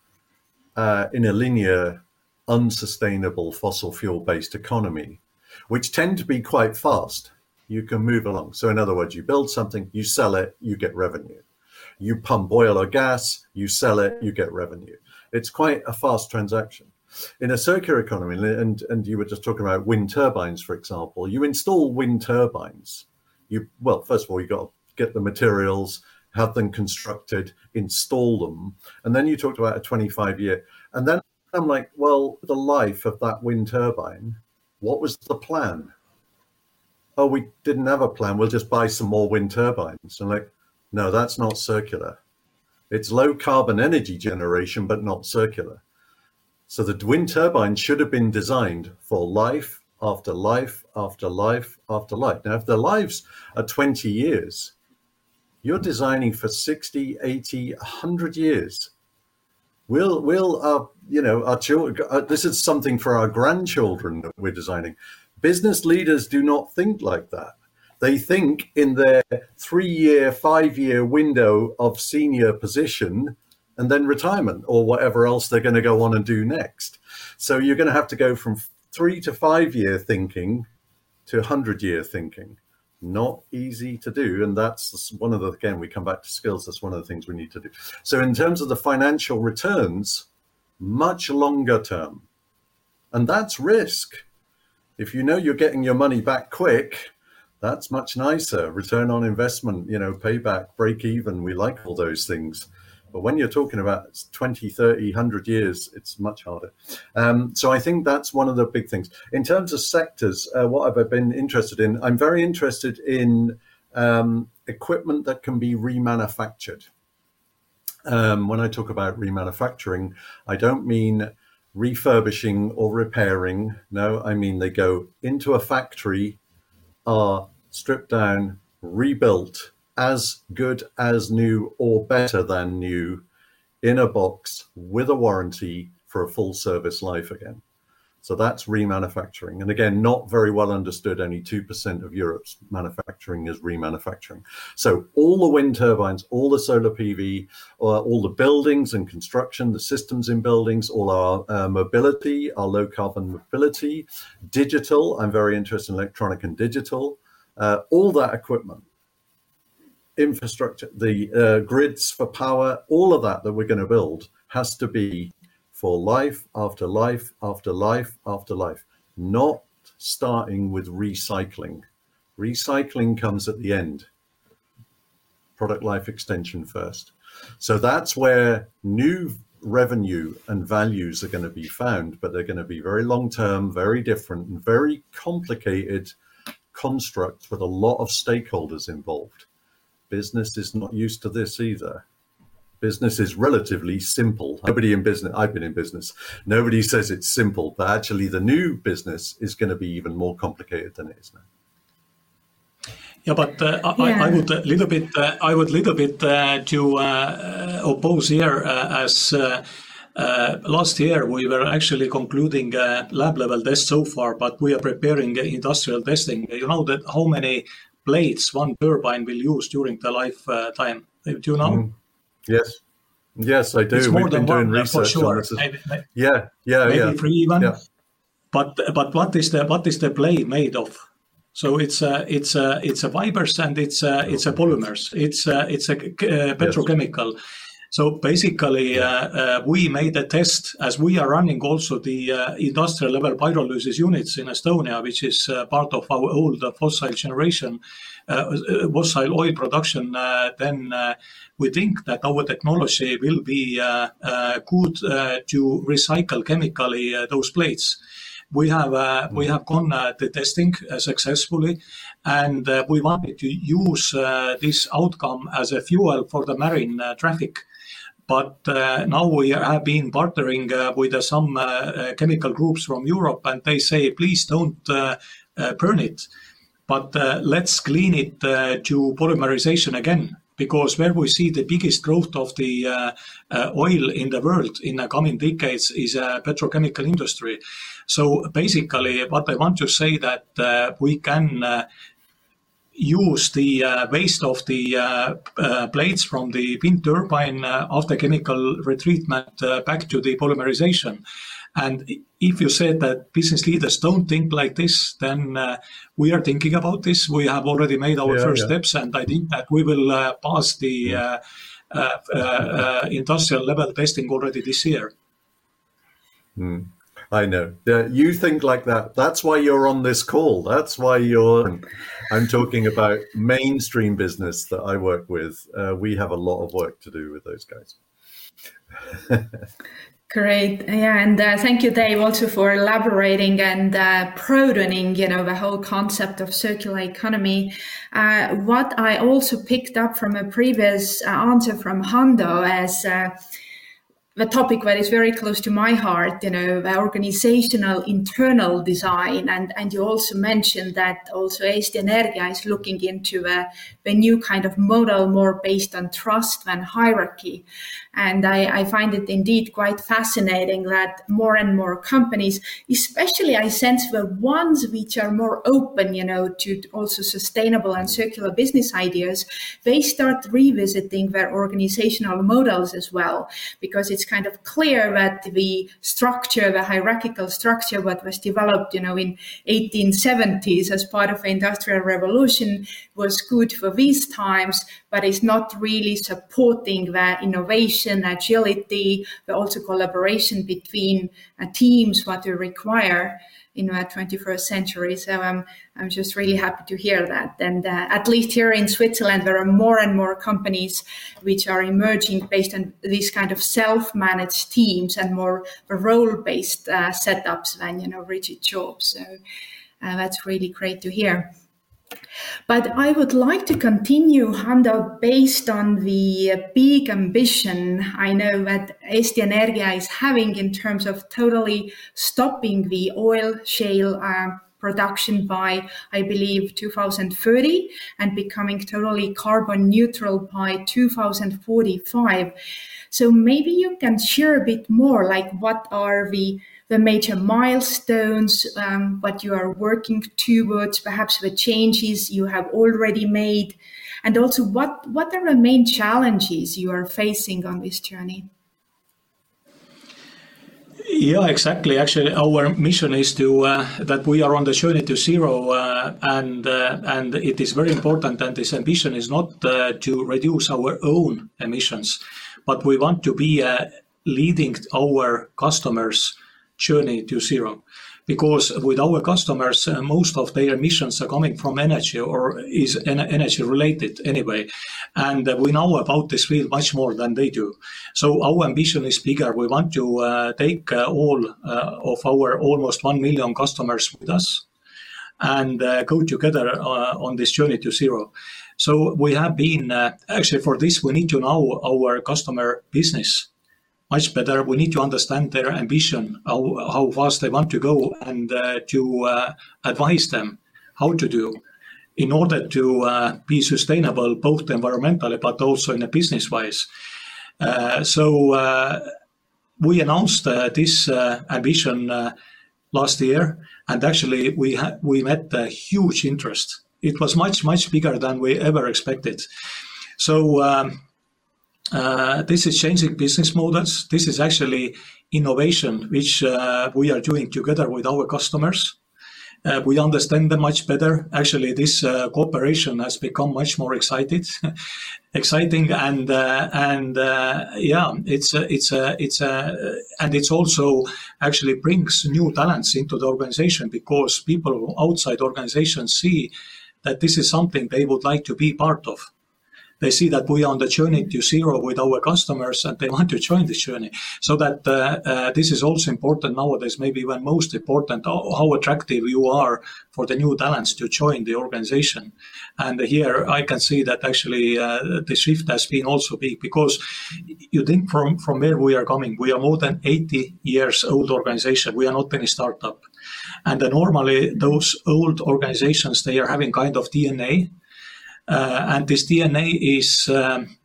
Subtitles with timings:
[0.76, 2.04] uh, in a linear,
[2.48, 5.20] unsustainable fossil fuel based economy,
[5.68, 7.32] which tend to be quite fast.
[7.68, 8.54] You can move along.
[8.54, 11.42] So, in other words, you build something, you sell it, you get revenue.
[11.98, 14.96] You pump oil or gas, you sell it, you get revenue.
[15.34, 16.92] It's quite a fast transaction
[17.40, 21.28] in a circular economy, and and you were just talking about wind turbines, for example.
[21.28, 23.06] You install wind turbines.
[23.48, 26.02] You well, first of all, you got to get the materials,
[26.34, 28.74] have them constructed, install them,
[29.04, 30.64] and then you talked about a 25 year.
[30.94, 31.20] And then
[31.52, 34.36] I'm like, well, the life of that wind turbine.
[34.80, 35.92] What was the plan?
[37.16, 38.36] Oh, we didn't have a plan.
[38.36, 40.20] We'll just buy some more wind turbines.
[40.20, 40.50] And like,
[40.92, 42.18] no, that's not circular.
[42.90, 45.82] It's low carbon energy generation, but not circular.
[46.68, 52.16] So the wind turbine should have been designed for life after life after life after
[52.16, 52.40] life.
[52.44, 53.22] Now, if their lives
[53.56, 54.72] are 20 years,
[55.62, 58.90] you're designing for 60, 80, 100 years.
[59.88, 64.32] We'll, we'll, uh, you know, our children, uh, this is something for our grandchildren that
[64.36, 64.96] we're designing.
[65.40, 67.54] Business leaders do not think like that.
[68.00, 69.22] They think in their
[69.56, 73.36] three year, five year window of senior position
[73.76, 76.98] and then retirement or whatever else they're going to go on and do next.
[77.36, 78.60] So you're going to have to go from
[78.92, 80.66] three to five year thinking
[81.26, 82.56] to 100 year thinking.
[83.02, 84.42] Not easy to do.
[84.42, 86.64] And that's one of the, again, we come back to skills.
[86.64, 87.70] That's one of the things we need to do.
[88.02, 90.26] So, in terms of the financial returns,
[90.78, 92.22] much longer term.
[93.12, 94.16] And that's risk.
[94.98, 97.10] If you know you're getting your money back quick,
[97.60, 98.72] that's much nicer.
[98.72, 101.42] Return on investment, you know, payback, break even.
[101.42, 102.68] We like all those things.
[103.12, 106.72] But when you're talking about 20, 30, 100 years, it's much harder.
[107.14, 109.10] Um, so I think that's one of the big things.
[109.32, 112.02] In terms of sectors, uh, what have I been interested in?
[112.02, 113.58] I'm very interested in
[113.94, 116.88] um, equipment that can be remanufactured.
[118.04, 120.12] Um, when I talk about remanufacturing,
[120.46, 121.30] I don't mean
[121.74, 123.74] refurbishing or repairing.
[123.90, 126.38] No, I mean they go into a factory,
[127.04, 133.22] are stripped down, rebuilt, as good as new or better than new
[133.82, 137.62] in a box with a warranty for a full service life again.
[138.26, 139.62] So that's remanufacturing.
[139.62, 141.20] And again, not very well understood.
[141.20, 144.42] Only 2% of Europe's manufacturing is remanufacturing.
[144.74, 147.46] So all the wind turbines, all the solar PV,
[147.80, 152.66] uh, all the buildings and construction, the systems in buildings, all our uh, mobility, our
[152.66, 154.08] low carbon mobility,
[154.50, 155.20] digital.
[155.20, 157.20] I'm very interested in electronic and digital.
[157.56, 158.82] Uh, all that equipment
[160.16, 164.76] infrastructure, the uh, grids for power, all of that that we're going to build has
[164.76, 165.32] to be
[165.72, 168.84] for life after life after life after life,
[169.16, 169.62] not
[169.98, 171.82] starting with recycling.
[172.38, 174.06] Recycling comes at the end,
[175.56, 177.12] product life extension first.
[177.58, 182.56] So that's where new revenue and values are going to be found, but they're going
[182.56, 186.12] to be very long term, very different, and very complicated
[186.72, 189.46] constructs with a lot of stakeholders involved
[190.08, 192.04] business is not used to this either.
[192.80, 194.60] Business is relatively simple.
[194.66, 196.12] Nobody in business, I've been in business,
[196.44, 200.36] nobody says it's simple, but actually the new business is going to be even more
[200.36, 201.40] complicated than it is now.
[203.26, 204.04] Yeah, but uh, yeah.
[204.04, 208.28] I, I, would a little bit, uh, I would little bit uh, to uh, oppose
[208.28, 214.36] here uh, as uh, last year we were actually concluding lab level tests so far,
[214.36, 216.46] but we are preparing industrial testing.
[216.50, 217.64] You know that how many
[218.06, 221.06] blades one turbine will use during the lifetime.
[221.24, 221.70] Do you know?
[221.70, 221.92] Mm.
[222.48, 222.80] Yes.
[223.36, 223.96] Yes, I do.
[223.96, 225.44] It's more We've than been doing one, research for sure.
[225.52, 227.12] Maybe, maybe, yeah, yeah, maybe yeah.
[227.12, 227.62] three even.
[227.62, 227.76] Yeah.
[228.50, 230.96] But but what is the what is the blade made of?
[231.52, 235.12] So it's a it's a it's a fibers and it's a, it's a polymers.
[235.12, 237.32] It's a, it's a uh, petrochemical.
[237.34, 237.42] Yes.
[237.96, 242.54] So basically, uh, uh, we made a test as we are running also the uh,
[242.56, 247.08] industrial level pyrolysis units in Estonia, which is uh, part of our old uh, fossil
[247.08, 247.80] generation,
[248.28, 248.54] uh,
[248.92, 250.12] fossil oil production.
[250.58, 250.92] then
[251.56, 253.80] we think that our technology will be
[254.66, 254.96] good
[255.46, 257.96] to recycle chemically those plates.
[258.52, 259.52] We have uh, we mm.
[259.52, 261.80] have gone uh, the testing successfully,
[262.26, 264.14] and we wanted to use
[264.60, 267.64] this outcome as a fuel for the marine traffic.
[268.28, 271.54] But now we have been partnering with some
[272.16, 276.26] chemical groups from Europe, and they say, please don't burn it,
[276.88, 282.54] but let's clean it to polymerization again because where we see the biggest growth of
[282.56, 283.12] the uh,
[283.50, 287.58] uh, oil in the world in the coming decades is uh, petrochemical industry.
[288.06, 291.86] So basically, what I want to say that uh, we can uh,
[292.96, 298.16] use the uh, waste of the uh, uh, blades from the wind turbine uh, after
[298.16, 301.22] chemical retreatment back to the polymerization.
[301.76, 305.58] And if you said that business leaders don't think like this, then
[306.16, 307.28] we are thinking about this.
[307.28, 308.68] We have already made our yeah, first yeah.
[308.68, 311.40] steps, and I think that we will pass the
[313.10, 315.12] industrial level testing already this year.
[316.56, 316.86] Mm.
[317.36, 317.74] I know.
[317.84, 319.14] Yeah, you think like that.
[319.14, 320.62] That's why you're on this call.
[320.62, 321.80] That's why you're.
[322.32, 325.66] I'm talking about mainstream business that I work with.
[325.76, 327.96] Uh, we have a lot of work to do with those guys.
[330.30, 335.44] Great, yeah, and uh, thank you, Dave, also for elaborating and uh, broadening, you know,
[335.44, 337.72] the whole concept of circular economy.
[338.12, 343.04] Uh, what I also picked up from a previous uh, answer from Hando as
[344.36, 349.48] the topic that is very close to my heart, you know, the organizational internal design.
[349.48, 353.66] And, and you also mentioned that also Eesti Energia is looking into a,
[354.06, 357.64] a new kind of model more based on trust than hierarchy.
[358.14, 363.68] And I, I, find it indeed quite fascinating that more and more companies, especially I
[363.68, 368.94] sense the ones which are more open, you know, to also sustainable and circular business
[368.94, 369.44] ideas,
[369.82, 375.90] they start revisiting their organizational models as well, because it's kind of clear that the
[376.00, 379.36] structure, the hierarchical structure, what was developed, you know, in
[379.68, 385.74] 1870s as part of the industrial revolution was good for these times, but it's not
[385.80, 391.30] really supporting the innovation, agility, but also collaboration between
[391.60, 393.40] uh, teams, what we require
[393.76, 395.16] in the 21st century.
[395.16, 395.64] So um,
[395.96, 397.56] I'm just really happy to hear that.
[397.60, 401.04] And uh, at least here in Switzerland, there are more and more companies
[401.42, 407.78] which are emerging based on these kind of self-managed teams and more role-based uh, setups
[407.78, 409.16] than you know rigid jobs.
[409.16, 409.20] So
[410.02, 411.52] uh, that's really great to hear.
[412.68, 418.98] But I would like to continue, Hando, based on the big ambition I know that
[419.10, 425.88] Eesti Energia is having in terms of totally stopping the oil shale uh, production by,
[426.12, 427.88] I believe, 2030
[428.18, 432.52] and becoming totally carbon neutral by 2045.
[433.10, 438.66] So maybe you can share a bit more, like what are the the major milestones,
[438.76, 443.74] um, what you are working towards, perhaps the changes you have already made,
[444.22, 448.44] and also what, what are the main challenges you are facing on this journey?
[451.08, 451.98] Yeah, exactly.
[451.98, 456.14] Actually, our mission is to uh, that we are on the journey to zero, uh,
[456.22, 458.40] and uh, and it is very important.
[458.42, 462.18] And this ambition is not uh, to reduce our own emissions,
[462.66, 463.86] but we want to be uh,
[464.26, 466.36] leading our customers
[466.76, 467.82] journey to zero.
[468.26, 472.96] Because with our customers uh, most of their emissions are coming from energy or is
[473.06, 474.68] en- energy related anyway.
[475.14, 477.74] And uh, we know about this field much more than they do.
[478.14, 479.52] So our ambition is bigger.
[479.52, 484.28] We want to uh, take uh, all uh, of our almost 1 million customers with
[484.28, 484.66] us
[485.38, 488.32] and uh, go together on this journey to zero.
[488.76, 489.92] So we have been
[490.28, 493.48] actually for this we need to know our customer business
[494.10, 494.62] much better.
[494.62, 498.80] We need to understand their ambition, how, how fast they want to go, and uh,
[498.88, 500.58] to uh, advise them
[500.94, 501.54] how to do
[502.16, 506.86] in order to uh, be sustainable both environmentally but also in a business wise.
[507.60, 509.00] Uh, so uh,
[509.80, 511.08] we announced uh, this
[511.50, 512.10] ambition
[512.92, 516.80] last year, and actually we ha- we met a huge interest.
[517.02, 519.42] It was much much bigger than we ever expected.
[520.16, 520.62] So.
[520.62, 521.00] Um,
[521.92, 524.08] uh, this is changing business models.
[524.08, 524.94] This is actually
[525.32, 528.98] innovation, which uh, we are doing together with our customers.
[529.64, 531.28] Uh, we understand them much better.
[531.32, 534.46] Actually, this uh, cooperation has become much more excited,
[535.34, 537.16] exciting, and uh, and
[537.76, 541.02] yeah, it's a, it's a, it's a, and it's also
[541.40, 546.52] actually brings new talents into the organization because people outside organizations see
[547.02, 549.32] that this is something they would like to be part of
[550.00, 553.08] they see that we are on the journey to zero with our customers and they
[553.08, 554.10] want to join this journey.
[554.40, 559.24] So that uh, uh, this is also important nowadays, maybe even most important, how attractive
[559.26, 562.32] you are for the new talents to join the organization.
[562.78, 566.98] And here I can see that actually uh, the shift has been also big because
[567.70, 571.30] you think from, from where we are coming, we are more than 80 years old
[571.30, 571.94] organization.
[571.94, 573.02] We are not any startup.
[573.64, 577.70] And normally those old organizations, they are having kind of DNA
[578.48, 580.76] uh, and this DNA is um,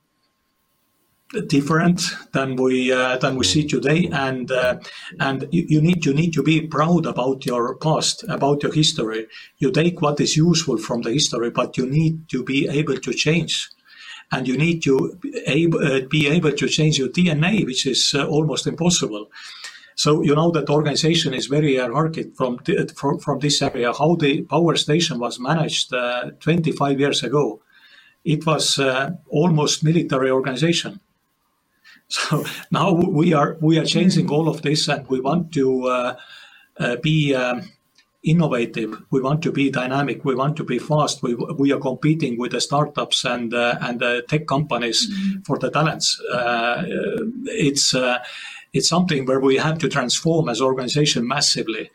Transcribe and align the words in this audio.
different 1.47 2.01
than 2.33 2.55
we 2.55 2.91
uh, 2.91 3.17
than 3.17 3.35
we 3.35 3.45
see 3.45 3.67
today. 3.67 4.09
And 4.11 4.51
uh, 4.51 4.79
and 5.19 5.47
you, 5.51 5.65
you, 5.67 5.81
need 5.81 6.05
you 6.05 6.13
need 6.13 6.33
to 6.33 6.43
be 6.43 6.67
proud 6.67 7.05
about 7.05 7.45
your 7.45 7.75
past 7.77 8.23
about 8.27 8.63
your 8.63 8.73
history. 8.73 9.27
You 9.57 9.71
take 9.71 10.01
what 10.01 10.19
is 10.19 10.35
useful 10.35 10.77
from 10.77 11.01
the 11.01 11.11
history 11.11 11.51
but 11.51 11.77
you 11.77 11.85
need 11.85 12.27
to 12.29 12.43
be 12.43 12.67
able 12.67 12.97
to 12.97 13.13
change. 13.13 13.69
And 14.33 14.47
you 14.47 14.57
need 14.57 14.81
to 14.83 15.17
be 15.21 15.43
able, 15.45 15.79
uh, 15.79 15.99
able 16.13 16.53
to 16.53 16.67
change 16.69 16.97
your 16.97 17.09
DNA 17.09 17.65
which 17.65 17.85
is 17.85 18.13
uh, 18.15 18.25
almost 18.25 18.65
impossible 18.65 19.29
so 19.95 20.21
you 20.21 20.35
know 20.35 20.51
that 20.51 20.69
organization 20.69 21.33
is 21.33 21.47
very 21.47 21.77
hierarchical 21.77 22.31
from, 22.35 22.59
from, 22.95 23.19
from 23.19 23.39
this 23.39 23.61
area. 23.61 23.93
How 23.93 24.15
the 24.15 24.41
power 24.43 24.75
station 24.75 25.19
was 25.19 25.39
managed 25.39 25.93
uh, 25.93 26.31
25 26.39 26.99
years 26.99 27.23
ago, 27.23 27.61
it 28.23 28.45
was 28.45 28.79
uh, 28.79 29.11
almost 29.29 29.83
military 29.83 30.31
organization. 30.31 30.99
So 32.11 32.43
now 32.71 32.91
we 32.91 33.31
are 33.31 33.55
we 33.61 33.79
are 33.79 33.85
changing 33.85 34.29
all 34.29 34.49
of 34.49 34.63
this, 34.63 34.89
and 34.89 35.07
we 35.07 35.21
want 35.21 35.53
to 35.53 35.87
uh, 35.87 36.15
uh 36.77 36.95
be. 36.97 37.33
Um, 37.33 37.71
innovative. 38.23 39.01
We 39.09 39.21
want 39.21 39.41
to 39.43 39.51
be 39.51 39.69
dynamic. 39.69 40.23
We 40.23 40.35
want 40.35 40.55
to 40.57 40.63
be 40.63 40.79
fast. 40.79 41.23
We, 41.23 41.35
we 41.35 41.71
are 41.71 41.79
competing 41.79 42.37
with 42.37 42.51
the 42.51 42.61
startups 42.61 43.25
and 43.25 43.53
uh, 43.53 43.77
and 43.81 43.99
the 43.99 44.23
tech 44.27 44.47
companies 44.47 45.09
mm-hmm. 45.09 45.41
for 45.41 45.57
the 45.57 45.71
talents. 45.71 46.21
Uh, 46.31 46.83
it's 47.45 47.95
uh, 47.95 48.19
it's 48.73 48.89
something 48.89 49.25
where 49.25 49.39
we 49.39 49.57
have 49.57 49.77
to 49.79 49.89
transform 49.89 50.49
as 50.49 50.61
organization 50.61 51.27
massively. 51.27 51.91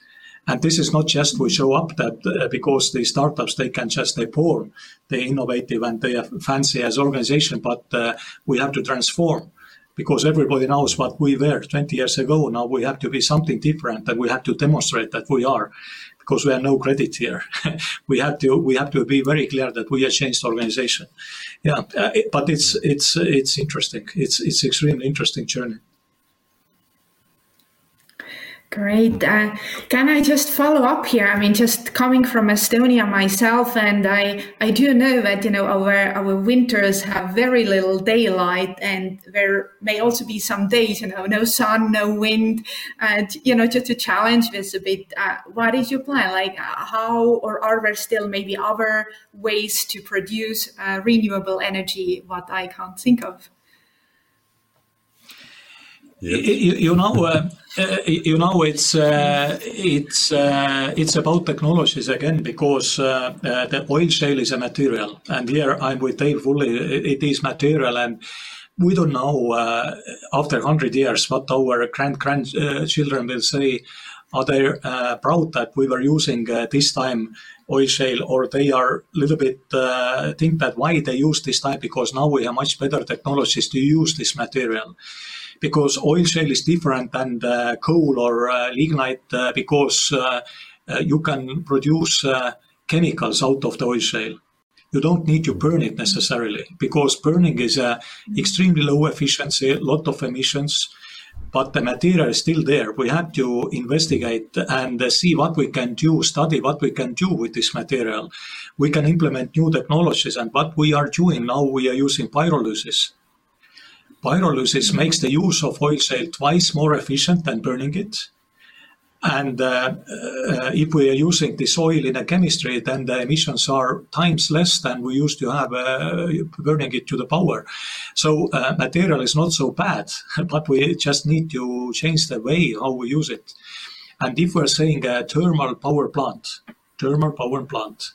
And 0.48 0.62
this 0.62 0.78
is 0.78 0.92
not 0.92 1.08
just 1.08 1.40
we 1.40 1.50
show 1.50 1.72
up 1.72 1.96
that 1.96 2.24
uh, 2.24 2.48
because 2.48 2.92
the 2.92 3.04
startups 3.04 3.56
they 3.56 3.68
can 3.68 3.88
just 3.88 4.14
they 4.16 4.26
born, 4.26 4.72
they 5.08 5.24
innovative 5.24 5.82
and 5.82 6.00
they 6.00 6.14
are 6.16 6.24
fancy 6.40 6.82
as 6.82 6.98
organization, 6.98 7.58
but 7.58 7.82
uh, 7.92 8.14
we 8.46 8.58
have 8.58 8.72
to 8.72 8.82
transform 8.82 9.50
because 9.96 10.24
everybody 10.24 10.66
knows 10.66 10.96
what 10.96 11.18
we 11.20 11.36
were 11.36 11.60
20 11.60 11.96
years 11.96 12.18
ago. 12.18 12.48
Now 12.48 12.66
we 12.66 12.84
have 12.84 12.98
to 13.00 13.10
be 13.10 13.20
something 13.20 13.58
different 13.58 14.08
and 14.08 14.20
we 14.20 14.28
have 14.28 14.44
to 14.44 14.54
demonstrate 14.54 15.10
that 15.10 15.28
we 15.28 15.44
are 15.44 15.72
because 16.20 16.44
we 16.44 16.52
have 16.52 16.62
no 16.62 16.78
credit 16.78 17.16
here. 17.16 17.42
we 18.06 18.20
have 18.20 18.38
to 18.40 18.56
we 18.56 18.76
have 18.76 18.90
to 18.90 19.04
be 19.04 19.22
very 19.22 19.48
clear 19.48 19.72
that 19.72 19.90
we 19.90 20.06
are 20.06 20.10
changed 20.10 20.44
organization. 20.44 21.06
Yeah, 21.64 21.82
uh, 21.96 22.10
but 22.30 22.48
it's 22.48 22.76
it's 22.84 23.16
it's 23.16 23.58
interesting. 23.58 24.08
It's 24.14 24.40
it's 24.40 24.64
extremely 24.64 25.06
interesting 25.06 25.46
journey. 25.46 25.78
Great. 28.70 29.22
Uh, 29.22 29.54
can 29.88 30.08
I 30.08 30.20
just 30.20 30.50
follow 30.50 30.82
up 30.82 31.06
here? 31.06 31.28
I 31.28 31.38
mean, 31.38 31.54
just 31.54 31.94
coming 31.94 32.24
from 32.24 32.48
Estonia 32.48 33.08
myself, 33.08 33.76
and 33.76 34.04
I, 34.06 34.44
I 34.60 34.72
do 34.72 34.92
know 34.92 35.22
that 35.22 35.44
you 35.44 35.50
know 35.50 35.66
our 35.66 36.12
our 36.12 36.34
winters 36.34 37.02
have 37.02 37.30
very 37.30 37.64
little 37.64 37.98
daylight, 38.00 38.76
and 38.82 39.20
there 39.32 39.70
may 39.80 40.00
also 40.00 40.26
be 40.26 40.40
some 40.40 40.66
days, 40.68 41.00
you 41.00 41.06
know, 41.06 41.26
no 41.26 41.44
sun, 41.44 41.92
no 41.92 42.12
wind, 42.12 42.66
and 42.98 43.34
you 43.46 43.54
know, 43.54 43.68
just 43.68 43.86
to 43.86 43.94
challenge 43.94 44.50
this 44.50 44.74
a 44.74 44.80
bit. 44.80 45.12
Uh, 45.16 45.36
what 45.54 45.74
is 45.74 45.90
your 45.90 46.00
plan? 46.00 46.32
Like, 46.32 46.58
uh, 46.58 46.84
how 46.86 47.24
or 47.24 47.64
are 47.64 47.80
there 47.80 47.94
still 47.94 48.26
maybe 48.26 48.56
other 48.56 49.06
ways 49.32 49.84
to 49.86 50.02
produce 50.02 50.72
uh, 50.78 51.00
renewable 51.04 51.60
energy? 51.60 52.24
What 52.26 52.50
I 52.50 52.66
can't 52.66 52.98
think 52.98 53.24
of. 53.24 53.48
You, 56.20 56.96
know, 56.96 57.12
uh, 57.24 57.48
uh, 57.76 57.96
you 58.06 58.38
know, 58.38 58.62
it's 58.62 58.94
uh, 58.94 59.58
it's 59.62 60.32
uh, 60.32 60.94
it's 60.96 61.14
about 61.14 61.44
technologies 61.44 62.08
again 62.08 62.42
because 62.42 62.98
uh, 62.98 63.34
uh, 63.44 63.66
the 63.66 63.86
oil 63.90 64.08
shale 64.08 64.38
is 64.38 64.50
a 64.50 64.56
material, 64.56 65.20
and 65.28 65.46
here 65.46 65.76
I'm 65.78 65.98
with 65.98 66.16
Dave 66.16 66.40
fully. 66.40 66.74
It 67.12 67.22
is 67.22 67.42
material, 67.42 67.98
and 67.98 68.22
we 68.78 68.94
don't 68.94 69.12
know 69.12 69.54
after 70.32 70.62
hundred 70.62 70.94
years 70.94 71.28
what 71.28 71.50
our 71.50 71.86
grand 71.88 72.18
grandchildren 72.18 73.26
will 73.26 73.42
say. 73.42 73.80
Are 74.32 74.44
they 74.44 74.72
proud 75.22 75.52
that 75.52 75.72
we 75.76 75.86
were 75.86 76.00
using 76.00 76.44
this 76.44 76.92
time 76.92 77.34
oil 77.70 77.86
shale, 77.86 78.24
or 78.24 78.48
they 78.48 78.72
are 78.72 78.96
a 78.96 79.02
little 79.12 79.36
bit 79.36 79.60
think 80.38 80.60
that 80.60 80.78
why 80.78 81.00
they 81.00 81.16
use 81.16 81.42
this 81.42 81.60
time 81.60 81.78
because 81.78 82.14
now 82.14 82.26
we 82.26 82.44
have 82.44 82.54
much 82.54 82.78
better 82.78 83.04
technologies 83.04 83.68
to 83.68 83.78
use 83.78 84.16
this 84.16 84.34
material 84.34 84.96
because 85.60 85.98
oil 85.98 86.24
shale 86.24 86.50
is 86.50 86.62
different 86.62 87.12
than 87.12 87.40
coal 87.82 88.18
or 88.18 88.50
uh, 88.50 88.70
lignite 88.72 89.22
uh, 89.32 89.52
because 89.52 90.12
uh, 90.12 90.40
you 91.00 91.20
can 91.20 91.64
produce 91.64 92.24
chemicals 92.88 93.42
out 93.42 93.64
of 93.64 93.78
the 93.78 93.84
oil 93.84 93.98
shale. 93.98 94.38
You 94.92 95.00
don't 95.00 95.26
need 95.26 95.44
to 95.44 95.54
burn 95.54 95.82
it 95.82 95.98
necessarily 95.98 96.64
because 96.78 97.16
burning 97.16 97.58
is 97.58 97.76
a 97.76 98.00
extremely 98.38 98.82
low 98.82 99.06
efficiency, 99.06 99.72
a 99.72 99.80
lot 99.80 100.06
of 100.08 100.22
emissions 100.22 100.88
but 101.52 101.72
the 101.72 101.80
material 101.80 102.28
is 102.28 102.38
still 102.38 102.62
there. 102.62 102.92
We 102.92 103.08
have 103.08 103.32
to 103.32 103.68
investigate 103.72 104.56
and 104.56 105.00
see 105.10 105.34
what 105.34 105.56
we 105.56 105.68
can 105.68 105.94
do, 105.94 106.22
study 106.22 106.60
what 106.60 106.80
we 106.80 106.90
can 106.90 107.14
do 107.14 107.32
with 107.32 107.54
this 107.54 107.74
material. 107.74 108.30
We 108.76 108.90
can 108.90 109.06
implement 109.06 109.56
new 109.56 109.70
technologies, 109.70 110.36
and 110.36 110.52
what 110.52 110.76
we 110.76 110.92
are 110.92 111.08
doing 111.08 111.46
now, 111.46 111.62
we 111.62 111.88
are 111.88 111.94
using 111.94 112.28
pyrolysis. 112.28 113.12
Pyrolysis 114.26 114.92
makes 114.92 115.20
the 115.20 115.30
use 115.30 115.62
of 115.62 115.80
oil 115.80 115.98
shale 115.98 116.26
twice 116.32 116.74
more 116.74 116.94
efficient 116.94 117.44
than 117.44 117.60
burning 117.60 117.94
it. 117.94 118.16
And 119.22 119.60
uh, 119.60 119.94
uh, 120.10 120.70
if 120.74 120.92
we 120.92 121.08
are 121.10 121.20
using 121.28 121.56
this 121.56 121.78
oil 121.78 122.04
in 122.04 122.16
a 122.16 122.24
chemistry, 122.24 122.80
then 122.80 123.06
the 123.06 123.20
emissions 123.20 123.68
are 123.68 124.02
times 124.10 124.50
less 124.50 124.80
than 124.80 125.02
we 125.02 125.14
used 125.14 125.38
to 125.38 125.50
have 125.52 125.72
uh, 125.72 126.26
burning 126.58 126.92
it 126.92 127.06
to 127.06 127.16
the 127.16 127.24
power. 127.24 127.66
So 128.16 128.48
uh, 128.52 128.74
material 128.76 129.20
is 129.20 129.36
not 129.36 129.52
so 129.52 129.70
bad, 129.70 130.10
but 130.48 130.68
we 130.68 130.96
just 130.96 131.24
need 131.24 131.48
to 131.52 131.92
change 131.92 132.26
the 132.26 132.40
way 132.40 132.72
how 132.72 132.90
we 132.90 133.08
use 133.08 133.30
it. 133.30 133.54
And 134.20 134.36
if 134.40 134.56
we're 134.56 134.66
saying 134.66 135.06
a 135.06 135.22
thermal 135.22 135.76
power 135.76 136.08
plant, 136.08 136.48
thermal 136.98 137.30
power 137.30 137.62
plant, 137.62 138.10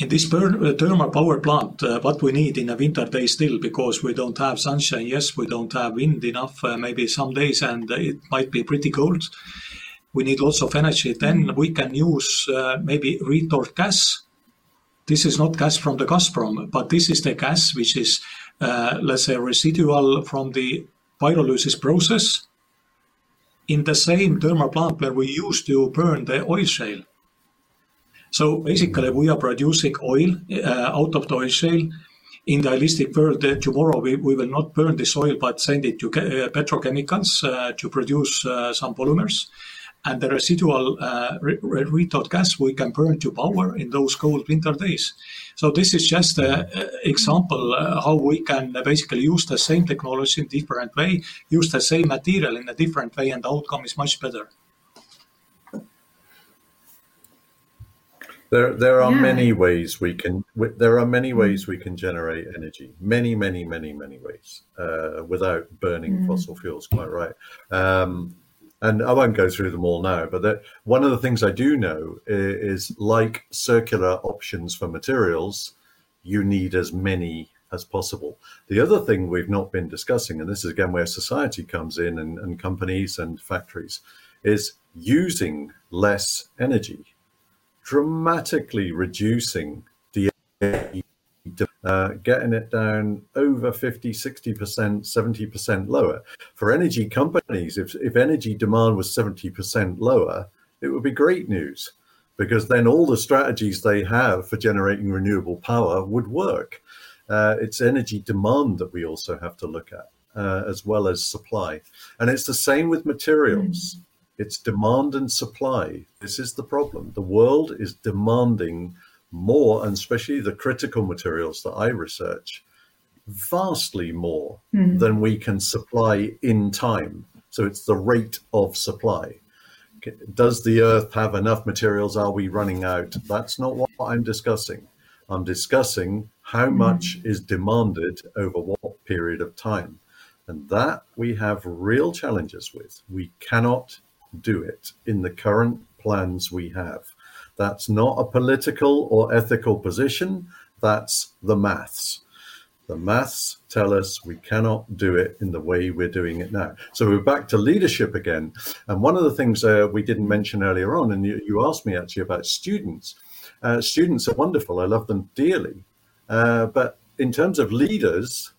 in 0.00 0.08
this 0.08 0.32
uh, 0.32 0.72
thermal 0.78 1.10
power 1.10 1.38
plant, 1.40 1.82
uh, 1.82 2.00
what 2.00 2.22
we 2.22 2.32
need 2.32 2.56
in 2.56 2.70
a 2.70 2.76
winter 2.76 3.04
day 3.04 3.26
still, 3.26 3.58
because 3.58 4.02
we 4.02 4.14
don't 4.14 4.38
have 4.38 4.58
sunshine, 4.58 5.06
yes, 5.06 5.36
we 5.36 5.46
don't 5.46 5.74
have 5.74 5.92
wind 5.94 6.24
enough, 6.24 6.64
uh, 6.64 6.78
maybe 6.78 7.06
some 7.06 7.34
days, 7.34 7.60
and 7.60 7.90
it 7.90 8.16
might 8.30 8.50
be 8.50 8.64
pretty 8.64 8.90
cold. 8.90 9.22
We 10.14 10.24
need 10.24 10.40
lots 10.40 10.62
of 10.62 10.74
energy. 10.74 11.12
Then 11.12 11.54
we 11.54 11.70
can 11.70 11.94
use 11.94 12.48
maybe 12.82 13.20
retort 13.22 13.76
gas. 13.76 14.22
This 15.06 15.24
is 15.24 15.38
not 15.38 15.56
gas 15.56 15.76
from 15.76 15.98
the 15.98 16.06
Gazprom, 16.06 16.70
but 16.70 16.88
this 16.88 17.10
is 17.10 17.20
the 17.22 17.34
gas 17.34 17.76
which 17.76 17.96
is, 17.96 18.20
let's 18.60 19.26
say, 19.26 19.36
residual 19.36 20.22
from 20.22 20.50
the 20.50 20.86
pyrolysis 21.20 21.80
process 21.80 22.48
in 23.68 23.84
the 23.84 23.94
same 23.94 24.40
thermal 24.40 24.68
plant 24.68 25.00
where 25.00 25.12
we 25.12 25.28
used 25.28 25.66
to 25.66 25.90
burn 25.90 26.24
the 26.24 26.44
oil 26.44 26.64
shale. 26.64 27.02
So 28.30 28.58
basically, 28.58 29.10
we 29.10 29.28
are 29.28 29.36
producing 29.36 29.94
oil 30.02 30.36
uh, 30.52 30.90
out 30.94 31.14
of 31.14 31.26
the 31.28 31.34
oil 31.34 31.48
shale. 31.48 31.88
In 32.46 32.62
the 32.62 32.70
idealistic 32.70 33.14
world, 33.14 33.44
uh, 33.44 33.56
tomorrow 33.56 33.98
we, 34.00 34.16
we 34.16 34.34
will 34.34 34.48
not 34.48 34.72
burn 34.72 34.96
this 34.96 35.16
oil 35.16 35.36
but 35.38 35.60
send 35.60 35.84
it 35.84 35.98
to 36.00 36.08
uh, 36.08 36.48
petrochemicals 36.48 37.44
uh, 37.44 37.72
to 37.72 37.88
produce 37.90 38.46
uh, 38.46 38.72
some 38.72 38.94
polymers. 38.94 39.48
And 40.06 40.22
the 40.22 40.30
residual 40.30 40.96
uh, 41.00 41.36
retort 41.42 42.30
gas 42.30 42.58
we 42.58 42.72
can 42.72 42.90
burn 42.90 43.18
to 43.18 43.32
power 43.32 43.76
in 43.76 43.90
those 43.90 44.16
cold 44.16 44.48
winter 44.48 44.72
days. 44.72 45.12
So 45.56 45.70
this 45.70 45.92
is 45.92 46.08
just 46.08 46.38
an 46.38 46.66
example 47.04 47.76
how 48.02 48.14
we 48.14 48.40
can 48.40 48.74
basically 48.82 49.20
use 49.20 49.44
the 49.44 49.58
same 49.58 49.84
technology 49.84 50.40
in 50.40 50.46
different 50.46 50.96
way, 50.96 51.22
use 51.50 51.70
the 51.70 51.82
same 51.82 52.08
material 52.08 52.56
in 52.56 52.66
a 52.70 52.74
different 52.74 53.14
way, 53.14 53.28
and 53.28 53.42
the 53.42 53.50
outcome 53.50 53.84
is 53.84 53.98
much 53.98 54.18
better. 54.18 54.48
There, 58.50 58.74
there 58.74 59.00
are 59.00 59.12
yeah. 59.12 59.20
many 59.20 59.52
ways 59.52 60.00
we 60.00 60.14
can. 60.14 60.44
There 60.56 60.98
are 60.98 61.06
many 61.06 61.32
ways 61.32 61.68
we 61.68 61.78
can 61.78 61.96
generate 61.96 62.48
energy. 62.56 62.92
Many, 63.00 63.36
many, 63.36 63.64
many, 63.64 63.92
many 63.92 64.18
ways 64.18 64.62
uh, 64.76 65.22
without 65.26 65.68
burning 65.78 66.18
mm. 66.18 66.26
fossil 66.26 66.56
fuels. 66.56 66.88
Quite 66.88 67.10
right. 67.10 67.32
Um, 67.70 68.36
and 68.82 69.02
I 69.02 69.12
won't 69.12 69.36
go 69.36 69.48
through 69.48 69.70
them 69.70 69.84
all 69.84 70.02
now. 70.02 70.26
But 70.26 70.42
that, 70.42 70.62
one 70.84 71.04
of 71.04 71.10
the 71.10 71.18
things 71.18 71.44
I 71.44 71.52
do 71.52 71.76
know 71.76 72.16
is, 72.26 72.90
is, 72.90 72.98
like 72.98 73.44
circular 73.50 74.14
options 74.24 74.74
for 74.74 74.88
materials, 74.88 75.74
you 76.24 76.42
need 76.42 76.74
as 76.74 76.92
many 76.92 77.50
as 77.72 77.84
possible. 77.84 78.38
The 78.68 78.80
other 78.80 78.98
thing 78.98 79.28
we've 79.28 79.48
not 79.48 79.70
been 79.70 79.88
discussing, 79.88 80.40
and 80.40 80.50
this 80.50 80.64
is 80.64 80.72
again 80.72 80.90
where 80.90 81.06
society 81.06 81.62
comes 81.62 81.98
in, 81.98 82.18
and, 82.18 82.38
and 82.38 82.58
companies 82.58 83.18
and 83.18 83.40
factories, 83.40 84.00
is 84.42 84.72
using 84.96 85.72
less 85.90 86.48
energy 86.58 87.14
dramatically 87.90 88.92
reducing 88.92 89.82
the 90.12 90.30
uh, 91.82 92.08
getting 92.22 92.52
it 92.52 92.70
down 92.70 93.20
over 93.34 93.72
50, 93.72 94.12
60%, 94.12 94.54
70% 94.54 95.88
lower. 95.88 96.22
For 96.54 96.70
energy 96.70 97.08
companies, 97.08 97.78
if, 97.78 97.96
if 97.96 98.14
energy 98.14 98.54
demand 98.54 98.96
was 98.96 99.12
70% 99.12 99.96
lower, 99.98 100.48
it 100.80 100.86
would 100.86 101.02
be 101.02 101.10
great 101.10 101.48
news 101.48 101.94
because 102.36 102.68
then 102.68 102.86
all 102.86 103.06
the 103.06 103.16
strategies 103.16 103.82
they 103.82 104.04
have 104.04 104.48
for 104.48 104.56
generating 104.56 105.10
renewable 105.10 105.56
power 105.56 106.04
would 106.04 106.28
work. 106.28 106.80
Uh, 107.28 107.56
it's 107.60 107.80
energy 107.80 108.20
demand 108.20 108.78
that 108.78 108.92
we 108.92 109.04
also 109.04 109.36
have 109.40 109.56
to 109.56 109.66
look 109.66 109.90
at, 109.92 110.10
uh, 110.40 110.62
as 110.68 110.86
well 110.86 111.08
as 111.08 111.26
supply. 111.26 111.80
And 112.20 112.30
it's 112.30 112.44
the 112.44 112.54
same 112.54 112.88
with 112.88 113.04
materials. 113.04 113.96
Mm. 113.96 114.04
It's 114.40 114.56
demand 114.56 115.14
and 115.14 115.30
supply. 115.30 116.06
This 116.20 116.38
is 116.38 116.54
the 116.54 116.62
problem. 116.62 117.12
The 117.14 117.20
world 117.38 117.76
is 117.78 117.92
demanding 117.92 118.96
more, 119.30 119.84
and 119.84 119.92
especially 119.92 120.40
the 120.40 120.54
critical 120.54 121.04
materials 121.04 121.62
that 121.62 121.72
I 121.72 121.88
research, 121.88 122.64
vastly 123.26 124.12
more 124.12 124.58
mm. 124.74 124.98
than 124.98 125.20
we 125.20 125.36
can 125.36 125.60
supply 125.60 126.38
in 126.40 126.70
time. 126.70 127.26
So 127.50 127.66
it's 127.66 127.84
the 127.84 127.96
rate 127.96 128.38
of 128.54 128.78
supply. 128.78 129.34
Does 130.32 130.64
the 130.64 130.80
earth 130.80 131.12
have 131.12 131.34
enough 131.34 131.66
materials? 131.66 132.16
Are 132.16 132.32
we 132.32 132.48
running 132.48 132.82
out? 132.82 133.14
That's 133.28 133.58
not 133.58 133.76
what 133.76 133.90
I'm 134.00 134.22
discussing. 134.22 134.88
I'm 135.28 135.44
discussing 135.44 136.30
how 136.40 136.68
mm. 136.68 136.76
much 136.76 137.18
is 137.24 137.40
demanded 137.40 138.22
over 138.36 138.58
what 138.58 139.04
period 139.04 139.42
of 139.42 139.54
time. 139.54 140.00
And 140.48 140.66
that 140.70 141.02
we 141.14 141.34
have 141.34 141.60
real 141.66 142.10
challenges 142.10 142.72
with. 142.72 143.02
We 143.10 143.32
cannot 143.38 144.00
do 144.40 144.62
it 144.62 144.92
in 145.06 145.22
the 145.22 145.30
current 145.30 145.80
plans 145.98 146.50
we 146.50 146.70
have. 146.70 147.02
That's 147.56 147.88
not 147.88 148.18
a 148.18 148.24
political 148.24 149.08
or 149.10 149.34
ethical 149.34 149.78
position. 149.78 150.48
That's 150.80 151.32
the 151.42 151.56
maths. 151.56 152.20
The 152.86 152.96
maths 152.96 153.58
tell 153.68 153.94
us 153.94 154.24
we 154.24 154.36
cannot 154.36 154.96
do 154.96 155.14
it 155.14 155.36
in 155.40 155.52
the 155.52 155.60
way 155.60 155.90
we're 155.90 156.08
doing 156.08 156.40
it 156.40 156.50
now. 156.50 156.74
So 156.92 157.08
we're 157.08 157.20
back 157.20 157.46
to 157.48 157.58
leadership 157.58 158.14
again. 158.14 158.52
And 158.88 159.00
one 159.00 159.16
of 159.16 159.22
the 159.22 159.30
things 159.30 159.62
uh, 159.62 159.88
we 159.92 160.02
didn't 160.02 160.26
mention 160.26 160.64
earlier 160.64 160.96
on, 160.96 161.12
and 161.12 161.24
you, 161.24 161.40
you 161.46 161.64
asked 161.64 161.86
me 161.86 161.96
actually 161.96 162.22
about 162.22 162.46
students. 162.46 163.14
Uh, 163.62 163.80
students 163.80 164.26
are 164.26 164.34
wonderful. 164.34 164.80
I 164.80 164.86
love 164.86 165.06
them 165.06 165.30
dearly. 165.34 165.84
Uh, 166.28 166.66
but 166.66 166.98
in 167.18 167.30
terms 167.30 167.58
of 167.58 167.70
leaders, 167.70 168.54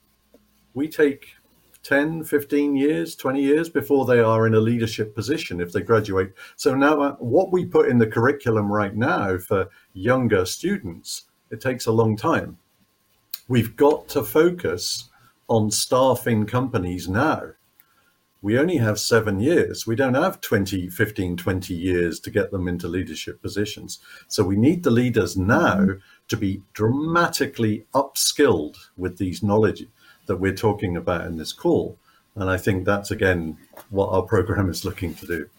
we 0.74 0.88
take 0.88 1.34
10, 1.84 2.24
15 2.24 2.76
years, 2.76 3.16
20 3.16 3.42
years 3.42 3.70
before 3.70 4.06
they 4.06 4.20
are 4.20 4.46
in 4.46 4.54
a 4.54 4.60
leadership 4.60 5.16
position 5.16 5.60
if 5.60 5.72
they 5.72 5.82
graduate. 5.82 6.34
So 6.56 6.76
now, 6.76 7.02
uh, 7.02 7.16
what 7.16 7.52
we 7.52 7.66
put 7.66 7.90
in 7.90 7.98
the 7.98 8.08
curriculum 8.08 8.72
right 8.72 8.96
now 8.96 9.38
for 9.38 9.70
younger 9.94 10.46
students, 10.46 11.24
it 11.50 11.60
takes 11.60 11.88
a 11.88 11.92
long 11.92 12.16
time. 12.16 12.58
We've 13.48 13.76
got 13.76 14.08
to 14.10 14.24
focus 14.24 15.10
on 15.48 15.72
staffing 15.72 16.46
companies 16.46 17.10
now. 17.10 17.52
We 18.44 18.58
only 18.58 18.78
have 18.78 19.00
seven 19.00 19.40
years. 19.40 19.86
We 19.86 19.96
don't 19.96 20.16
have 20.16 20.42
20, 20.42 20.90
15, 20.90 21.38
20 21.38 21.74
years 21.76 22.20
to 22.22 22.32
get 22.32 22.50
them 22.50 22.68
into 22.68 22.88
leadership 22.88 23.40
positions. 23.42 24.00
So 24.28 24.44
we 24.44 24.56
need 24.56 24.84
the 24.84 24.90
leaders 24.90 25.38
now 25.38 25.86
to 26.28 26.38
be 26.38 26.62
dramatically 26.74 27.86
upskilled 27.94 28.78
with 28.98 29.18
these 29.18 29.44
knowledge 29.44 29.86
that 30.28 30.38
we're 30.38 30.56
talking 30.56 30.98
about 30.98 31.26
in 31.26 31.38
this 31.38 31.54
call. 31.54 31.98
And 32.36 32.50
I 32.50 32.58
think 32.58 32.86
that's 32.86 33.12
again 33.12 33.58
what 33.90 34.10
our 34.10 34.22
program 34.22 34.70
is 34.70 34.86
looking 34.86 35.14
to 35.16 35.28
do. 35.28 35.50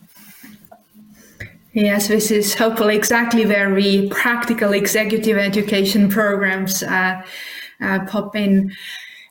Yes, 1.74 2.08
this 2.08 2.30
is 2.30 2.54
hopefully 2.54 2.96
exactly 2.96 3.46
where 3.46 3.72
we 3.72 4.08
practical 4.10 4.72
executive 4.74 5.38
education 5.38 6.10
programs 6.10 6.82
uh, 6.82 7.22
uh, 7.80 8.04
pop 8.06 8.36
in. 8.36 8.72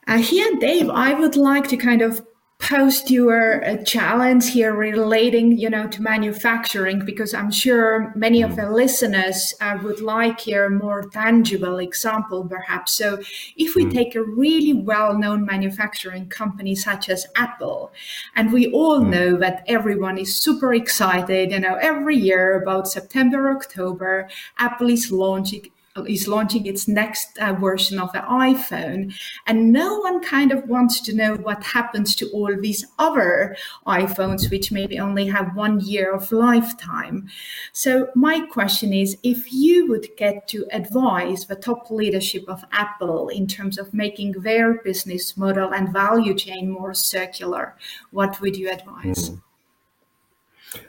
Uh, 0.07 0.17
here, 0.17 0.55
Dave, 0.59 0.89
I 0.89 1.13
would 1.13 1.35
like 1.35 1.67
to 1.69 1.77
kind 1.77 2.01
of 2.01 2.25
post 2.61 3.09
your 3.09 3.65
uh, 3.65 3.75
challenge 3.83 4.51
here 4.51 4.73
relating 4.73 5.57
you 5.57 5.69
know 5.69 5.87
to 5.87 6.01
manufacturing 6.01 7.03
because 7.03 7.33
i'm 7.33 7.49
sure 7.49 8.13
many 8.15 8.43
of 8.43 8.55
the 8.55 8.69
listeners 8.69 9.53
uh, 9.61 9.77
would 9.81 9.99
like 9.99 10.39
here 10.39 10.65
a 10.65 10.69
more 10.69 11.09
tangible 11.09 11.79
example 11.79 12.45
perhaps 12.47 12.93
so 12.93 13.19
if 13.57 13.75
we 13.75 13.83
mm. 13.83 13.91
take 13.91 14.13
a 14.13 14.23
really 14.23 14.73
well-known 14.73 15.43
manufacturing 15.43 16.29
company 16.29 16.75
such 16.75 17.09
as 17.09 17.25
apple 17.35 17.91
and 18.35 18.53
we 18.53 18.71
all 18.71 19.01
mm. 19.01 19.09
know 19.09 19.37
that 19.37 19.63
everyone 19.65 20.19
is 20.19 20.35
super 20.35 20.71
excited 20.71 21.51
you 21.51 21.59
know 21.59 21.75
every 21.81 22.15
year 22.15 22.61
about 22.61 22.87
september 22.87 23.51
october 23.51 24.29
apple 24.59 24.89
is 24.89 25.11
launching 25.11 25.67
is 26.07 26.27
launching 26.27 26.65
its 26.65 26.87
next 26.87 27.37
uh, 27.39 27.53
version 27.53 27.99
of 27.99 28.11
the 28.13 28.19
iPhone. 28.19 29.13
And 29.47 29.71
no 29.71 29.97
one 29.99 30.21
kind 30.21 30.51
of 30.51 30.67
wants 30.67 31.01
to 31.01 31.15
know 31.15 31.35
what 31.35 31.63
happens 31.63 32.15
to 32.15 32.29
all 32.29 32.55
these 32.59 32.85
other 32.99 33.55
iPhones, 33.85 34.49
which 34.49 34.71
maybe 34.71 34.99
only 34.99 35.27
have 35.27 35.55
one 35.55 35.79
year 35.79 36.13
of 36.13 36.31
lifetime. 36.31 37.29
So, 37.73 38.09
my 38.15 38.41
question 38.41 38.93
is 38.93 39.17
if 39.23 39.51
you 39.51 39.87
would 39.87 40.07
get 40.17 40.47
to 40.49 40.65
advise 40.71 41.45
the 41.45 41.55
top 41.55 41.89
leadership 41.89 42.43
of 42.47 42.63
Apple 42.71 43.29
in 43.29 43.47
terms 43.47 43.77
of 43.77 43.93
making 43.93 44.33
their 44.33 44.81
business 44.83 45.35
model 45.37 45.73
and 45.73 45.91
value 45.91 46.33
chain 46.33 46.69
more 46.69 46.93
circular, 46.93 47.75
what 48.11 48.39
would 48.41 48.55
you 48.55 48.69
advise? 48.71 49.29
Mm. 49.29 49.41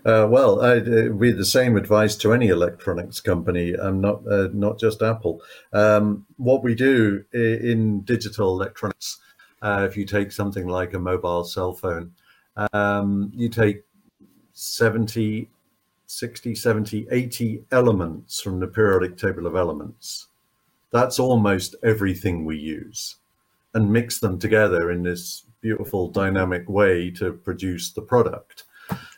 Uh, 0.05 0.29
well, 0.31 0.63
I'd 0.63 0.89
uh, 0.89 1.09
be 1.09 1.33
the 1.33 1.45
same 1.45 1.77
advice 1.77 2.15
to 2.17 2.33
any 2.33 2.49
electronics 2.49 3.21
company, 3.21 3.75
um, 3.77 4.01
not 4.01 4.23
uh, 4.31 4.49
not 4.53 4.79
just 4.79 5.03
Apple. 5.03 5.43
Um, 5.73 6.25
what 6.37 6.63
we 6.63 6.75
do 6.75 7.25
in 7.33 8.03
digital 8.03 8.51
electronics, 8.51 9.19
uh, 9.61 9.87
if 9.89 9.97
you 9.97 10.05
take 10.05 10.31
something 10.31 10.69
like 10.69 10.95
a 10.95 11.01
mobile 11.01 11.43
cell 11.43 11.73
phone, 11.73 12.13
um, 12.73 13.33
you 13.35 13.49
take 13.49 13.83
70, 14.53 15.49
60, 16.07 16.55
70, 16.55 17.09
80 17.11 17.65
elements 17.73 18.41
from 18.41 18.61
the 18.61 18.69
periodic 18.69 19.17
table 19.17 19.49
of 19.49 19.57
elements. 19.57 20.29
That's 20.93 21.19
almost 21.19 21.75
everything 21.83 22.45
we 22.45 22.57
use, 22.57 23.17
and 23.75 23.93
mix 23.93 24.21
them 24.21 24.39
together 24.39 24.93
in 24.93 25.03
this 25.03 25.45
beautiful 25.61 26.09
dynamic 26.09 26.69
way 26.69 27.11
to 27.11 27.33
produce 27.33 27.91
the 27.91 28.03
product 28.03 28.65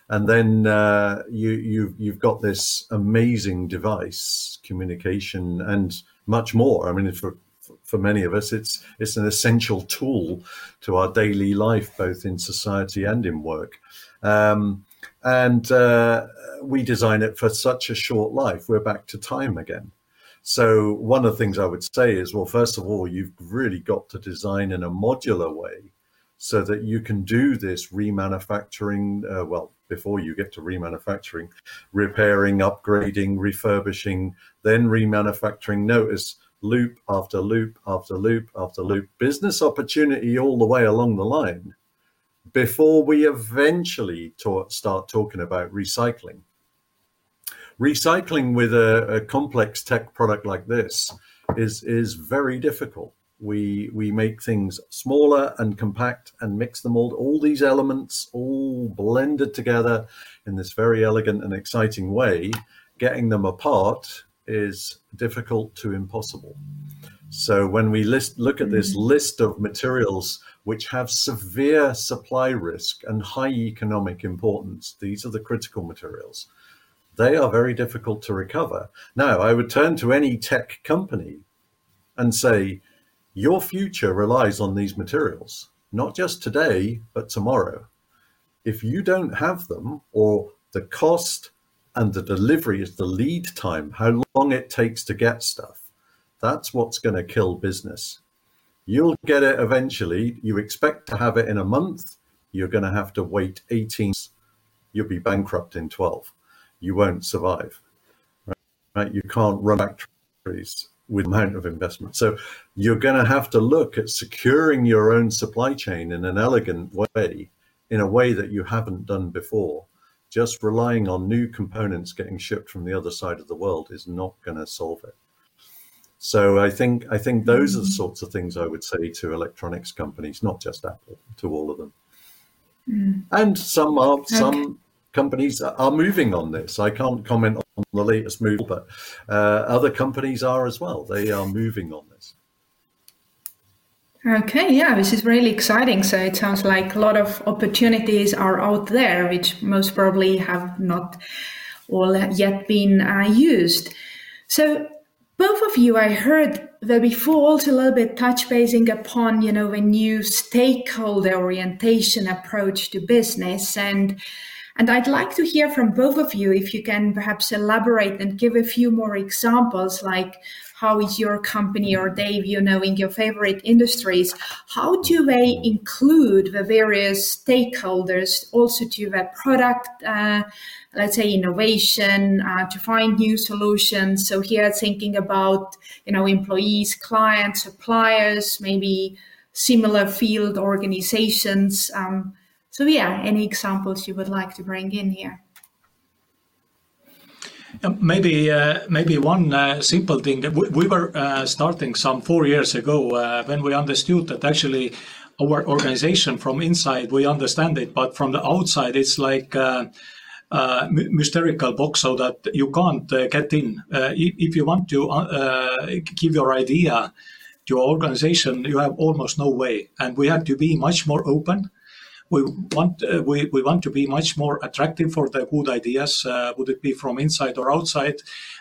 and 0.08 0.28
then 0.28 0.66
uh, 0.66 1.22
you 1.30 1.50
you've 1.50 1.94
you've 1.98 2.18
got 2.18 2.42
this 2.42 2.86
amazing 2.90 3.68
device, 3.68 4.58
communication, 4.62 5.60
and 5.60 6.02
much 6.26 6.54
more. 6.54 6.88
I 6.88 6.92
mean, 6.92 7.10
for 7.12 7.36
for 7.82 7.98
many 7.98 8.22
of 8.22 8.34
us, 8.34 8.52
it's 8.52 8.84
it's 8.98 9.16
an 9.16 9.26
essential 9.26 9.82
tool 9.82 10.42
to 10.82 10.96
our 10.96 11.12
daily 11.12 11.54
life, 11.54 11.96
both 11.96 12.24
in 12.24 12.38
society 12.38 13.04
and 13.04 13.24
in 13.24 13.42
work. 13.42 13.78
Um, 14.22 14.84
and 15.22 15.70
uh, 15.72 16.26
we 16.62 16.82
design 16.82 17.22
it 17.22 17.38
for 17.38 17.48
such 17.48 17.90
a 17.90 17.94
short 17.94 18.32
life. 18.32 18.68
We're 18.68 18.80
back 18.80 19.06
to 19.08 19.18
time 19.18 19.58
again. 19.58 19.90
So 20.42 20.92
one 20.94 21.24
of 21.24 21.32
the 21.32 21.38
things 21.38 21.58
I 21.58 21.64
would 21.64 21.82
say 21.82 22.14
is, 22.14 22.34
well, 22.34 22.44
first 22.44 22.76
of 22.76 22.84
all, 22.84 23.08
you've 23.08 23.32
really 23.40 23.80
got 23.80 24.10
to 24.10 24.18
design 24.18 24.72
in 24.72 24.82
a 24.82 24.90
modular 24.90 25.54
way 25.54 25.92
so 26.36 26.62
that 26.62 26.82
you 26.82 27.00
can 27.00 27.22
do 27.22 27.56
this 27.56 27.90
remanufacturing, 27.90 29.24
uh, 29.24 29.46
well, 29.46 29.72
before 29.94 30.18
you 30.18 30.34
get 30.34 30.52
to 30.52 30.60
remanufacturing, 30.60 31.48
repairing, 31.92 32.58
upgrading, 32.58 33.36
refurbishing, 33.38 34.34
then 34.62 34.86
remanufacturing. 34.86 35.84
Notice 35.84 36.36
loop 36.62 36.98
after 37.08 37.40
loop 37.40 37.78
after 37.86 38.16
loop 38.16 38.50
after 38.56 38.82
loop, 38.82 39.08
business 39.18 39.62
opportunity 39.62 40.38
all 40.38 40.58
the 40.58 40.66
way 40.66 40.84
along 40.84 41.16
the 41.16 41.24
line 41.24 41.74
before 42.52 43.04
we 43.04 43.28
eventually 43.28 44.34
ta- 44.42 44.68
start 44.68 45.08
talking 45.08 45.40
about 45.40 45.72
recycling. 45.72 46.40
Recycling 47.80 48.54
with 48.54 48.72
a, 48.74 49.06
a 49.16 49.20
complex 49.20 49.84
tech 49.84 50.12
product 50.14 50.44
like 50.46 50.66
this 50.66 51.12
is, 51.56 51.82
is 51.84 52.14
very 52.14 52.58
difficult 52.58 53.14
we 53.40 53.90
we 53.92 54.10
make 54.12 54.42
things 54.42 54.80
smaller 54.90 55.54
and 55.58 55.76
compact 55.76 56.32
and 56.40 56.58
mix 56.58 56.80
them 56.80 56.96
all 56.96 57.12
all 57.14 57.40
these 57.40 57.62
elements 57.62 58.28
all 58.32 58.88
blended 58.88 59.52
together 59.52 60.06
in 60.46 60.54
this 60.56 60.72
very 60.72 61.04
elegant 61.04 61.42
and 61.42 61.52
exciting 61.52 62.12
way 62.12 62.50
getting 62.98 63.28
them 63.28 63.44
apart 63.44 64.24
is 64.46 64.98
difficult 65.16 65.74
to 65.76 65.92
impossible. 65.92 66.56
So 67.30 67.66
when 67.66 67.90
we 67.90 68.04
list, 68.04 68.38
look 68.38 68.60
at 68.60 68.70
this 68.70 68.90
mm-hmm. 68.90 69.08
list 69.08 69.40
of 69.40 69.60
materials 69.60 70.42
which 70.64 70.88
have 70.88 71.10
severe 71.10 71.94
supply 71.94 72.50
risk 72.50 73.02
and 73.04 73.22
high 73.22 73.50
economic 73.50 74.24
importance, 74.24 74.96
these 75.00 75.26
are 75.26 75.30
the 75.30 75.40
critical 75.40 75.82
materials. 75.82 76.46
They 77.16 77.36
are 77.36 77.50
very 77.50 77.74
difficult 77.74 78.22
to 78.22 78.34
recover. 78.34 78.88
Now, 79.14 79.38
I 79.38 79.52
would 79.52 79.70
turn 79.70 79.96
to 79.96 80.12
any 80.12 80.36
tech 80.36 80.80
company 80.84 81.40
and 82.16 82.34
say, 82.34 82.80
your 83.34 83.60
future 83.60 84.14
relies 84.14 84.60
on 84.60 84.74
these 84.74 84.96
materials, 84.96 85.70
not 85.90 86.14
just 86.14 86.42
today, 86.42 87.00
but 87.12 87.28
tomorrow. 87.28 87.86
If 88.64 88.84
you 88.84 89.02
don't 89.02 89.34
have 89.34 89.66
them, 89.66 90.00
or 90.12 90.52
the 90.72 90.82
cost 90.82 91.50
and 91.96 92.14
the 92.14 92.22
delivery 92.22 92.80
is 92.80 92.94
the 92.94 93.04
lead 93.04 93.48
time, 93.56 93.90
how 93.90 94.22
long 94.34 94.52
it 94.52 94.70
takes 94.70 95.04
to 95.04 95.14
get 95.14 95.42
stuff, 95.42 95.82
that's 96.40 96.72
what's 96.72 96.98
going 96.98 97.16
to 97.16 97.24
kill 97.24 97.56
business. 97.56 98.20
You'll 98.86 99.16
get 99.26 99.42
it 99.42 99.58
eventually. 99.58 100.38
You 100.42 100.58
expect 100.58 101.08
to 101.08 101.16
have 101.16 101.36
it 101.36 101.48
in 101.48 101.58
a 101.58 101.64
month. 101.64 102.16
You're 102.52 102.68
going 102.68 102.84
to 102.84 102.92
have 102.92 103.12
to 103.14 103.24
wait 103.24 103.62
18. 103.70 104.12
You'll 104.92 105.08
be 105.08 105.18
bankrupt 105.18 105.74
in 105.74 105.88
12. 105.88 106.32
You 106.78 106.94
won't 106.94 107.24
survive. 107.24 107.80
Right? 108.94 109.12
You 109.12 109.22
can't 109.22 109.60
run 109.60 109.78
factories 109.78 110.88
with 111.08 111.26
amount 111.26 111.56
of 111.56 111.66
investment. 111.66 112.16
So 112.16 112.36
you're 112.74 112.96
going 112.96 113.22
to 113.22 113.28
have 113.28 113.50
to 113.50 113.60
look 113.60 113.98
at 113.98 114.08
securing 114.08 114.84
your 114.86 115.12
own 115.12 115.30
supply 115.30 115.74
chain 115.74 116.12
in 116.12 116.24
an 116.24 116.38
elegant 116.38 116.92
way, 116.94 117.50
in 117.90 118.00
a 118.00 118.06
way 118.06 118.32
that 118.32 118.50
you 118.50 118.64
haven't 118.64 119.06
done 119.06 119.30
before. 119.30 119.86
Just 120.30 120.62
relying 120.62 121.08
on 121.08 121.28
new 121.28 121.46
components 121.48 122.12
getting 122.12 122.38
shipped 122.38 122.68
from 122.68 122.84
the 122.84 122.92
other 122.92 123.10
side 123.10 123.38
of 123.38 123.46
the 123.46 123.54
world 123.54 123.88
is 123.90 124.08
not 124.08 124.34
going 124.42 124.56
to 124.56 124.66
solve 124.66 125.04
it. 125.04 125.14
So 126.18 126.58
I 126.58 126.70
think 126.70 127.04
I 127.10 127.18
think 127.18 127.44
those 127.44 127.76
are 127.76 127.80
the 127.80 127.86
mm. 127.86 127.96
sorts 127.96 128.22
of 128.22 128.32
things 128.32 128.56
I 128.56 128.66
would 128.66 128.82
say 128.82 129.10
to 129.10 129.34
electronics 129.34 129.92
companies, 129.92 130.42
not 130.42 130.58
just 130.58 130.84
Apple, 130.86 131.18
to 131.36 131.54
all 131.54 131.70
of 131.70 131.76
them. 131.76 131.92
Mm. 132.88 133.24
And 133.30 133.58
some 133.58 133.98
are 133.98 134.14
okay. 134.14 134.36
some 134.36 134.78
companies 135.12 135.60
are 135.60 135.90
moving 135.90 136.34
on 136.34 136.50
this. 136.50 136.78
I 136.78 136.88
can't 136.88 137.24
comment 137.24 137.63
on 137.76 137.84
the 137.92 138.04
latest 138.04 138.40
move, 138.40 138.60
but 138.68 138.86
uh, 139.28 139.64
other 139.66 139.90
companies 139.90 140.42
are 140.42 140.66
as 140.66 140.80
well. 140.80 141.04
They 141.04 141.30
are 141.30 141.46
moving 141.46 141.92
on 141.92 142.04
this. 142.10 142.34
Okay, 144.26 144.72
yeah, 144.72 144.94
this 144.94 145.12
is 145.12 145.24
really 145.24 145.50
exciting. 145.50 146.02
So 146.02 146.16
it 146.16 146.34
sounds 146.34 146.64
like 146.64 146.94
a 146.94 146.98
lot 146.98 147.16
of 147.16 147.42
opportunities 147.46 148.32
are 148.32 148.58
out 148.58 148.86
there, 148.86 149.28
which 149.28 149.60
most 149.60 149.94
probably 149.94 150.38
have 150.38 150.80
not 150.80 151.20
all 151.88 152.16
yet 152.16 152.66
been 152.66 153.02
uh, 153.02 153.28
used. 153.28 153.94
So 154.46 154.88
both 155.36 155.60
of 155.70 155.76
you, 155.76 155.98
I 155.98 156.14
heard 156.14 156.70
that 156.80 157.02
before 157.02 157.50
also 157.50 157.72
a 157.72 157.74
little 157.74 157.92
bit 157.92 158.16
touch 158.16 158.48
basing 158.48 158.88
upon, 158.88 159.42
you 159.42 159.52
know, 159.52 159.72
a 159.72 159.80
new 159.80 160.22
stakeholder 160.22 161.34
orientation 161.34 162.26
approach 162.26 162.90
to 162.90 163.00
business. 163.00 163.76
And 163.76 164.18
and 164.76 164.90
I'd 164.90 165.06
like 165.06 165.34
to 165.36 165.44
hear 165.44 165.70
from 165.70 165.92
both 165.92 166.18
of 166.18 166.34
you 166.34 166.52
if 166.52 166.74
you 166.74 166.82
can 166.82 167.14
perhaps 167.14 167.52
elaborate 167.52 168.20
and 168.20 168.36
give 168.38 168.56
a 168.56 168.64
few 168.64 168.90
more 168.90 169.16
examples, 169.16 170.02
like 170.02 170.34
how 170.74 170.98
is 171.00 171.16
your 171.16 171.38
company 171.38 171.94
or 171.94 172.10
Dave, 172.10 172.44
you 172.44 172.60
know, 172.60 172.82
in 172.82 172.96
your 172.96 173.08
favorite 173.08 173.60
industries, 173.62 174.34
how 174.66 175.00
do 175.02 175.24
they 175.24 175.60
include 175.62 176.52
the 176.52 176.64
various 176.64 177.36
stakeholders 177.36 178.46
also 178.52 178.84
to 178.88 179.08
the 179.08 179.30
product, 179.40 179.88
uh, 180.04 180.42
let's 180.94 181.14
say 181.14 181.30
innovation, 181.30 182.40
uh, 182.40 182.68
to 182.68 182.78
find 182.80 183.16
new 183.16 183.36
solutions? 183.36 184.26
So 184.28 184.40
here 184.40 184.72
thinking 184.72 185.14
about, 185.14 185.76
you 186.04 186.12
know, 186.12 186.26
employees, 186.26 186.96
clients, 186.96 187.62
suppliers, 187.62 188.60
maybe 188.60 189.16
similar 189.52 190.08
field 190.08 190.58
organizations. 190.58 191.92
Um, 191.94 192.34
so 192.74 192.82
yeah, 192.84 193.20
any 193.22 193.44
examples 193.44 194.08
you 194.08 194.16
would 194.16 194.28
like 194.28 194.52
to 194.56 194.64
bring 194.64 194.90
in 194.90 195.10
here? 195.10 195.40
Maybe 198.00 198.50
uh, 198.50 198.80
maybe 198.88 199.16
one 199.16 199.54
uh, 199.54 199.80
simple 199.80 200.18
thing 200.18 200.40
that 200.40 200.54
we, 200.54 200.68
we 200.70 200.88
were 200.88 201.16
uh, 201.16 201.46
starting 201.46 201.94
some 201.94 202.20
four 202.20 202.46
years 202.46 202.74
ago 202.74 203.14
uh, 203.14 203.44
when 203.44 203.62
we 203.62 203.74
understood 203.74 204.26
that 204.26 204.44
actually 204.44 204.92
our 205.40 205.64
organization 205.68 206.36
from 206.36 206.60
inside 206.60 207.12
we 207.12 207.24
understand 207.26 207.78
it, 207.78 207.94
but 207.94 208.16
from 208.16 208.32
the 208.32 208.44
outside 208.44 208.96
it's 208.96 209.20
like 209.20 209.54
uh, 209.54 209.84
uh, 210.50 210.88
mystical 210.90 211.74
box 211.74 212.00
so 212.00 212.16
that 212.16 212.38
you 212.54 212.72
can't 212.72 213.08
get 213.08 213.52
in. 213.52 213.84
if 213.90 214.56
you 214.56 214.64
want 214.64 214.88
to 214.88 214.98
give 216.16 216.34
your 216.34 216.52
idea 216.52 217.12
to 217.66 217.74
your 217.74 217.88
organization, 217.88 218.64
you 218.64 218.78
have 218.78 218.94
almost 218.98 219.38
no 219.38 219.48
way, 219.48 219.90
and 220.00 220.16
we 220.16 220.26
have 220.26 220.42
to 220.44 220.56
be 220.56 220.76
much 220.76 221.06
more 221.06 221.22
open 221.24 221.70
we 222.30 222.42
want 222.72 223.02
uh, 223.02 223.22
we, 223.22 223.48
we 223.52 223.62
want 223.62 223.82
to 223.82 223.90
be 223.90 224.06
much 224.06 224.36
more 224.36 224.58
attractive 224.62 225.12
for 225.12 225.28
the 225.28 225.46
good 225.46 225.68
ideas 225.68 226.24
uh, 226.24 226.52
would 226.56 226.68
it 226.68 226.82
be 226.82 226.92
from 226.92 227.18
inside 227.18 227.58
or 227.58 227.72
outside. 227.72 228.16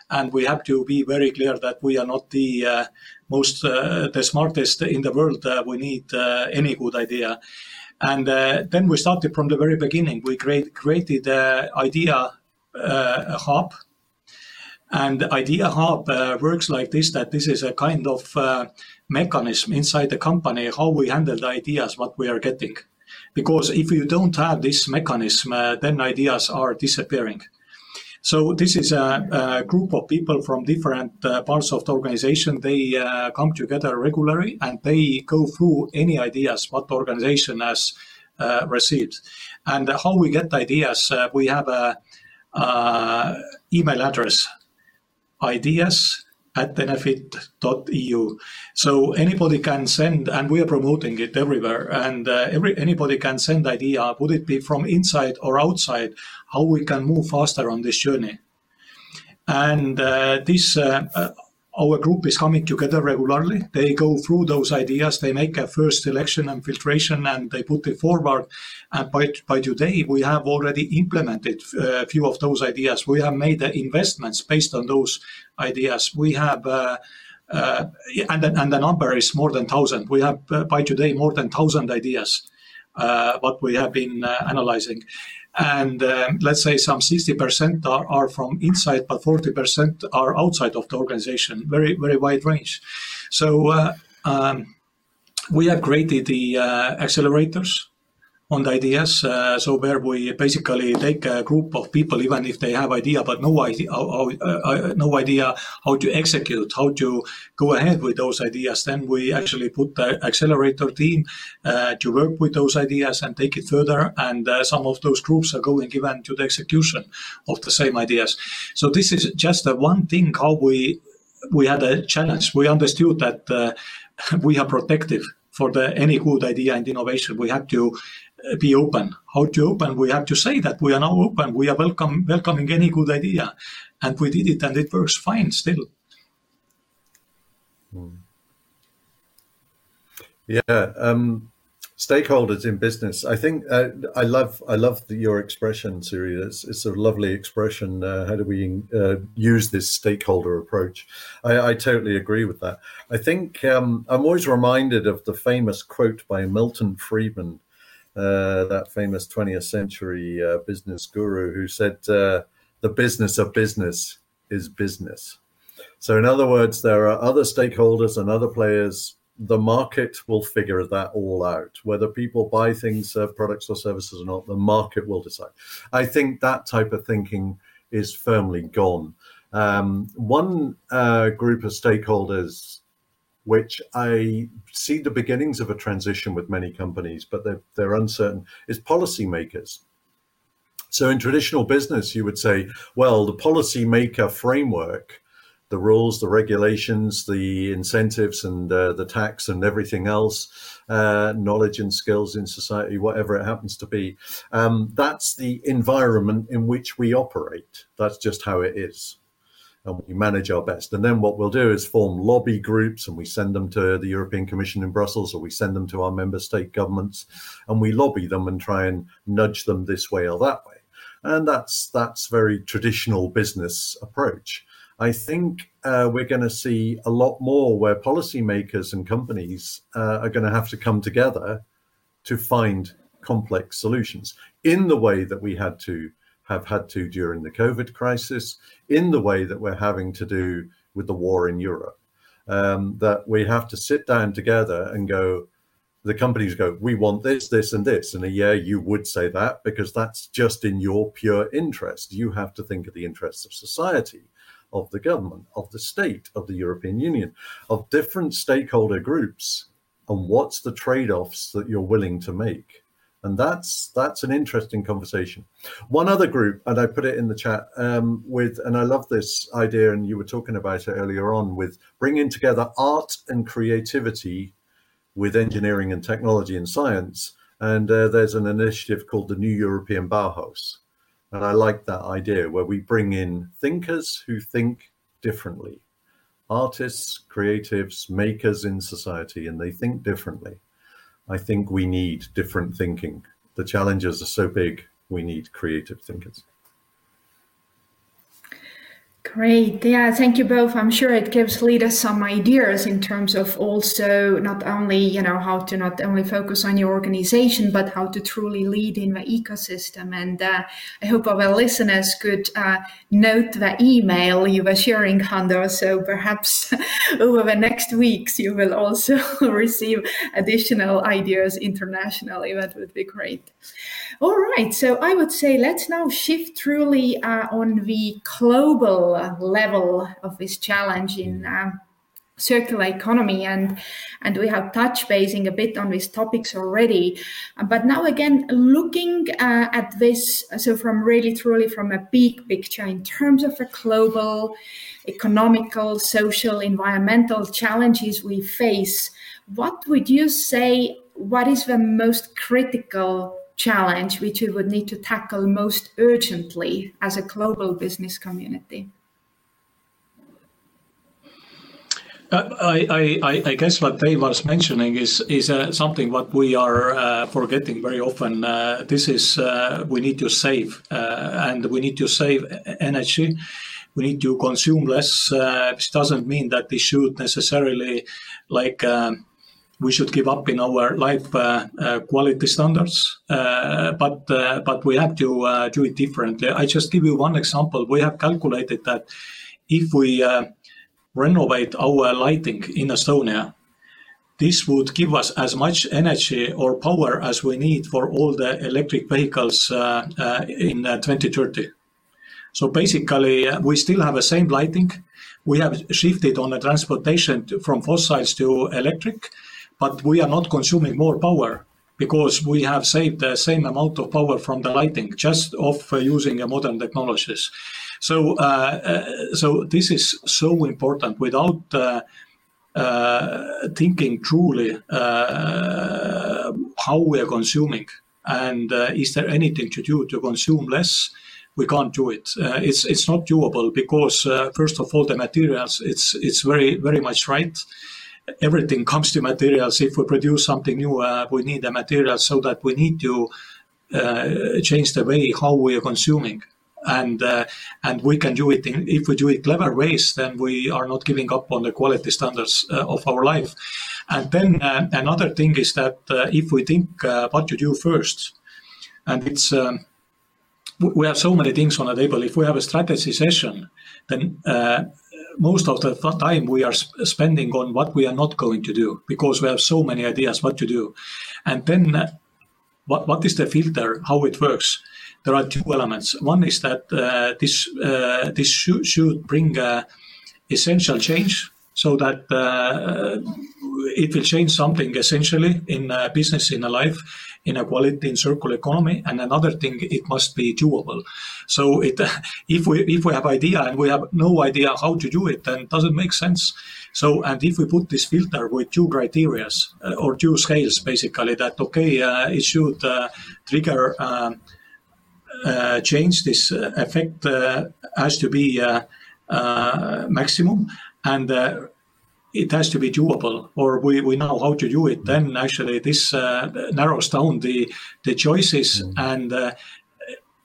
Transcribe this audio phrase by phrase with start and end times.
[0.10, 2.86] And we have to be very clear that we are not the uh,
[3.30, 7.40] most uh, the smartest in the world uh, we need uh, any good idea.
[8.02, 10.24] And then we started from the very beginning.
[10.26, 12.32] We create, created the idea
[12.76, 13.74] hub.
[14.92, 16.10] And the idea hub
[16.42, 18.36] works like this that this is a kind of
[19.08, 22.76] mechanism inside the company how we handle the ideas what we are getting
[23.34, 27.42] because if you don't have this mechanism, uh, then ideas are disappearing.
[28.22, 32.62] So this is a, a group of people from different uh, parts of the organization.
[32.62, 37.94] They uh, come together regularly and they go through any ideas what the organization has
[38.40, 39.20] uh, received.
[39.66, 41.98] And how we get ideas, uh, we have a,
[42.54, 43.36] a
[43.74, 44.48] email address,
[45.42, 46.23] ideas
[46.56, 48.38] at enefit.eu.
[48.76, 51.92] So anybody can send, and we are promoting it everywhere.
[51.92, 54.16] And uh, every anybody can send idea.
[54.20, 56.14] Would it be from inside or outside?
[56.48, 58.40] How we can move faster on this journey?
[59.48, 61.30] And uh, this uh, uh
[61.80, 63.64] our group is coming together regularly.
[63.74, 67.88] They go through those ideas, they make a first selection and filtration, and they put
[67.88, 68.46] it forward.
[68.92, 73.08] And by, by today, we have already implemented uh, a few of those ideas.
[73.08, 75.20] We have made the investments based on those
[75.60, 76.14] ideas.
[76.16, 76.98] We have uh,
[77.50, 77.86] uh,
[78.30, 80.10] and, the, and the number is more than 1,000.
[80.10, 82.50] We have uh, by today more than 1,000 ideas,
[82.96, 85.04] uh, what we have been uh, analyzing
[85.58, 90.88] and um, let's say some 60% are, are from inside but 40% are outside of
[90.90, 91.64] the organization.
[91.68, 92.82] Very very wide range.
[93.30, 93.94] So uh,
[94.26, 94.76] um,
[95.52, 97.88] we have created the uh, accelerators
[98.54, 99.24] on the ideas.
[99.24, 103.24] Uh, so where we basically take a group of people, even if they have idea,
[103.24, 107.24] but no idea, uh, uh, no idea how to execute, how to
[107.56, 108.84] go ahead with those ideas.
[108.84, 111.26] Then we actually put the accelerator team
[111.66, 114.14] uh, to work with those ideas and take it further.
[114.18, 117.06] And uh, some of those groups are going even to the execution
[117.48, 118.38] of the same ideas.
[118.76, 121.02] So this is just a one thing how we
[121.52, 122.56] we had a challenge.
[122.56, 123.74] We understood that uh,
[124.42, 127.38] we are protective for the any good idea and innovation.
[127.38, 127.98] We have to
[128.60, 129.16] be open.
[129.34, 129.96] How to open?
[129.96, 131.54] We have to say that we are now open.
[131.54, 133.56] We are welcome, welcoming any good idea,
[134.02, 135.86] and we did it, and it works fine still.
[137.92, 138.10] Hmm.
[140.48, 141.52] Yeah, um,
[141.98, 143.24] stakeholders in business.
[143.24, 146.36] I think uh, I love I love the, your expression, Siri.
[146.42, 148.04] It's, it's, a lovely expression.
[148.04, 151.08] Uh, how do we uh, use this stakeholder approach?
[151.44, 152.80] I, I, totally agree with that.
[153.10, 157.60] I think um, I'm always reminded of the famous quote by Milton Friedman,
[158.16, 162.44] uh, that famous 20th century uh, business guru, who said, uh,
[162.82, 165.40] "The business of business is business."
[166.00, 170.86] So, in other words, there are other stakeholders and other players the market will figure
[170.86, 171.78] that all out.
[171.84, 175.50] Whether people buy things, uh, products or services or not, the market will decide.
[175.92, 177.60] I think that type of thinking
[177.92, 179.14] is firmly gone.
[179.52, 182.80] Um, one uh, group of stakeholders,
[183.46, 188.46] which I see the beginnings of a transition with many companies, but they're, they're uncertain,
[188.68, 189.80] is policymakers.
[190.90, 195.24] So in traditional business, you would say, well, the policymaker framework
[195.74, 201.80] the rules, the regulations, the incentives, and uh, the tax, and everything else, uh, knowledge
[201.80, 204.16] and skills in society, whatever it happens to be.
[204.52, 207.86] Um, that's the environment in which we operate.
[207.98, 209.18] That's just how it is.
[209.86, 210.94] And we manage our best.
[210.94, 214.08] And then what we'll do is form lobby groups and we send them to the
[214.08, 217.26] European Commission in Brussels or we send them to our member state governments
[217.68, 220.78] and we lobby them and try and nudge them this way or that way.
[221.24, 224.66] And that's that's very traditional business approach.
[225.00, 230.20] I think uh, we're going to see a lot more where policymakers and companies uh,
[230.22, 231.62] are going to have to come together
[232.26, 236.12] to find complex solutions in the way that we had to
[236.54, 238.58] have had to during the COVID crisis,
[238.90, 242.00] in the way that we're having to do with the war in Europe.
[242.48, 245.48] Um, that we have to sit down together and go,
[246.04, 248.14] the companies go, we want this, this, and this.
[248.14, 252.12] And yeah, you would say that because that's just in your pure interest.
[252.12, 254.24] You have to think of the interests of society
[254.74, 257.34] of the government, of the state, of the European Union,
[257.70, 259.66] of different stakeholder groups,
[260.10, 262.83] and what's the trade-offs that you're willing to make.
[263.24, 265.46] And that's that's an interesting conversation.
[265.88, 269.08] One other group, and I put it in the chat um, with, and I love
[269.08, 273.48] this idea, and you were talking about it earlier on, with bringing together art and
[273.48, 274.54] creativity
[275.16, 277.32] with engineering and technology and science.
[277.62, 280.80] And uh, there's an initiative called the New European Bauhaus,
[281.32, 285.80] and I like that idea where we bring in thinkers who think differently,
[286.50, 290.58] artists, creatives, makers in society, and they think differently.
[291.30, 293.24] I think we need different thinking.
[293.56, 296.44] The challenges are so big, we need creative thinkers.
[299.26, 299.84] Great.
[299.86, 300.76] Yeah, thank you both.
[300.76, 305.40] I'm sure it gives leaders some ideas in terms of also not only, you know,
[305.40, 309.22] how to not only focus on your organization, but how to truly lead in the
[309.22, 310.14] ecosystem.
[310.14, 310.64] And uh,
[311.02, 312.80] I hope our listeners could uh,
[313.12, 315.72] note the email you were sharing, Hando.
[315.72, 316.74] So perhaps
[317.20, 320.00] over the next weeks, you will also receive
[320.36, 322.54] additional ideas internationally.
[322.54, 323.52] That would be great.
[324.20, 324.74] All right.
[324.74, 330.58] So I would say let's now shift truly uh, on the global level of this
[330.58, 331.80] challenge in um,
[332.38, 333.78] circular economy and
[334.24, 337.20] and we have touched basing a bit on these topics already.
[337.66, 342.86] But now again looking uh, at this so from really truly from a big picture
[342.86, 344.56] in terms of the global
[345.08, 349.12] economical social environmental challenges we face
[349.54, 354.96] what would you say what is the most critical challenge which we would need to
[354.96, 358.90] tackle most urgently as a global business community
[362.34, 366.96] I, I, I guess what Dave was mentioning is is uh, something what we are
[366.96, 368.44] uh, forgetting very often.
[368.44, 372.44] Uh, this is uh, we need to save uh, and we need to save
[372.80, 373.38] energy.
[373.96, 375.32] We need to consume less.
[375.32, 378.06] Uh, this doesn't mean that we should necessarily
[378.50, 378.84] like
[379.80, 381.30] we should give up in our life
[382.10, 384.26] quality standards, but
[384.66, 386.50] but we have to do it differently.
[386.50, 387.86] I just give you one example.
[387.86, 389.06] We have calculated that
[389.70, 390.24] if we
[391.16, 393.54] renovate our lighting in Estonia,
[394.40, 398.66] this would give us as much energy or power as we need for all the
[398.66, 401.70] electric vehicles uh, uh, in uh, 2030.
[402.52, 404.92] So basically, uh, we still have the same lighting.
[405.46, 409.30] We have shifted on the transportation to, from fossils to electric,
[409.80, 411.66] but we are not consuming more power
[411.98, 415.98] because we have saved the same amount of power from the lighting just of uh,
[415.98, 417.52] using modern technologies.
[418.04, 421.22] So, uh, uh, so this is so important.
[421.22, 422.02] Without uh,
[423.78, 427.86] thinking truly how we are consuming,
[428.26, 431.12] and is there anything to do to consume less?
[431.56, 432.32] We can't do it.
[432.38, 435.80] Uh, it's it's not doable because uh, first of all the materials.
[435.80, 437.58] It's it's very very much right.
[438.42, 439.80] Everything comes to materials.
[439.80, 443.30] If we produce something new, uh, we need the materials so that we need to
[444.62, 446.44] change the way how we are consuming
[446.86, 447.46] and uh,
[447.84, 450.88] and we can do it in, if we do it clever ways then we are
[450.88, 453.56] not giving up on the quality standards uh, of our life.
[454.10, 457.74] And then uh, another thing is that uh, if we think uh, what to do
[457.74, 458.34] first
[459.06, 459.86] and it's um,
[460.80, 462.24] we have so many things on the table.
[462.24, 463.70] If we have a strategy session
[464.10, 464.86] then uh,
[465.38, 469.02] most of the time we are spending on what we are not going to do
[469.08, 470.94] because we have so many ideas what to do.
[471.46, 472.10] And then
[472.86, 474.02] what, what is the filter?
[474.08, 474.84] How it works
[475.26, 476.20] there are two elements.
[476.22, 479.84] One is that uh, this uh, this should, should bring uh,
[480.50, 483.20] essential change, so that uh,
[483.96, 486.98] it will change something essentially in business, in a life,
[487.46, 489.02] in equality, in circular economy.
[489.06, 491.04] And another thing, it must be doable.
[491.48, 492.00] So it,
[492.48, 495.44] if we if we have idea and we have no idea how to do it,
[495.44, 496.54] then it doesn't make sense.
[496.94, 499.48] So, and if we put this filter with two criteria
[499.84, 503.10] uh, or two scales, basically, that okay, uh, it should uh,
[503.46, 504.42] trigger um,
[505.44, 507.66] uh, change, this uh, effect uh,
[507.98, 508.62] has to be
[510.10, 510.68] maximum
[511.06, 511.32] and
[512.34, 515.06] it has to be doable or we, we know how to do it.
[515.06, 517.72] Then actually this uh, narrows down the
[518.04, 518.94] the choices mm.
[518.98, 519.52] and uh,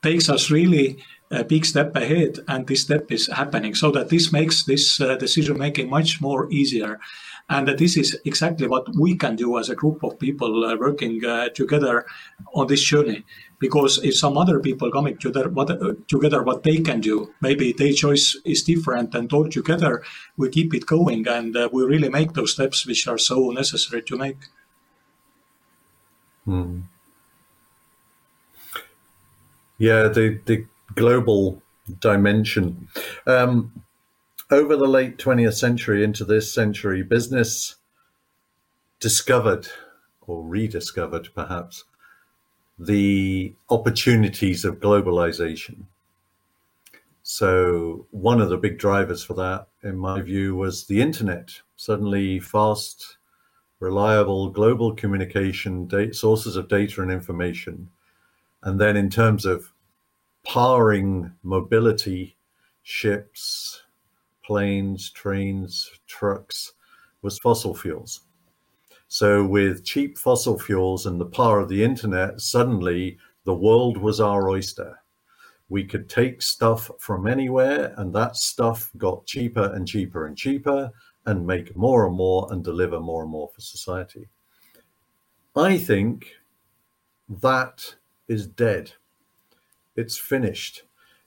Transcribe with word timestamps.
takes 0.02 0.28
us 0.28 0.50
really 0.50 0.98
a 1.30 1.44
big 1.44 1.64
step 1.64 1.94
ahead 1.96 2.38
and 2.48 2.66
this 2.66 2.82
step 2.82 3.10
is 3.10 3.28
happening. 3.28 3.74
So 3.74 3.90
that 3.92 4.08
this 4.08 4.32
makes 4.32 4.64
this 4.64 5.00
uh, 5.00 5.16
decision 5.16 5.58
making 5.58 5.88
much 5.90 6.20
more 6.20 6.50
easier 6.50 7.00
and 7.50 7.68
this 7.68 7.96
is 7.96 8.18
exactly 8.26 8.66
what 8.66 8.86
we 8.94 9.16
can 9.16 9.34
do 9.34 9.58
as 9.58 9.70
a 9.70 9.74
group 9.74 10.02
of 10.02 10.18
people 10.18 10.76
working 10.78 11.20
together 11.54 12.04
on 12.52 12.66
this 12.66 12.82
journey 12.82 13.24
because 13.58 13.98
if 14.04 14.16
some 14.16 14.38
other 14.38 14.60
people 14.60 14.90
coming 14.90 15.16
together 15.16 15.48
what, 15.48 15.70
uh, 15.70 15.94
together 16.06 16.42
what 16.42 16.62
they 16.62 16.78
can 16.78 17.00
do 17.00 17.32
maybe 17.40 17.72
their 17.72 17.92
choice 17.92 18.36
is 18.44 18.62
different 18.62 19.14
and 19.14 19.32
all 19.32 19.48
together 19.48 20.02
we 20.36 20.48
keep 20.48 20.74
it 20.74 20.86
going 20.86 21.26
and 21.26 21.56
uh, 21.56 21.68
we 21.72 21.82
really 21.84 22.08
make 22.08 22.32
those 22.32 22.52
steps 22.52 22.86
which 22.86 23.06
are 23.08 23.18
so 23.18 23.50
necessary 23.50 24.02
to 24.02 24.16
make 24.16 24.38
hmm. 26.44 26.80
yeah 29.78 30.08
the 30.08 30.40
the 30.46 30.66
global 30.94 31.62
dimension 32.00 32.88
um, 33.26 33.84
over 34.50 34.76
the 34.76 34.86
late 34.86 35.18
20th 35.18 35.54
century 35.54 36.02
into 36.02 36.24
this 36.24 36.52
century 36.52 37.02
business 37.02 37.76
discovered 39.00 39.68
or 40.26 40.42
rediscovered 40.42 41.28
perhaps 41.34 41.84
the 42.78 43.52
opportunities 43.70 44.64
of 44.64 44.78
globalization. 44.80 45.84
So, 47.22 48.06
one 48.10 48.40
of 48.40 48.48
the 48.48 48.56
big 48.56 48.78
drivers 48.78 49.22
for 49.22 49.34
that, 49.34 49.68
in 49.82 49.98
my 49.98 50.22
view, 50.22 50.54
was 50.54 50.86
the 50.86 51.02
internet. 51.02 51.60
Suddenly, 51.76 52.40
fast, 52.40 53.18
reliable 53.80 54.48
global 54.48 54.94
communication, 54.94 55.86
data, 55.86 56.14
sources 56.14 56.56
of 56.56 56.68
data 56.68 57.02
and 57.02 57.12
information. 57.12 57.90
And 58.62 58.80
then, 58.80 58.96
in 58.96 59.10
terms 59.10 59.44
of 59.44 59.72
powering 60.46 61.32
mobility, 61.42 62.36
ships, 62.82 63.82
planes, 64.42 65.10
trains, 65.10 65.90
trucks, 66.06 66.72
was 67.20 67.38
fossil 67.38 67.74
fuels. 67.74 68.22
So, 69.08 69.44
with 69.44 69.84
cheap 69.84 70.18
fossil 70.18 70.58
fuels 70.58 71.06
and 71.06 71.18
the 71.18 71.26
power 71.26 71.60
of 71.60 71.70
the 71.70 71.82
internet, 71.82 72.40
suddenly 72.40 73.18
the 73.44 73.54
world 73.54 73.96
was 73.96 74.20
our 74.20 74.50
oyster. 74.50 75.00
We 75.70 75.84
could 75.84 76.10
take 76.10 76.42
stuff 76.42 76.90
from 76.98 77.26
anywhere, 77.26 77.94
and 77.96 78.14
that 78.14 78.36
stuff 78.36 78.90
got 78.98 79.26
cheaper 79.26 79.72
and 79.74 79.88
cheaper 79.88 80.26
and 80.26 80.36
cheaper, 80.36 80.90
and 81.24 81.46
make 81.46 81.74
more 81.74 82.06
and 82.06 82.14
more 82.14 82.48
and 82.50 82.62
deliver 82.62 83.00
more 83.00 83.22
and 83.22 83.30
more 83.30 83.48
for 83.48 83.60
society. 83.62 84.28
I 85.56 85.78
think 85.78 86.36
that 87.28 87.94
is 88.28 88.46
dead. 88.46 88.92
It's 89.96 90.18
finished. 90.18 90.82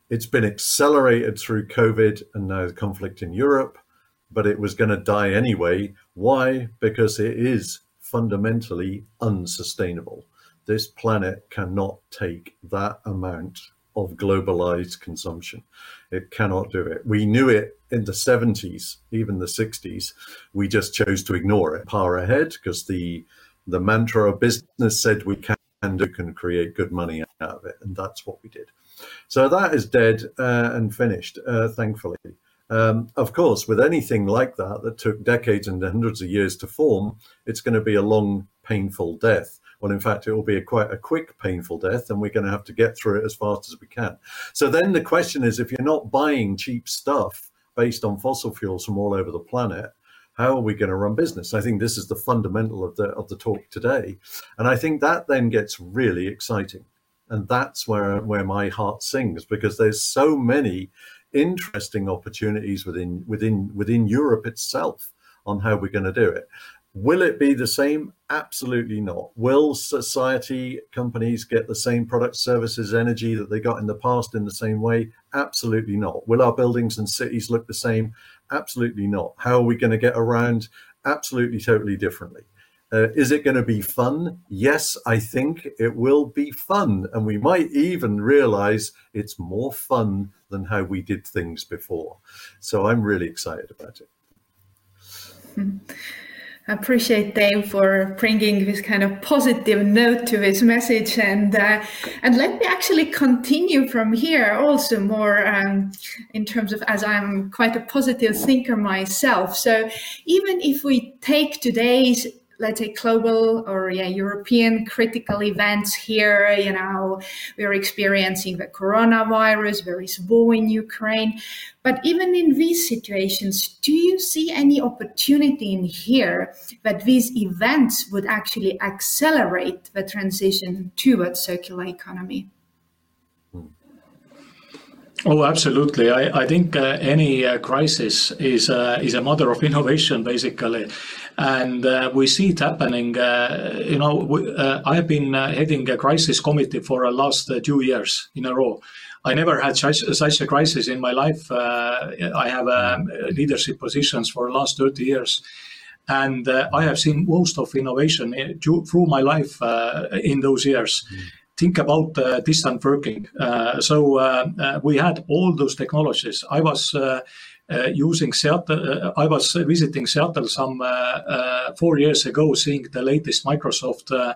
It's 0.09 0.25
been 0.25 0.45
accelerated 0.45 1.39
through 1.39 1.67
COVID 1.67 2.23
and 2.33 2.47
now 2.47 2.67
the 2.67 2.73
conflict 2.73 3.21
in 3.21 3.33
Europe 3.33 3.77
but 4.31 4.47
it 4.47 4.59
was 4.59 4.73
going 4.73 4.89
to 4.89 4.97
die 4.97 5.31
anyway. 5.31 5.93
Why? 6.13 6.69
Because 6.79 7.19
it 7.19 7.37
is 7.37 7.79
fundamentally 7.99 9.05
unsustainable. 9.21 10.25
This 10.65 10.87
planet 10.87 11.47
cannot 11.49 11.99
take 12.11 12.55
that 12.63 12.99
amount 13.05 13.59
of 13.95 14.11
globalized 14.11 14.99
consumption. 15.01 15.63
It 16.11 16.31
cannot 16.31 16.71
do 16.71 16.81
it. 16.81 17.05
We 17.05 17.25
knew 17.25 17.49
it 17.49 17.79
in 17.89 18.05
the 18.05 18.11
70s, 18.11 18.97
even 19.11 19.39
the 19.39 19.45
60s. 19.45 20.13
We 20.53 20.67
just 20.67 20.93
chose 20.93 21.23
to 21.23 21.35
ignore 21.35 21.75
it. 21.75 21.87
Power 21.87 22.17
ahead 22.17 22.53
because 22.53 22.85
the 22.85 23.25
the 23.67 23.79
mantra 23.79 24.29
of 24.31 24.39
business 24.39 25.01
said 25.01 25.23
we 25.23 25.35
can 25.35 25.55
do 25.97 26.07
can 26.07 26.33
create 26.33 26.75
good 26.75 26.91
money 26.91 27.23
out 27.41 27.57
of 27.57 27.65
it, 27.65 27.75
and 27.81 27.95
that's 27.95 28.25
what 28.25 28.41
we 28.43 28.49
did. 28.49 28.71
So 29.27 29.47
that 29.49 29.73
is 29.73 29.85
dead 29.85 30.23
uh, 30.37 30.71
and 30.73 30.93
finished, 30.93 31.39
uh, 31.47 31.69
thankfully. 31.69 32.17
Um, 32.71 33.09
of 33.17 33.33
course, 33.33 33.67
with 33.67 33.81
anything 33.81 34.25
like 34.25 34.55
that 34.55 34.81
that 34.83 34.97
took 34.97 35.23
decades 35.23 35.67
and 35.67 35.83
hundreds 35.83 36.21
of 36.21 36.29
years 36.29 36.55
to 36.57 36.67
form, 36.67 37.17
it's 37.45 37.59
going 37.59 37.73
to 37.73 37.81
be 37.81 37.95
a 37.95 38.01
long, 38.01 38.47
painful 38.63 39.17
death. 39.17 39.59
Well, 39.81 39.91
in 39.91 39.99
fact, 39.99 40.25
it 40.25 40.33
will 40.33 40.43
be 40.43 40.55
a 40.55 40.61
quite 40.61 40.89
a 40.89 40.97
quick, 40.97 41.37
painful 41.37 41.79
death, 41.79 42.09
and 42.09 42.21
we're 42.21 42.31
going 42.31 42.45
to 42.45 42.51
have 42.51 42.63
to 42.65 42.73
get 42.73 42.97
through 42.97 43.19
it 43.19 43.25
as 43.25 43.35
fast 43.35 43.67
as 43.67 43.79
we 43.81 43.87
can. 43.87 44.17
So 44.53 44.69
then 44.69 44.93
the 44.93 45.01
question 45.01 45.43
is, 45.43 45.59
if 45.59 45.71
you're 45.71 45.81
not 45.81 46.11
buying 46.11 46.55
cheap 46.55 46.87
stuff 46.87 47.51
based 47.75 48.05
on 48.05 48.19
fossil 48.19 48.55
fuels 48.55 48.85
from 48.85 48.97
all 48.97 49.13
over 49.13 49.31
the 49.31 49.39
planet, 49.39 49.89
how 50.33 50.55
are 50.55 50.61
we 50.61 50.73
going 50.73 50.89
to 50.89 50.95
run 50.95 51.15
business? 51.15 51.53
I 51.53 51.59
think 51.59 51.81
this 51.81 51.97
is 51.97 52.07
the 52.07 52.15
fundamental 52.15 52.85
of 52.85 52.95
the 52.95 53.09
of 53.09 53.27
the 53.27 53.35
talk 53.35 53.69
today, 53.69 54.17
and 54.57 54.67
I 54.67 54.77
think 54.77 55.01
that 55.01 55.27
then 55.27 55.49
gets 55.49 55.77
really 55.79 56.27
exciting, 56.27 56.85
and 57.29 57.49
that's 57.49 57.85
where 57.85 58.21
where 58.21 58.45
my 58.45 58.69
heart 58.69 59.03
sings 59.03 59.43
because 59.43 59.77
there's 59.77 60.01
so 60.01 60.37
many 60.37 60.89
interesting 61.33 62.09
opportunities 62.09 62.85
within 62.85 63.23
within 63.27 63.71
within 63.73 64.07
Europe 64.07 64.45
itself 64.45 65.11
on 65.45 65.59
how 65.59 65.75
we're 65.75 65.91
going 65.91 66.05
to 66.05 66.11
do 66.11 66.29
it. 66.29 66.47
Will 66.93 67.21
it 67.21 67.39
be 67.39 67.53
the 67.53 67.67
same? 67.67 68.11
Absolutely 68.29 68.99
not. 68.99 69.31
Will 69.37 69.73
society 69.73 70.81
companies 70.91 71.45
get 71.45 71.65
the 71.67 71.75
same 71.75 72.05
product, 72.05 72.35
services, 72.35 72.93
energy 72.93 73.33
that 73.35 73.49
they 73.49 73.61
got 73.61 73.79
in 73.79 73.87
the 73.87 73.95
past 73.95 74.35
in 74.35 74.43
the 74.43 74.51
same 74.51 74.81
way? 74.81 75.09
Absolutely 75.33 75.95
not. 75.95 76.27
Will 76.27 76.41
our 76.41 76.53
buildings 76.53 76.97
and 76.97 77.07
cities 77.07 77.49
look 77.49 77.65
the 77.65 77.73
same? 77.73 78.13
Absolutely 78.51 79.07
not. 79.07 79.33
How 79.37 79.59
are 79.59 79.63
we 79.63 79.77
going 79.77 79.91
to 79.91 79.97
get 79.97 80.17
around? 80.17 80.67
Absolutely, 81.05 81.61
totally 81.61 81.95
differently. 81.95 82.41
Uh, 82.93 83.09
is 83.11 83.31
it 83.31 83.43
going 83.43 83.55
to 83.55 83.63
be 83.63 83.81
fun? 83.81 84.39
Yes, 84.49 84.97
I 85.05 85.17
think 85.17 85.67
it 85.79 85.95
will 85.95 86.25
be 86.25 86.51
fun. 86.51 87.07
And 87.13 87.25
we 87.25 87.37
might 87.37 87.71
even 87.71 88.19
realize 88.19 88.91
it's 89.13 89.39
more 89.39 89.71
fun 89.71 90.31
than 90.49 90.65
how 90.65 90.83
we 90.83 91.01
did 91.01 91.25
things 91.25 91.63
before. 91.63 92.17
So 92.59 92.87
I'm 92.87 93.01
really 93.01 93.27
excited 93.27 93.71
about 93.71 94.01
it. 94.01 94.09
I 96.67 96.73
appreciate 96.73 97.33
Dave 97.33 97.69
for 97.71 98.15
bringing 98.19 98.65
this 98.65 98.81
kind 98.81 99.03
of 99.03 99.21
positive 99.21 99.85
note 99.85 100.27
to 100.27 100.37
this 100.37 100.61
message, 100.61 101.19
and 101.19 101.53
uh, 101.55 101.83
and 102.21 102.37
let 102.37 102.57
me 102.57 102.65
actually 102.65 103.07
continue 103.07 103.89
from 103.89 104.13
here. 104.13 104.53
Also, 104.53 105.01
more 105.01 105.45
um, 105.45 105.91
in 106.33 106.45
terms 106.45 106.71
of 106.71 106.81
as 106.87 107.03
I'm 107.03 107.51
quite 107.51 107.75
a 107.75 107.81
positive 107.81 108.37
thinker 108.37 108.77
myself. 108.77 109.57
So 109.57 109.89
even 110.25 110.61
if 110.61 110.85
we 110.85 111.15
take 111.19 111.59
today's 111.59 112.27
let's 112.61 112.79
say 112.79 112.93
global 112.93 113.67
or 113.67 113.89
yeah, 113.89 114.07
European 114.07 114.85
critical 114.85 115.43
events 115.43 115.93
here. 115.93 116.49
You 116.51 116.73
know, 116.73 117.19
we're 117.57 117.73
experiencing 117.73 118.57
the 118.57 118.67
coronavirus, 118.67 119.83
there 119.85 119.99
is 119.99 120.19
war 120.19 120.53
in 120.53 120.69
Ukraine. 120.69 121.41
But 121.83 121.99
even 122.05 122.35
in 122.35 122.53
these 122.53 122.87
situations, 122.87 123.67
do 123.81 123.91
you 123.91 124.19
see 124.19 124.51
any 124.51 124.79
opportunity 124.79 125.73
in 125.73 125.83
here 125.83 126.53
that 126.83 127.03
these 127.03 127.35
events 127.35 128.11
would 128.11 128.27
actually 128.27 128.79
accelerate 128.81 129.89
the 129.93 130.03
transition 130.03 130.91
towards 130.95 131.39
circular 131.39 131.85
economy? 131.85 132.49
Oh, 135.23 135.43
absolutely. 135.43 136.09
I, 136.09 136.41
I 136.41 136.47
think 136.47 136.75
uh, 136.75 136.97
any 136.99 137.45
uh, 137.45 137.59
crisis 137.59 138.31
is 138.31 138.71
uh, 138.71 138.99
is 139.03 139.13
a 139.13 139.21
mother 139.21 139.51
of 139.51 139.63
innovation, 139.63 140.23
basically, 140.23 140.89
and 141.41 141.85
uh, 141.85 142.11
we 142.13 142.27
see 142.27 142.49
it 142.49 142.59
happening. 142.59 143.17
Uh, 143.17 143.81
you 143.83 143.97
know, 143.97 144.15
we, 144.15 144.55
uh, 144.55 144.81
I 144.85 144.95
have 144.95 145.07
been 145.07 145.33
heading 145.33 145.89
a 145.89 145.97
crisis 145.97 146.39
committee 146.39 146.79
for 146.79 147.05
the 147.05 147.11
last 147.11 147.51
two 147.63 147.83
years 147.83 148.29
in 148.35 148.45
a 148.45 148.53
row. 148.53 148.79
I 149.25 149.33
never 149.33 149.59
had 149.59 149.75
such, 149.77 149.99
such 149.99 150.41
a 150.41 150.47
crisis 150.47 150.87
in 150.87 150.99
my 150.99 151.11
life. 151.11 151.51
I 151.51 152.47
have 152.47 152.67
um, 152.67 153.09
leadership 153.31 153.79
positions 153.79 154.29
for 154.29 154.47
the 154.47 154.57
last 154.57 154.77
thirty 154.77 155.03
years, 155.03 155.41
and 156.07 156.47
I 156.47 156.83
have 156.83 156.99
seen 156.99 157.25
most 157.27 157.57
of 157.57 157.75
innovation 157.75 158.59
through 158.61 159.05
my 159.07 159.21
life 159.21 159.61
in 160.23 160.39
those 160.41 160.65
years. 160.65 161.05
Mm 161.11 161.41
think 161.61 161.77
about 161.77 162.17
uh, 162.17 162.39
distant 162.39 162.83
working. 162.83 163.27
Uh, 163.39 163.79
so 163.79 164.17
uh, 164.17 164.79
we 164.83 164.97
had 164.97 165.23
all 165.27 165.55
those 165.55 165.75
technologies. 165.75 166.43
I 166.49 166.59
was 166.59 166.95
using 167.93 168.33
Seattle. 168.33 169.13
I 169.17 169.27
was 169.27 169.51
visiting 169.53 170.07
Seattle 170.07 170.47
some 170.47 170.81
four 171.77 171.99
years 171.99 172.25
ago, 172.25 172.53
seeing 172.53 172.83
the 172.91 173.01
latest 173.01 173.45
Microsoft. 173.45 174.35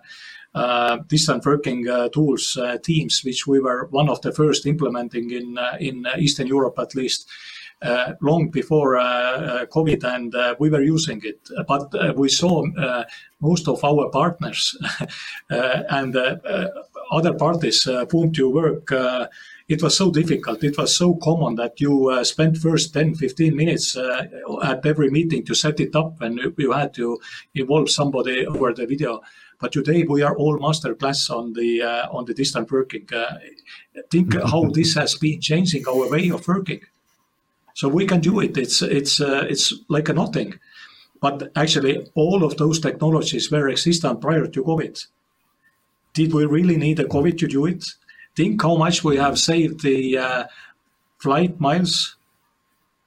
Uh, 0.55 0.99
distant 1.09 1.45
working 1.45 1.85
uh, 1.89 2.07
tools, 2.07 2.55
uh, 2.55 2.77
Teams, 2.77 3.21
which 3.25 3.45
we 3.45 3.59
were 3.59 3.87
one 3.91 4.07
of 4.07 4.21
the 4.21 4.31
first 4.31 4.65
implementing 4.65 5.29
in 5.31 5.59
in 5.81 6.07
Eastern 6.17 6.47
Europe 6.47 6.79
at 6.79 6.95
least. 6.95 7.27
Uh, 7.81 8.13
long 8.21 8.49
before 8.49 8.95
uh, 8.95 9.65
COVID, 9.69 10.03
and 10.05 10.33
we 10.57 10.69
were 10.69 10.81
using 10.81 11.21
it. 11.25 11.39
But 11.67 12.17
we 12.17 12.29
saw 12.29 12.63
most 13.41 13.67
of 13.67 13.83
our 13.83 14.09
partners 14.09 14.77
and 15.49 16.15
other 17.11 17.33
parties 17.33 17.87
uh, 17.87 18.05
you 18.13 18.49
work, 18.49 18.91
uh, 18.91 19.27
it 19.67 19.81
was 19.81 19.97
so 19.97 20.11
difficult. 20.11 20.63
It 20.63 20.77
was 20.77 20.95
so 20.95 21.15
common 21.15 21.55
that 21.55 21.79
you 21.81 22.09
uh, 22.09 22.23
spent 22.23 22.57
first 22.57 22.93
10, 22.93 23.15
15 23.15 23.55
minutes 23.55 23.97
uh, 23.97 24.25
at 24.63 24.85
every 24.85 25.09
meeting 25.09 25.43
to 25.45 25.55
set 25.55 25.79
it 25.79 25.95
up 25.95 26.21
and 26.21 26.39
you 26.57 26.71
had 26.71 26.93
to 26.95 27.19
involve 27.55 27.89
somebody 27.89 28.45
over 28.45 28.73
the 28.73 28.85
video. 28.85 29.21
But 29.59 29.71
today 29.71 30.03
we 30.03 30.21
are 30.21 30.35
all 30.35 30.59
masterclass 30.59 31.29
on 31.29 31.53
the 31.53 31.81
uh, 31.81 32.09
on 32.11 32.25
the 32.25 32.33
distant 32.33 32.71
working. 32.71 33.07
Uh, 33.11 33.37
think 34.11 34.35
how 34.35 34.65
this 34.65 34.93
has 34.95 35.15
been 35.15 35.39
changing 35.39 35.87
our 35.87 36.09
way 36.09 36.29
of 36.29 36.47
working. 36.47 36.81
So 37.73 37.87
we 37.87 38.05
can 38.05 38.19
do 38.19 38.41
it. 38.41 38.57
It's 38.57 38.81
it's 38.81 39.21
it's 39.21 39.73
like 39.87 40.09
a 40.09 40.13
nothing. 40.13 40.59
But 41.21 41.51
actually, 41.55 42.05
all 42.15 42.43
of 42.43 42.57
those 42.57 42.79
technologies 42.79 43.49
were 43.49 43.69
existent 43.69 44.21
prior 44.21 44.45
to 44.45 44.63
COVID 44.63 45.07
did 46.15 46.33
we 46.33 46.45
really 46.45 46.77
need 46.77 46.99
a 46.99 47.03
COVID 47.03 47.37
to 47.37 47.47
do 47.47 47.65
it? 47.67 47.85
Think 48.35 48.61
how 48.61 48.75
much 48.75 49.03
we 49.03 49.17
have 49.17 49.39
saved 49.39 49.81
the 49.81 50.17
uh, 50.17 50.43
flight 51.19 51.59
miles, 51.59 52.17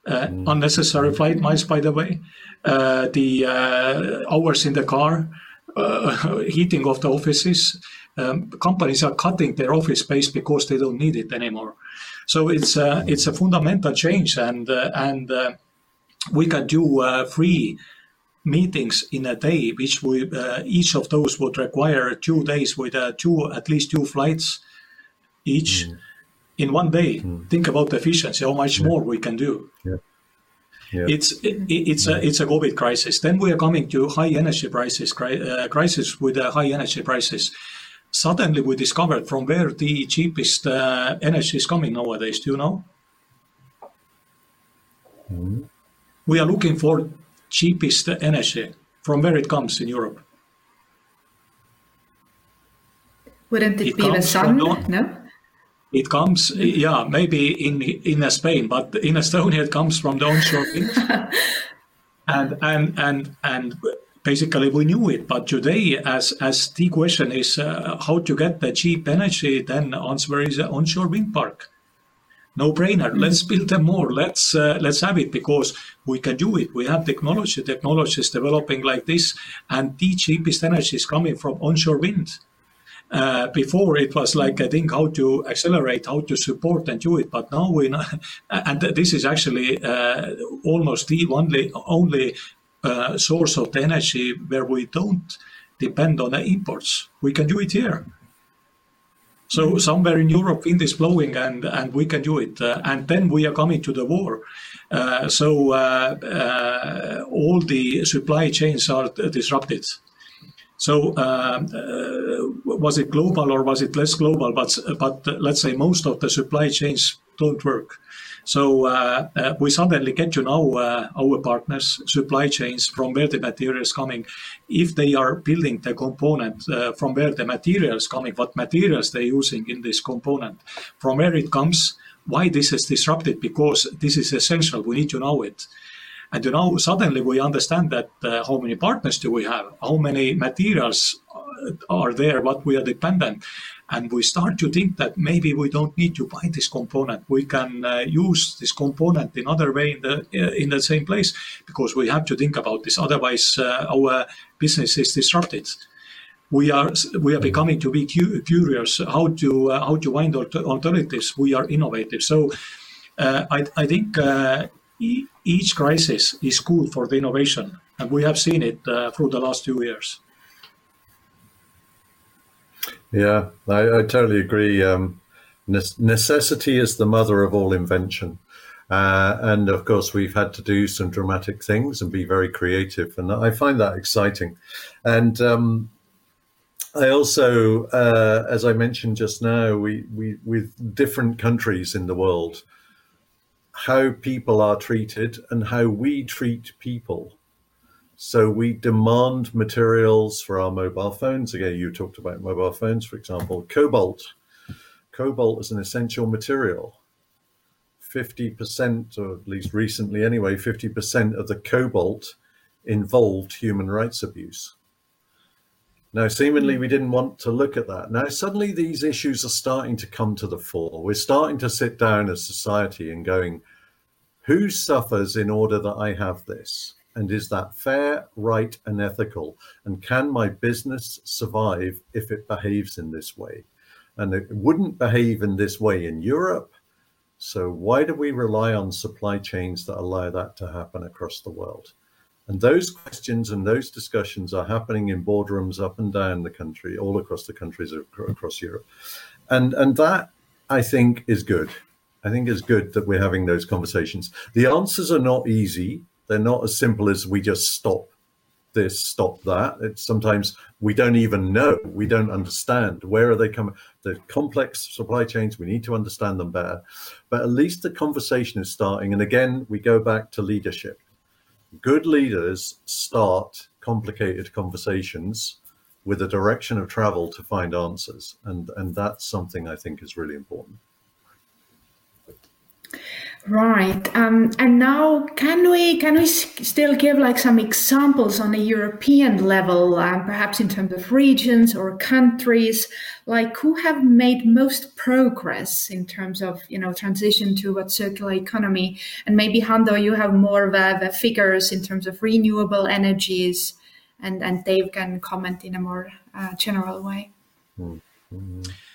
uh, 0.07 0.27
mm. 0.27 0.43
unnecessary 0.47 1.13
flight 1.13 1.39
miles, 1.39 1.63
by 1.63 1.79
the 1.79 1.91
way, 1.91 2.19
uh, 2.65 3.07
the 3.13 3.45
uh, 3.45 4.23
hours 4.31 4.65
in 4.65 4.73
the 4.73 4.83
car, 4.83 5.29
uh, 5.77 6.37
heating 6.47 6.87
of 6.87 7.01
the 7.01 7.09
offices. 7.09 7.79
Um, 8.17 8.49
companies 8.49 9.03
are 9.03 9.15
cutting 9.15 9.55
their 9.55 9.73
office 9.73 10.01
space 10.01 10.29
because 10.29 10.67
they 10.67 10.77
don't 10.77 10.97
need 10.97 11.15
it 11.15 11.31
anymore. 11.31 11.75
So 12.25 12.49
it's 12.49 12.75
uh, 12.75 13.03
it's 13.07 13.27
a 13.27 13.33
fundamental 13.33 13.93
change, 13.93 14.37
and 14.37 14.69
and 14.69 15.31
we 16.33 16.47
can 16.47 16.67
do 16.67 16.83
free 17.31 17.79
meetings 18.45 19.05
in 19.11 19.25
a 19.25 19.35
day, 19.35 19.71
which 19.71 20.01
we, 20.03 20.29
uh, 20.31 20.61
each 20.65 20.95
of 20.95 21.09
those 21.09 21.39
would 21.39 21.57
require 21.57 22.15
two 22.15 22.43
days 22.43 22.77
with 22.77 22.95
uh, 22.95 23.13
two 23.17 23.51
at 23.53 23.69
least 23.69 23.91
two 23.91 24.05
flights 24.05 24.59
each 25.57 25.87
mm. 25.87 25.97
in 26.57 26.73
one 26.73 26.89
day. 26.91 27.19
Mm. 27.19 27.49
Think 27.49 27.67
about 27.67 27.89
the 27.89 27.97
efficiency, 27.97 28.45
how 28.45 28.53
much 28.53 28.79
yeah. 28.79 28.87
more 28.87 29.01
we 29.01 29.17
can 29.17 29.35
do. 29.35 29.69
Yeah. 29.85 29.97
Yeah. 30.91 31.05
It's 31.07 31.31
it, 31.43 31.57
it's 31.69 32.07
a 32.07 32.15
it's 32.25 32.39
a 32.39 32.47
COVID 32.47 32.75
crisis. 32.75 33.19
Then 33.19 33.37
we 33.37 33.51
are 33.51 33.57
coming 33.57 33.87
to 33.89 34.07
high 34.07 34.29
energy 34.29 34.69
prices 34.69 35.13
uh, 35.13 35.67
crisis 35.69 36.19
with 36.19 36.35
uh, 36.37 36.49
high 36.51 36.69
energy 36.77 37.03
prices. 37.03 37.55
Suddenly, 38.11 38.61
we 38.61 38.75
discovered 38.75 39.27
from 39.27 39.45
where 39.45 39.69
the 39.69 40.07
cheapest 40.07 40.65
uh, 40.65 41.17
energy 41.21 41.57
is 41.57 41.67
coming 41.67 41.93
nowadays. 41.93 42.39
Do 42.39 42.51
you 42.51 42.57
know? 42.57 42.83
Mm. 45.31 45.69
We 46.25 46.39
are 46.39 46.45
looking 46.45 46.75
for 46.75 47.07
cheapest 47.49 48.09
energy 48.21 48.73
from 49.01 49.21
where 49.21 49.37
it 49.37 49.47
comes 49.49 49.81
in 49.81 49.87
Europe? 49.87 50.19
Wouldn't 53.49 53.81
it, 53.81 53.87
it 53.87 53.97
be 53.97 54.09
the 54.09 54.21
sun? 54.21 54.57
No. 54.57 55.18
It 55.91 56.09
comes, 56.09 56.51
yeah, 56.55 57.05
maybe 57.09 57.65
in 57.65 57.81
in 57.81 58.29
Spain, 58.29 58.67
but 58.67 58.95
in 58.95 59.15
Estonia 59.15 59.63
it 59.65 59.71
comes 59.71 59.99
from 59.99 60.19
the 60.19 60.25
onshore 60.25 60.65
wind. 60.73 60.91
and 62.27 62.57
and 62.61 62.99
and 62.99 63.35
and 63.43 63.75
basically 64.23 64.69
we 64.69 64.85
knew 64.85 65.09
it, 65.09 65.27
but 65.27 65.47
today, 65.47 65.97
as 66.05 66.31
as 66.41 66.71
the 66.73 66.89
question 66.89 67.31
is 67.31 67.57
uh, 67.57 67.97
how 67.99 68.19
to 68.19 68.35
get 68.35 68.59
the 68.59 68.71
cheap 68.71 69.07
energy, 69.07 69.63
then 69.63 69.93
answer 69.93 70.41
is 70.41 70.59
onshore 70.59 71.07
wind 71.07 71.33
park 71.33 71.69
no 72.59 72.73
brainer. 72.73 73.09
Mm-hmm. 73.09 73.19
Let's 73.19 73.41
build 73.43 73.69
them 73.69 73.83
more. 73.83 74.11
Let's 74.11 74.53
uh, 74.53 74.77
let's 74.81 75.01
have 75.01 75.17
it 75.17 75.31
because 75.31 75.73
we 76.05 76.19
can 76.19 76.35
do 76.35 76.57
it. 76.57 76.73
We 76.75 76.85
have 76.87 77.05
technology. 77.05 77.63
Technology 77.63 78.21
is 78.21 78.29
developing 78.29 78.83
like 78.83 79.05
this, 79.05 79.37
and 79.69 79.97
the 79.97 80.13
cheapest 80.15 80.63
energy 80.63 80.95
is 80.97 81.05
coming 81.05 81.35
from 81.35 81.53
onshore 81.61 81.97
wind. 81.97 82.29
Uh, 83.11 83.47
before 83.47 83.97
it 83.97 84.13
was 84.13 84.35
like 84.35 84.61
I 84.61 84.67
think 84.67 84.91
how 84.91 85.07
to 85.07 85.43
accelerate, 85.47 86.05
how 86.05 86.21
to 86.21 86.35
support 86.35 86.87
and 86.87 87.01
do 87.01 87.17
it, 87.17 87.31
but 87.31 87.51
now 87.51 87.71
we 87.71 87.89
know, 87.89 88.03
and 88.51 88.81
this 88.81 89.13
is 89.13 89.25
actually 89.25 89.83
uh, 89.83 90.35
almost 90.63 91.07
the 91.07 91.25
only 91.31 91.71
only 91.73 92.35
uh, 92.83 93.17
source 93.17 93.57
of 93.57 93.71
the 93.71 93.81
energy 93.81 94.33
where 94.47 94.63
we 94.63 94.85
don't 94.85 95.37
depend 95.79 96.21
on 96.21 96.31
the 96.31 96.43
imports. 96.43 97.09
We 97.21 97.33
can 97.33 97.47
do 97.47 97.59
it 97.59 97.71
here. 97.71 98.05
So 99.47 99.79
somewhere 99.79 100.19
in 100.19 100.29
Europe, 100.29 100.65
wind 100.65 100.81
is 100.83 100.93
blowing, 100.93 101.35
and 101.35 101.65
and 101.65 101.91
we 101.95 102.05
can 102.05 102.21
do 102.21 102.37
it. 102.37 102.61
Uh, 102.61 102.79
and 102.85 103.07
then 103.07 103.29
we 103.29 103.47
are 103.47 103.53
coming 103.53 103.81
to 103.81 103.91
the 103.91 104.05
war. 104.05 104.41
Uh, 104.91 105.27
so 105.27 105.73
uh, 105.73 106.15
uh 106.23 107.23
all 107.31 107.59
the 107.59 108.05
supply 108.05 108.51
chains 108.51 108.87
are 108.87 109.09
disrupted. 109.09 109.83
So 110.79 111.13
uh, 111.17 111.59
uh, 111.73 112.48
was 112.79 112.97
it 112.97 113.09
global 113.09 113.51
or 113.51 113.63
was 113.63 113.81
it 113.81 113.95
less 113.95 114.13
global? 114.13 114.53
But 114.53 114.77
but 114.97 115.25
let's 115.41 115.61
say 115.61 115.73
most 115.73 116.05
of 116.05 116.19
the 116.19 116.29
supply 116.29 116.69
chains 116.69 117.17
don't 117.37 117.63
work. 117.63 117.99
So 118.43 118.87
uh, 118.87 119.29
uh, 119.35 119.53
we 119.59 119.69
suddenly 119.69 120.11
get 120.11 120.31
to 120.33 120.41
know 120.41 120.77
uh, 120.77 121.09
our 121.15 121.37
partners, 121.39 122.01
supply 122.07 122.47
chains, 122.47 122.87
from 122.87 123.13
where 123.13 123.27
the 123.27 123.39
material 123.39 123.81
is 123.81 123.93
coming. 123.93 124.25
If 124.67 124.95
they 124.95 125.13
are 125.13 125.35
building 125.35 125.79
the 125.79 125.93
component, 125.93 126.63
from 126.97 127.13
where 127.13 127.33
the 127.33 127.45
material 127.45 127.97
is 127.97 128.07
coming, 128.07 128.33
what 128.33 128.55
materials 128.55 129.11
they're 129.11 129.21
using 129.21 129.69
in 129.69 129.81
this 129.81 130.01
component, 130.01 130.61
from 130.97 131.17
where 131.17 131.35
it 131.35 131.51
comes, 131.51 131.97
why 132.25 132.49
this 132.49 132.73
is 132.73 132.85
disrupted, 132.85 133.39
because 133.39 133.87
this 133.99 134.17
is 134.17 134.33
essential. 134.33 134.81
We 134.81 134.95
need 134.95 135.09
to 135.11 135.19
know 135.19 135.43
it. 135.43 135.67
And 136.31 136.45
you 136.45 136.51
know, 136.51 136.77
suddenly 136.77 137.21
we 137.21 137.39
understand 137.39 137.89
that 137.89 138.11
uh, 138.23 138.43
how 138.45 138.59
many 138.59 138.75
partners 138.75 139.17
do 139.17 139.31
we 139.31 139.45
have, 139.45 139.65
how 139.81 139.97
many 139.97 140.35
materials 140.35 141.21
are 141.89 142.13
there, 142.13 142.41
what 142.41 142.65
we 142.65 142.75
are 142.77 142.83
dependent. 142.83 143.43
And 143.89 144.11
we 144.11 144.21
start 144.21 144.59
to 144.59 144.69
think 144.69 144.97
that 144.97 145.17
maybe 145.17 145.53
we 145.53 145.69
don't 145.69 145.97
need 145.97 146.15
to 146.15 146.27
buy 146.27 146.49
this 146.51 146.67
component. 146.67 147.23
We 147.27 147.45
can 147.45 147.83
uh, 147.83 147.99
use 148.07 148.55
this 148.59 148.71
component 148.71 149.35
in 149.35 149.47
other 149.47 149.73
way 149.73 149.93
in 149.93 150.01
the 150.01 150.15
uh, 150.33 150.51
in 150.51 150.69
the 150.69 150.81
same 150.81 151.05
place 151.05 151.33
because 151.65 151.95
we 151.95 152.07
have 152.07 152.25
to 152.25 152.35
think 152.35 152.55
about 152.55 152.83
this. 152.83 152.99
Otherwise 152.99 153.57
uh, 153.57 153.87
our 153.89 154.27
business 154.59 154.97
is 154.97 155.13
disrupted. 155.13 155.67
We 156.51 156.71
are 156.71 156.91
we 157.19 157.35
are 157.35 157.39
becoming 157.39 157.79
to 157.79 157.91
be 157.91 158.05
cu- 158.05 158.41
curious 158.43 158.99
how 158.99 159.29
to 159.41 159.71
uh, 159.71 159.85
how 159.87 159.95
to 159.97 160.13
find 160.13 160.35
alternatives. 160.35 161.35
We 161.35 161.55
are 161.55 161.67
innovative. 161.67 162.21
So 162.21 162.51
uh, 163.17 163.45
I, 163.49 163.65
I 163.75 163.85
think 163.87 164.17
uh, 164.19 164.67
each 165.43 165.75
crisis 165.75 166.35
is 166.43 166.59
good 166.59 166.93
for 166.93 167.07
the 167.07 167.17
innovation 167.17 167.79
and 167.97 168.11
we 168.11 168.23
have 168.23 168.37
seen 168.37 168.61
it 168.61 168.79
through 169.15 169.29
the 169.29 169.39
last 169.39 169.63
two 169.65 169.83
years 169.83 170.19
yeah, 173.11 173.49
I, 173.67 173.99
I 173.99 174.01
totally 174.03 174.39
agree. 174.39 174.83
Um, 174.83 175.21
necessity 175.67 176.79
is 176.79 176.97
the 176.97 177.05
mother 177.05 177.43
of 177.43 177.53
all 177.53 177.73
invention. 177.73 178.39
Uh, 178.89 179.37
and 179.41 179.69
of 179.69 179.85
course, 179.85 180.13
we've 180.13 180.33
had 180.33 180.51
to 180.53 180.63
do 180.63 180.87
some 180.87 181.11
dramatic 181.11 181.63
things 181.63 182.01
and 182.01 182.11
be 182.11 182.23
very 182.23 182.49
creative, 182.49 183.17
and 183.17 183.31
I 183.31 183.51
find 183.51 183.79
that 183.79 183.95
exciting. 183.95 184.57
And 185.05 185.39
um, 185.41 185.91
I 186.95 187.09
also, 187.09 187.85
uh, 187.85 188.47
as 188.49 188.65
I 188.65 188.73
mentioned 188.73 189.17
just 189.17 189.43
now, 189.43 189.77
we, 189.77 190.05
we 190.13 190.37
with 190.43 190.95
different 190.95 191.37
countries 191.37 191.93
in 191.93 192.07
the 192.07 192.15
world, 192.15 192.63
how 193.73 194.11
people 194.11 194.59
are 194.59 194.75
treated 194.75 195.37
and 195.51 195.67
how 195.67 195.85
we 195.87 196.23
treat 196.23 196.73
people. 196.79 197.33
So 198.21 198.49
we 198.49 198.73
demand 198.73 199.55
materials 199.55 200.41
for 200.41 200.59
our 200.59 200.69
mobile 200.69 201.11
phones. 201.11 201.53
Again, 201.53 201.75
you 201.75 201.89
talked 201.89 202.17
about 202.17 202.41
mobile 202.41 202.73
phones, 202.73 203.05
for 203.05 203.15
example. 203.15 203.65
Cobalt. 203.69 204.21
Cobalt 205.13 205.61
is 205.61 205.71
an 205.71 205.79
essential 205.79 206.27
material. 206.27 206.99
50%, 208.13 209.17
or 209.17 209.35
at 209.35 209.47
least 209.47 209.73
recently 209.73 210.25
anyway, 210.25 210.55
50% 210.55 211.33
of 211.33 211.47
the 211.47 211.55
cobalt 211.55 212.35
involved 212.83 213.53
human 213.53 213.89
rights 213.89 214.21
abuse. 214.21 214.75
Now, 216.11 216.27
seemingly, 216.27 216.77
we 216.77 216.89
didn't 216.89 217.11
want 217.11 217.39
to 217.39 217.51
look 217.51 217.77
at 217.77 217.87
that. 217.87 218.11
Now, 218.11 218.27
suddenly, 218.27 218.73
these 218.73 219.01
issues 219.01 219.45
are 219.45 219.49
starting 219.49 219.95
to 219.95 220.07
come 220.07 220.35
to 220.35 220.47
the 220.47 220.59
fore. 220.59 221.01
We're 221.01 221.13
starting 221.13 221.57
to 221.59 221.69
sit 221.69 221.97
down 221.97 222.29
as 222.29 222.45
society 222.45 223.13
and 223.13 223.23
going, 223.23 223.61
who 224.41 224.69
suffers 224.69 225.37
in 225.37 225.49
order 225.49 225.79
that 225.79 225.95
I 225.95 226.15
have 226.15 226.45
this? 226.45 226.95
And 227.15 227.31
is 227.31 227.49
that 227.49 227.75
fair, 227.75 228.27
right, 228.35 228.77
and 228.85 229.01
ethical? 229.01 229.57
And 229.85 230.01
can 230.01 230.31
my 230.31 230.49
business 230.49 231.19
survive 231.23 231.99
if 232.13 232.31
it 232.31 232.47
behaves 232.47 232.97
in 232.97 233.11
this 233.11 233.37
way? 233.37 233.63
And 234.17 234.33
it 234.33 234.47
wouldn't 234.49 234.97
behave 234.97 235.41
in 235.43 235.55
this 235.55 235.79
way 235.79 236.05
in 236.05 236.21
Europe. 236.21 236.73
So, 237.37 237.69
why 237.69 238.03
do 238.03 238.13
we 238.13 238.31
rely 238.31 238.73
on 238.73 238.91
supply 238.91 239.37
chains 239.37 239.85
that 239.85 239.97
allow 239.97 240.29
that 240.29 240.57
to 240.57 240.71
happen 240.71 241.03
across 241.03 241.39
the 241.39 241.49
world? 241.49 241.93
And 242.49 242.59
those 242.59 242.89
questions 242.89 243.51
and 243.51 243.65
those 243.65 243.91
discussions 243.91 244.55
are 244.55 244.65
happening 244.65 245.09
in 245.09 245.23
boardrooms 245.23 245.79
up 245.79 245.99
and 245.99 246.11
down 246.11 246.41
the 246.41 246.49
country, 246.49 246.97
all 246.97 247.19
across 247.19 247.45
the 247.45 247.53
countries 247.53 247.93
across 247.93 248.59
Europe. 248.59 248.87
And, 249.51 249.73
and 249.75 249.95
that, 249.97 250.31
I 250.69 250.81
think, 250.81 251.23
is 251.27 251.43
good. 251.43 251.69
I 252.23 252.29
think 252.31 252.49
it's 252.49 252.61
good 252.61 252.93
that 252.93 253.07
we're 253.07 253.21
having 253.21 253.45
those 253.45 253.65
conversations. 253.65 254.31
The 254.53 254.65
answers 254.65 255.11
are 255.11 255.19
not 255.19 255.47
easy. 255.47 256.01
They're 256.29 256.39
not 256.39 256.63
as 256.63 256.77
simple 256.77 257.09
as 257.09 257.27
we 257.27 257.41
just 257.41 257.73
stop 257.73 258.07
this, 258.71 259.03
stop 259.03 259.41
that. 259.43 259.77
It's 259.81 260.05
sometimes 260.05 260.55
we 260.79 260.93
don't 260.93 261.17
even 261.17 261.51
know. 261.51 261.77
We 261.83 262.07
don't 262.07 262.31
understand 262.31 263.03
where 263.03 263.31
are 263.31 263.35
they 263.35 263.49
coming. 263.49 263.75
The 264.03 264.15
complex 264.27 264.95
supply 264.95 265.25
chains. 265.25 265.59
We 265.59 265.65
need 265.65 265.83
to 265.83 265.95
understand 265.95 266.39
them 266.39 266.51
better. 266.51 266.81
But 267.29 267.41
at 267.41 267.49
least 267.49 267.81
the 267.81 267.89
conversation 267.89 268.61
is 268.61 268.71
starting. 268.71 269.11
And 269.11 269.21
again, 269.21 269.65
we 269.67 269.79
go 269.79 269.99
back 269.99 270.31
to 270.31 270.41
leadership 270.41 270.99
good 271.81 272.05
leaders 272.05 272.79
start 272.85 273.67
complicated 273.79 274.51
conversations 274.53 275.57
with 276.05 276.21
a 276.21 276.27
direction 276.27 276.77
of 276.77 276.87
travel 276.87 277.27
to 277.29 277.43
find 277.43 277.75
answers 277.75 278.37
and 278.45 278.71
and 278.77 278.95
that's 278.95 279.25
something 279.25 279.67
i 279.67 279.75
think 279.75 280.01
is 280.01 280.17
really 280.17 280.35
important 280.35 280.77
Right. 283.47 284.15
Um, 284.15 284.51
and 284.59 284.77
now, 284.77 285.25
can 285.35 285.71
we 285.71 285.97
can 285.97 286.15
we 286.15 286.27
still 286.27 286.93
give 286.95 287.17
like 287.17 287.39
some 287.39 287.57
examples 287.57 288.39
on 288.39 288.53
a 288.53 288.59
European 288.59 289.43
level, 289.45 289.95
uh, 289.95 290.19
perhaps 290.23 290.59
in 290.59 290.67
terms 290.67 290.91
of 290.91 291.11
regions 291.11 291.75
or 291.75 291.97
countries, 291.97 292.87
like 293.25 293.55
who 293.57 293.75
have 293.75 294.03
made 294.03 294.45
most 294.45 294.95
progress 294.97 295.89
in 295.89 296.05
terms 296.05 296.41
of 296.41 296.61
you 296.67 296.77
know 296.77 296.93
transition 296.93 297.55
to 297.55 297.73
what 297.73 297.91
circular 297.91 298.33
economy? 298.33 298.99
And 299.25 299.35
maybe 299.35 299.61
Hando, 299.61 299.95
you 299.95 300.13
have 300.13 300.33
more 300.33 300.67
of 300.67 300.75
a, 300.75 300.99
the 300.99 301.11
figures 301.11 301.71
in 301.71 301.81
terms 301.81 302.07
of 302.07 302.21
renewable 302.21 302.87
energies, 302.87 303.73
and 304.19 304.43
and 304.43 304.63
Dave 304.65 304.91
can 304.91 305.21
comment 305.21 305.63
in 305.63 305.75
a 305.75 305.79
more 305.79 306.11
uh, 306.35 306.53
general 306.55 307.01
way. 307.01 307.31
Mm 307.79 308.01
-hmm. 308.31 308.88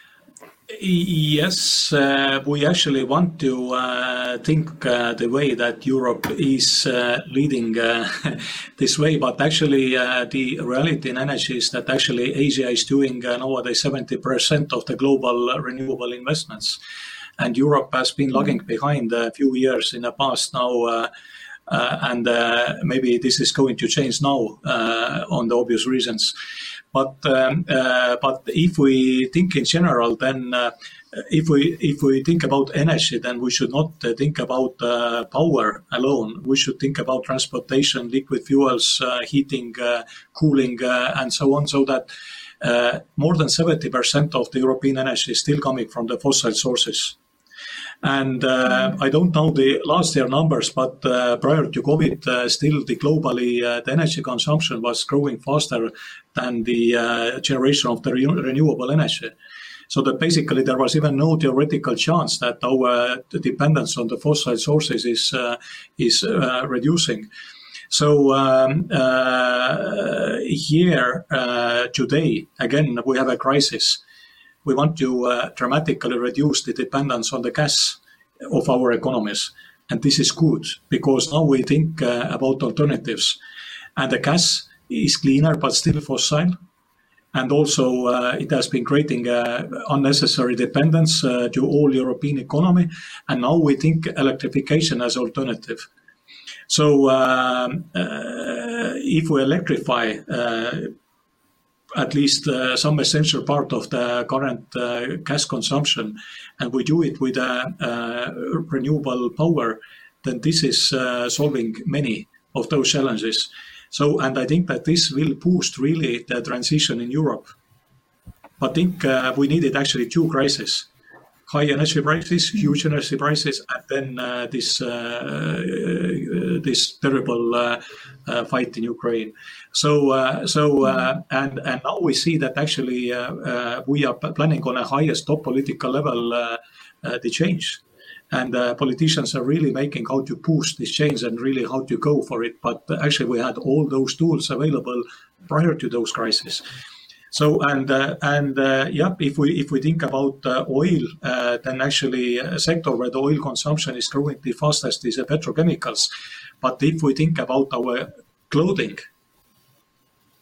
Yes, 0.70 1.92
uh, 1.92 2.42
we 2.46 2.64
actually 2.64 3.04
want 3.04 3.38
to 3.40 3.74
uh, 3.74 4.38
think 4.38 4.86
uh, 4.86 5.12
the 5.12 5.28
way 5.28 5.54
that 5.54 5.84
Europe 5.84 6.26
is 6.30 6.86
uh, 6.86 7.20
leading 7.30 7.78
uh, 7.78 8.08
this 8.78 8.98
way, 8.98 9.18
but 9.18 9.38
actually, 9.42 9.94
uh, 9.94 10.24
the 10.24 10.58
reality 10.60 11.10
in 11.10 11.18
energy 11.18 11.58
is 11.58 11.70
that 11.70 11.90
actually 11.90 12.34
Asia 12.34 12.70
is 12.70 12.84
doing 12.84 13.18
nowadays 13.18 13.82
70% 13.82 14.72
of 14.72 14.86
the 14.86 14.96
global 14.96 15.54
renewable 15.60 16.14
investments. 16.14 16.78
And 17.38 17.58
Europe 17.58 17.90
has 17.92 18.12
been 18.12 18.30
lagging 18.30 18.58
behind 18.58 19.12
a 19.12 19.32
few 19.32 19.54
years 19.54 19.92
in 19.92 20.02
the 20.02 20.12
past 20.12 20.54
now. 20.54 21.10
and 21.68 22.26
maybe 22.84 23.18
this 23.18 23.38
is 23.38 23.52
going 23.52 23.76
to 23.76 23.88
change 23.88 24.22
now 24.22 24.58
on 25.30 25.48
the 25.48 25.56
obvious 25.56 25.86
reasons. 25.86 26.34
But 26.95 27.16
um, 27.26 27.64
uh, 27.68 28.16
but 28.22 28.42
if 28.47 28.78
we 28.78 29.28
think 29.34 29.57
in 29.57 29.64
general, 29.64 30.16
then 30.16 30.55
uh, 30.55 30.70
if 31.28 31.49
we 31.49 31.76
if 31.80 32.03
we 32.03 32.22
think 32.22 32.45
about 32.45 32.76
energy, 32.76 33.18
then 33.18 33.40
we 33.40 33.51
should 33.51 33.72
not 33.72 33.90
uh, 34.05 34.14
think 34.16 34.38
about 34.38 34.74
uh, 34.80 35.24
power 35.24 35.82
alone. 35.90 36.42
We 36.45 36.57
should 36.57 36.78
think 36.78 36.99
about 36.99 37.24
transportation, 37.24 38.11
liquid 38.11 38.47
fuels, 38.47 39.01
uh, 39.05 39.18
heating, 39.30 39.74
uh, 39.80 40.05
cooling, 40.34 40.78
and 41.20 41.32
so 41.32 41.55
on. 41.57 41.66
So 41.66 41.84
that 41.84 42.05
more 43.16 43.36
than 43.36 43.49
seventy 43.49 43.90
percent 43.90 44.34
of 44.34 44.51
the 44.53 44.61
European 44.61 44.97
energy 44.99 45.32
is 45.32 45.40
still 45.40 45.59
coming 45.59 45.88
from 45.88 46.07
the 46.07 46.18
fossil 46.18 46.53
sources. 46.53 47.18
And 48.07 48.44
uh, 48.44 48.94
I 49.00 49.09
don't 49.09 49.34
know 49.34 49.50
the 49.50 49.80
last 49.86 50.14
year 50.14 50.28
numbers, 50.28 50.68
but 50.68 51.02
uh, 51.07 51.38
prior 51.38 51.70
to 51.70 51.82
COVID, 51.82 52.28
uh, 52.28 52.48
still 52.50 52.84
the 52.84 52.96
globally 52.96 53.62
the 53.82 53.92
energy 53.92 54.20
consumption 54.20 54.82
was 54.82 55.05
growing 55.05 55.38
faster 55.38 55.90
than 56.34 56.64
the 56.64 57.40
generation 57.40 57.90
of 57.90 58.02
the 58.02 58.12
re- 58.12 58.26
renewable 58.26 58.90
energy. 58.90 59.30
So 59.88 60.02
that 60.02 60.20
basically 60.20 60.62
there 60.62 60.76
was 60.76 60.94
even 60.96 61.16
no 61.16 61.36
theoretical 61.36 61.94
chance 61.94 62.38
that 62.40 62.59
our 62.62 63.22
dependence 63.30 63.96
on 63.96 64.09
the 64.09 64.18
fossil 64.18 64.59
sources 64.59 65.07
is 65.07 65.32
uh, 65.32 65.57
is 65.96 66.24
uh, 66.24 66.66
reducing. 66.66 67.30
So 67.88 68.34
um, 68.34 68.86
uh, 68.90 70.40
here 70.44 71.24
today 71.94 72.48
again 72.61 72.98
we 73.07 73.16
have 73.16 73.28
a 73.28 73.38
crisis 73.38 74.05
we 74.64 74.74
want 74.74 74.96
to 74.98 75.26
uh, 75.26 75.50
dramatically 75.54 76.18
reduce 76.18 76.62
the 76.62 76.72
dependence 76.72 77.32
on 77.32 77.42
the 77.42 77.50
gas 77.50 77.98
of 78.52 78.68
our 78.68 78.92
economies. 78.92 79.52
And 79.90 80.02
this 80.02 80.18
is 80.18 80.32
good 80.32 80.64
because 80.88 81.32
now 81.32 81.42
we 81.42 81.62
think 81.62 82.02
uh, 82.02 82.28
about 82.30 82.62
alternatives. 82.62 83.38
And 83.96 84.10
the 84.10 84.18
gas 84.18 84.68
is 84.88 85.16
cleaner 85.16 85.56
but 85.56 85.74
still 85.74 86.00
fossil. 86.00 86.56
And 87.36 87.50
also, 87.50 88.06
uh, 88.06 88.36
it 88.38 88.52
has 88.52 88.68
been 88.68 88.84
creating 88.84 89.28
uh, 89.28 89.68
unnecessary 89.88 90.54
dependence 90.54 91.24
uh, 91.24 91.48
to 91.52 91.66
all 91.66 91.92
European 91.92 92.38
economy. 92.38 92.88
And 93.28 93.40
now 93.40 93.56
we 93.58 93.74
think 93.74 94.06
electrification 94.16 95.02
as 95.02 95.16
alternative. 95.16 95.88
So, 96.68 97.10
um, 97.10 97.86
uh, 97.94 98.94
if 99.02 99.28
we 99.28 99.42
electrify 99.42 100.14
at 101.97 102.14
least 102.14 102.49
uh, 102.49 102.76
some 102.76 102.99
essential 102.99 103.42
part 103.42 103.72
of 103.72 103.90
the 103.90 104.26
current 104.28 104.64
uh, 104.76 105.16
gas 105.24 105.45
consumption, 105.45 106.16
and 106.61 106.72
we 106.72 106.84
do 106.84 107.03
it 107.03 107.20
with 107.20 107.36
uh, 107.36 107.66
uh 107.80 108.30
renewable 108.70 109.30
power, 109.30 109.80
then 110.24 110.40
this 110.40 110.62
is 110.64 110.92
uh, 110.92 111.28
solving 111.28 111.74
many 111.86 112.28
of 112.55 112.68
those 112.68 112.90
challenges. 112.90 113.49
So, 113.90 114.20
and 114.20 114.38
I 114.38 114.46
think 114.46 114.66
that 114.66 114.84
this 114.84 115.11
will 115.11 115.34
boost 115.34 115.79
really 115.79 116.25
the 116.29 116.42
transition 116.42 117.00
in 117.00 117.11
Europe. 117.11 117.46
I 118.61 118.68
think 118.68 119.04
we 119.37 119.46
needed 119.46 119.76
actually 119.76 120.08
two 120.08 120.29
crises 120.29 120.87
high 121.46 121.66
energy 121.66 122.00
prices, 122.00 122.50
huge 122.50 122.87
energy 122.87 123.16
prices, 123.16 123.64
and 123.68 123.84
then 123.91 124.18
uh, 124.18 124.46
this 124.50 124.80
uh, 124.80 125.61
this 126.64 126.96
terrible 126.99 127.54
uh, 127.54 127.80
uh, 128.26 128.45
fight 128.45 128.76
in 128.76 128.84
Ukraine. 128.84 129.32
So 129.72 130.11
uh, 130.11 130.46
so 130.46 130.64
mm-hmm. 130.70 131.20
and 131.30 131.58
and 131.61 131.80
now 131.84 131.99
we 132.00 132.14
see 132.14 132.36
that 132.38 132.54
actually 132.57 133.12
we 133.86 134.04
are 134.04 134.14
planning 134.14 134.62
on 134.64 134.76
a 134.76 134.84
highest 134.84 135.26
top 135.26 135.42
political 135.45 135.91
level 135.91 136.20
the 137.03 137.30
change. 137.30 137.80
And 138.32 138.53
politicians 138.78 139.36
are 139.36 139.45
really 139.45 139.70
making 139.70 140.07
how 140.08 140.22
to 140.22 140.34
push 140.34 140.74
this 140.76 140.91
change 140.91 141.22
and 141.22 141.41
really 141.41 141.64
how 141.64 141.84
to 141.84 141.96
go 141.99 142.22
for 142.22 142.42
it. 142.42 142.54
But 142.62 142.82
actually, 143.04 143.28
we 143.28 143.38
had 143.38 143.58
all 143.58 143.86
those 143.86 144.16
tools 144.16 144.50
available 144.50 145.00
prior 145.46 145.74
to 145.74 145.88
those 145.88 146.11
crises. 146.11 146.62
So 147.34 147.61
and 147.62 147.91
uh, 147.91 148.14
and 148.22 148.57
uh, 148.57 148.86
yeah, 148.92 149.16
if 149.18 149.38
we 149.38 149.58
if 149.58 149.72
we 149.72 149.80
think 149.82 150.04
about 150.04 150.46
uh, 150.46 150.64
oil, 150.70 151.03
uh, 151.20 151.58
then 151.64 151.80
actually 151.80 152.38
a 152.38 152.61
sector 152.61 152.92
where 152.92 153.11
the 153.11 153.18
oil 153.18 153.42
consumption 153.42 153.96
is 153.96 154.07
growing 154.07 154.38
the 154.41 154.53
fastest 154.53 155.04
is 155.04 155.16
the 155.16 155.24
petrochemicals. 155.24 156.08
But 156.61 156.83
if 156.83 157.03
we 157.03 157.14
think 157.14 157.39
about 157.39 157.68
our 157.72 158.13
clothing, 158.51 158.99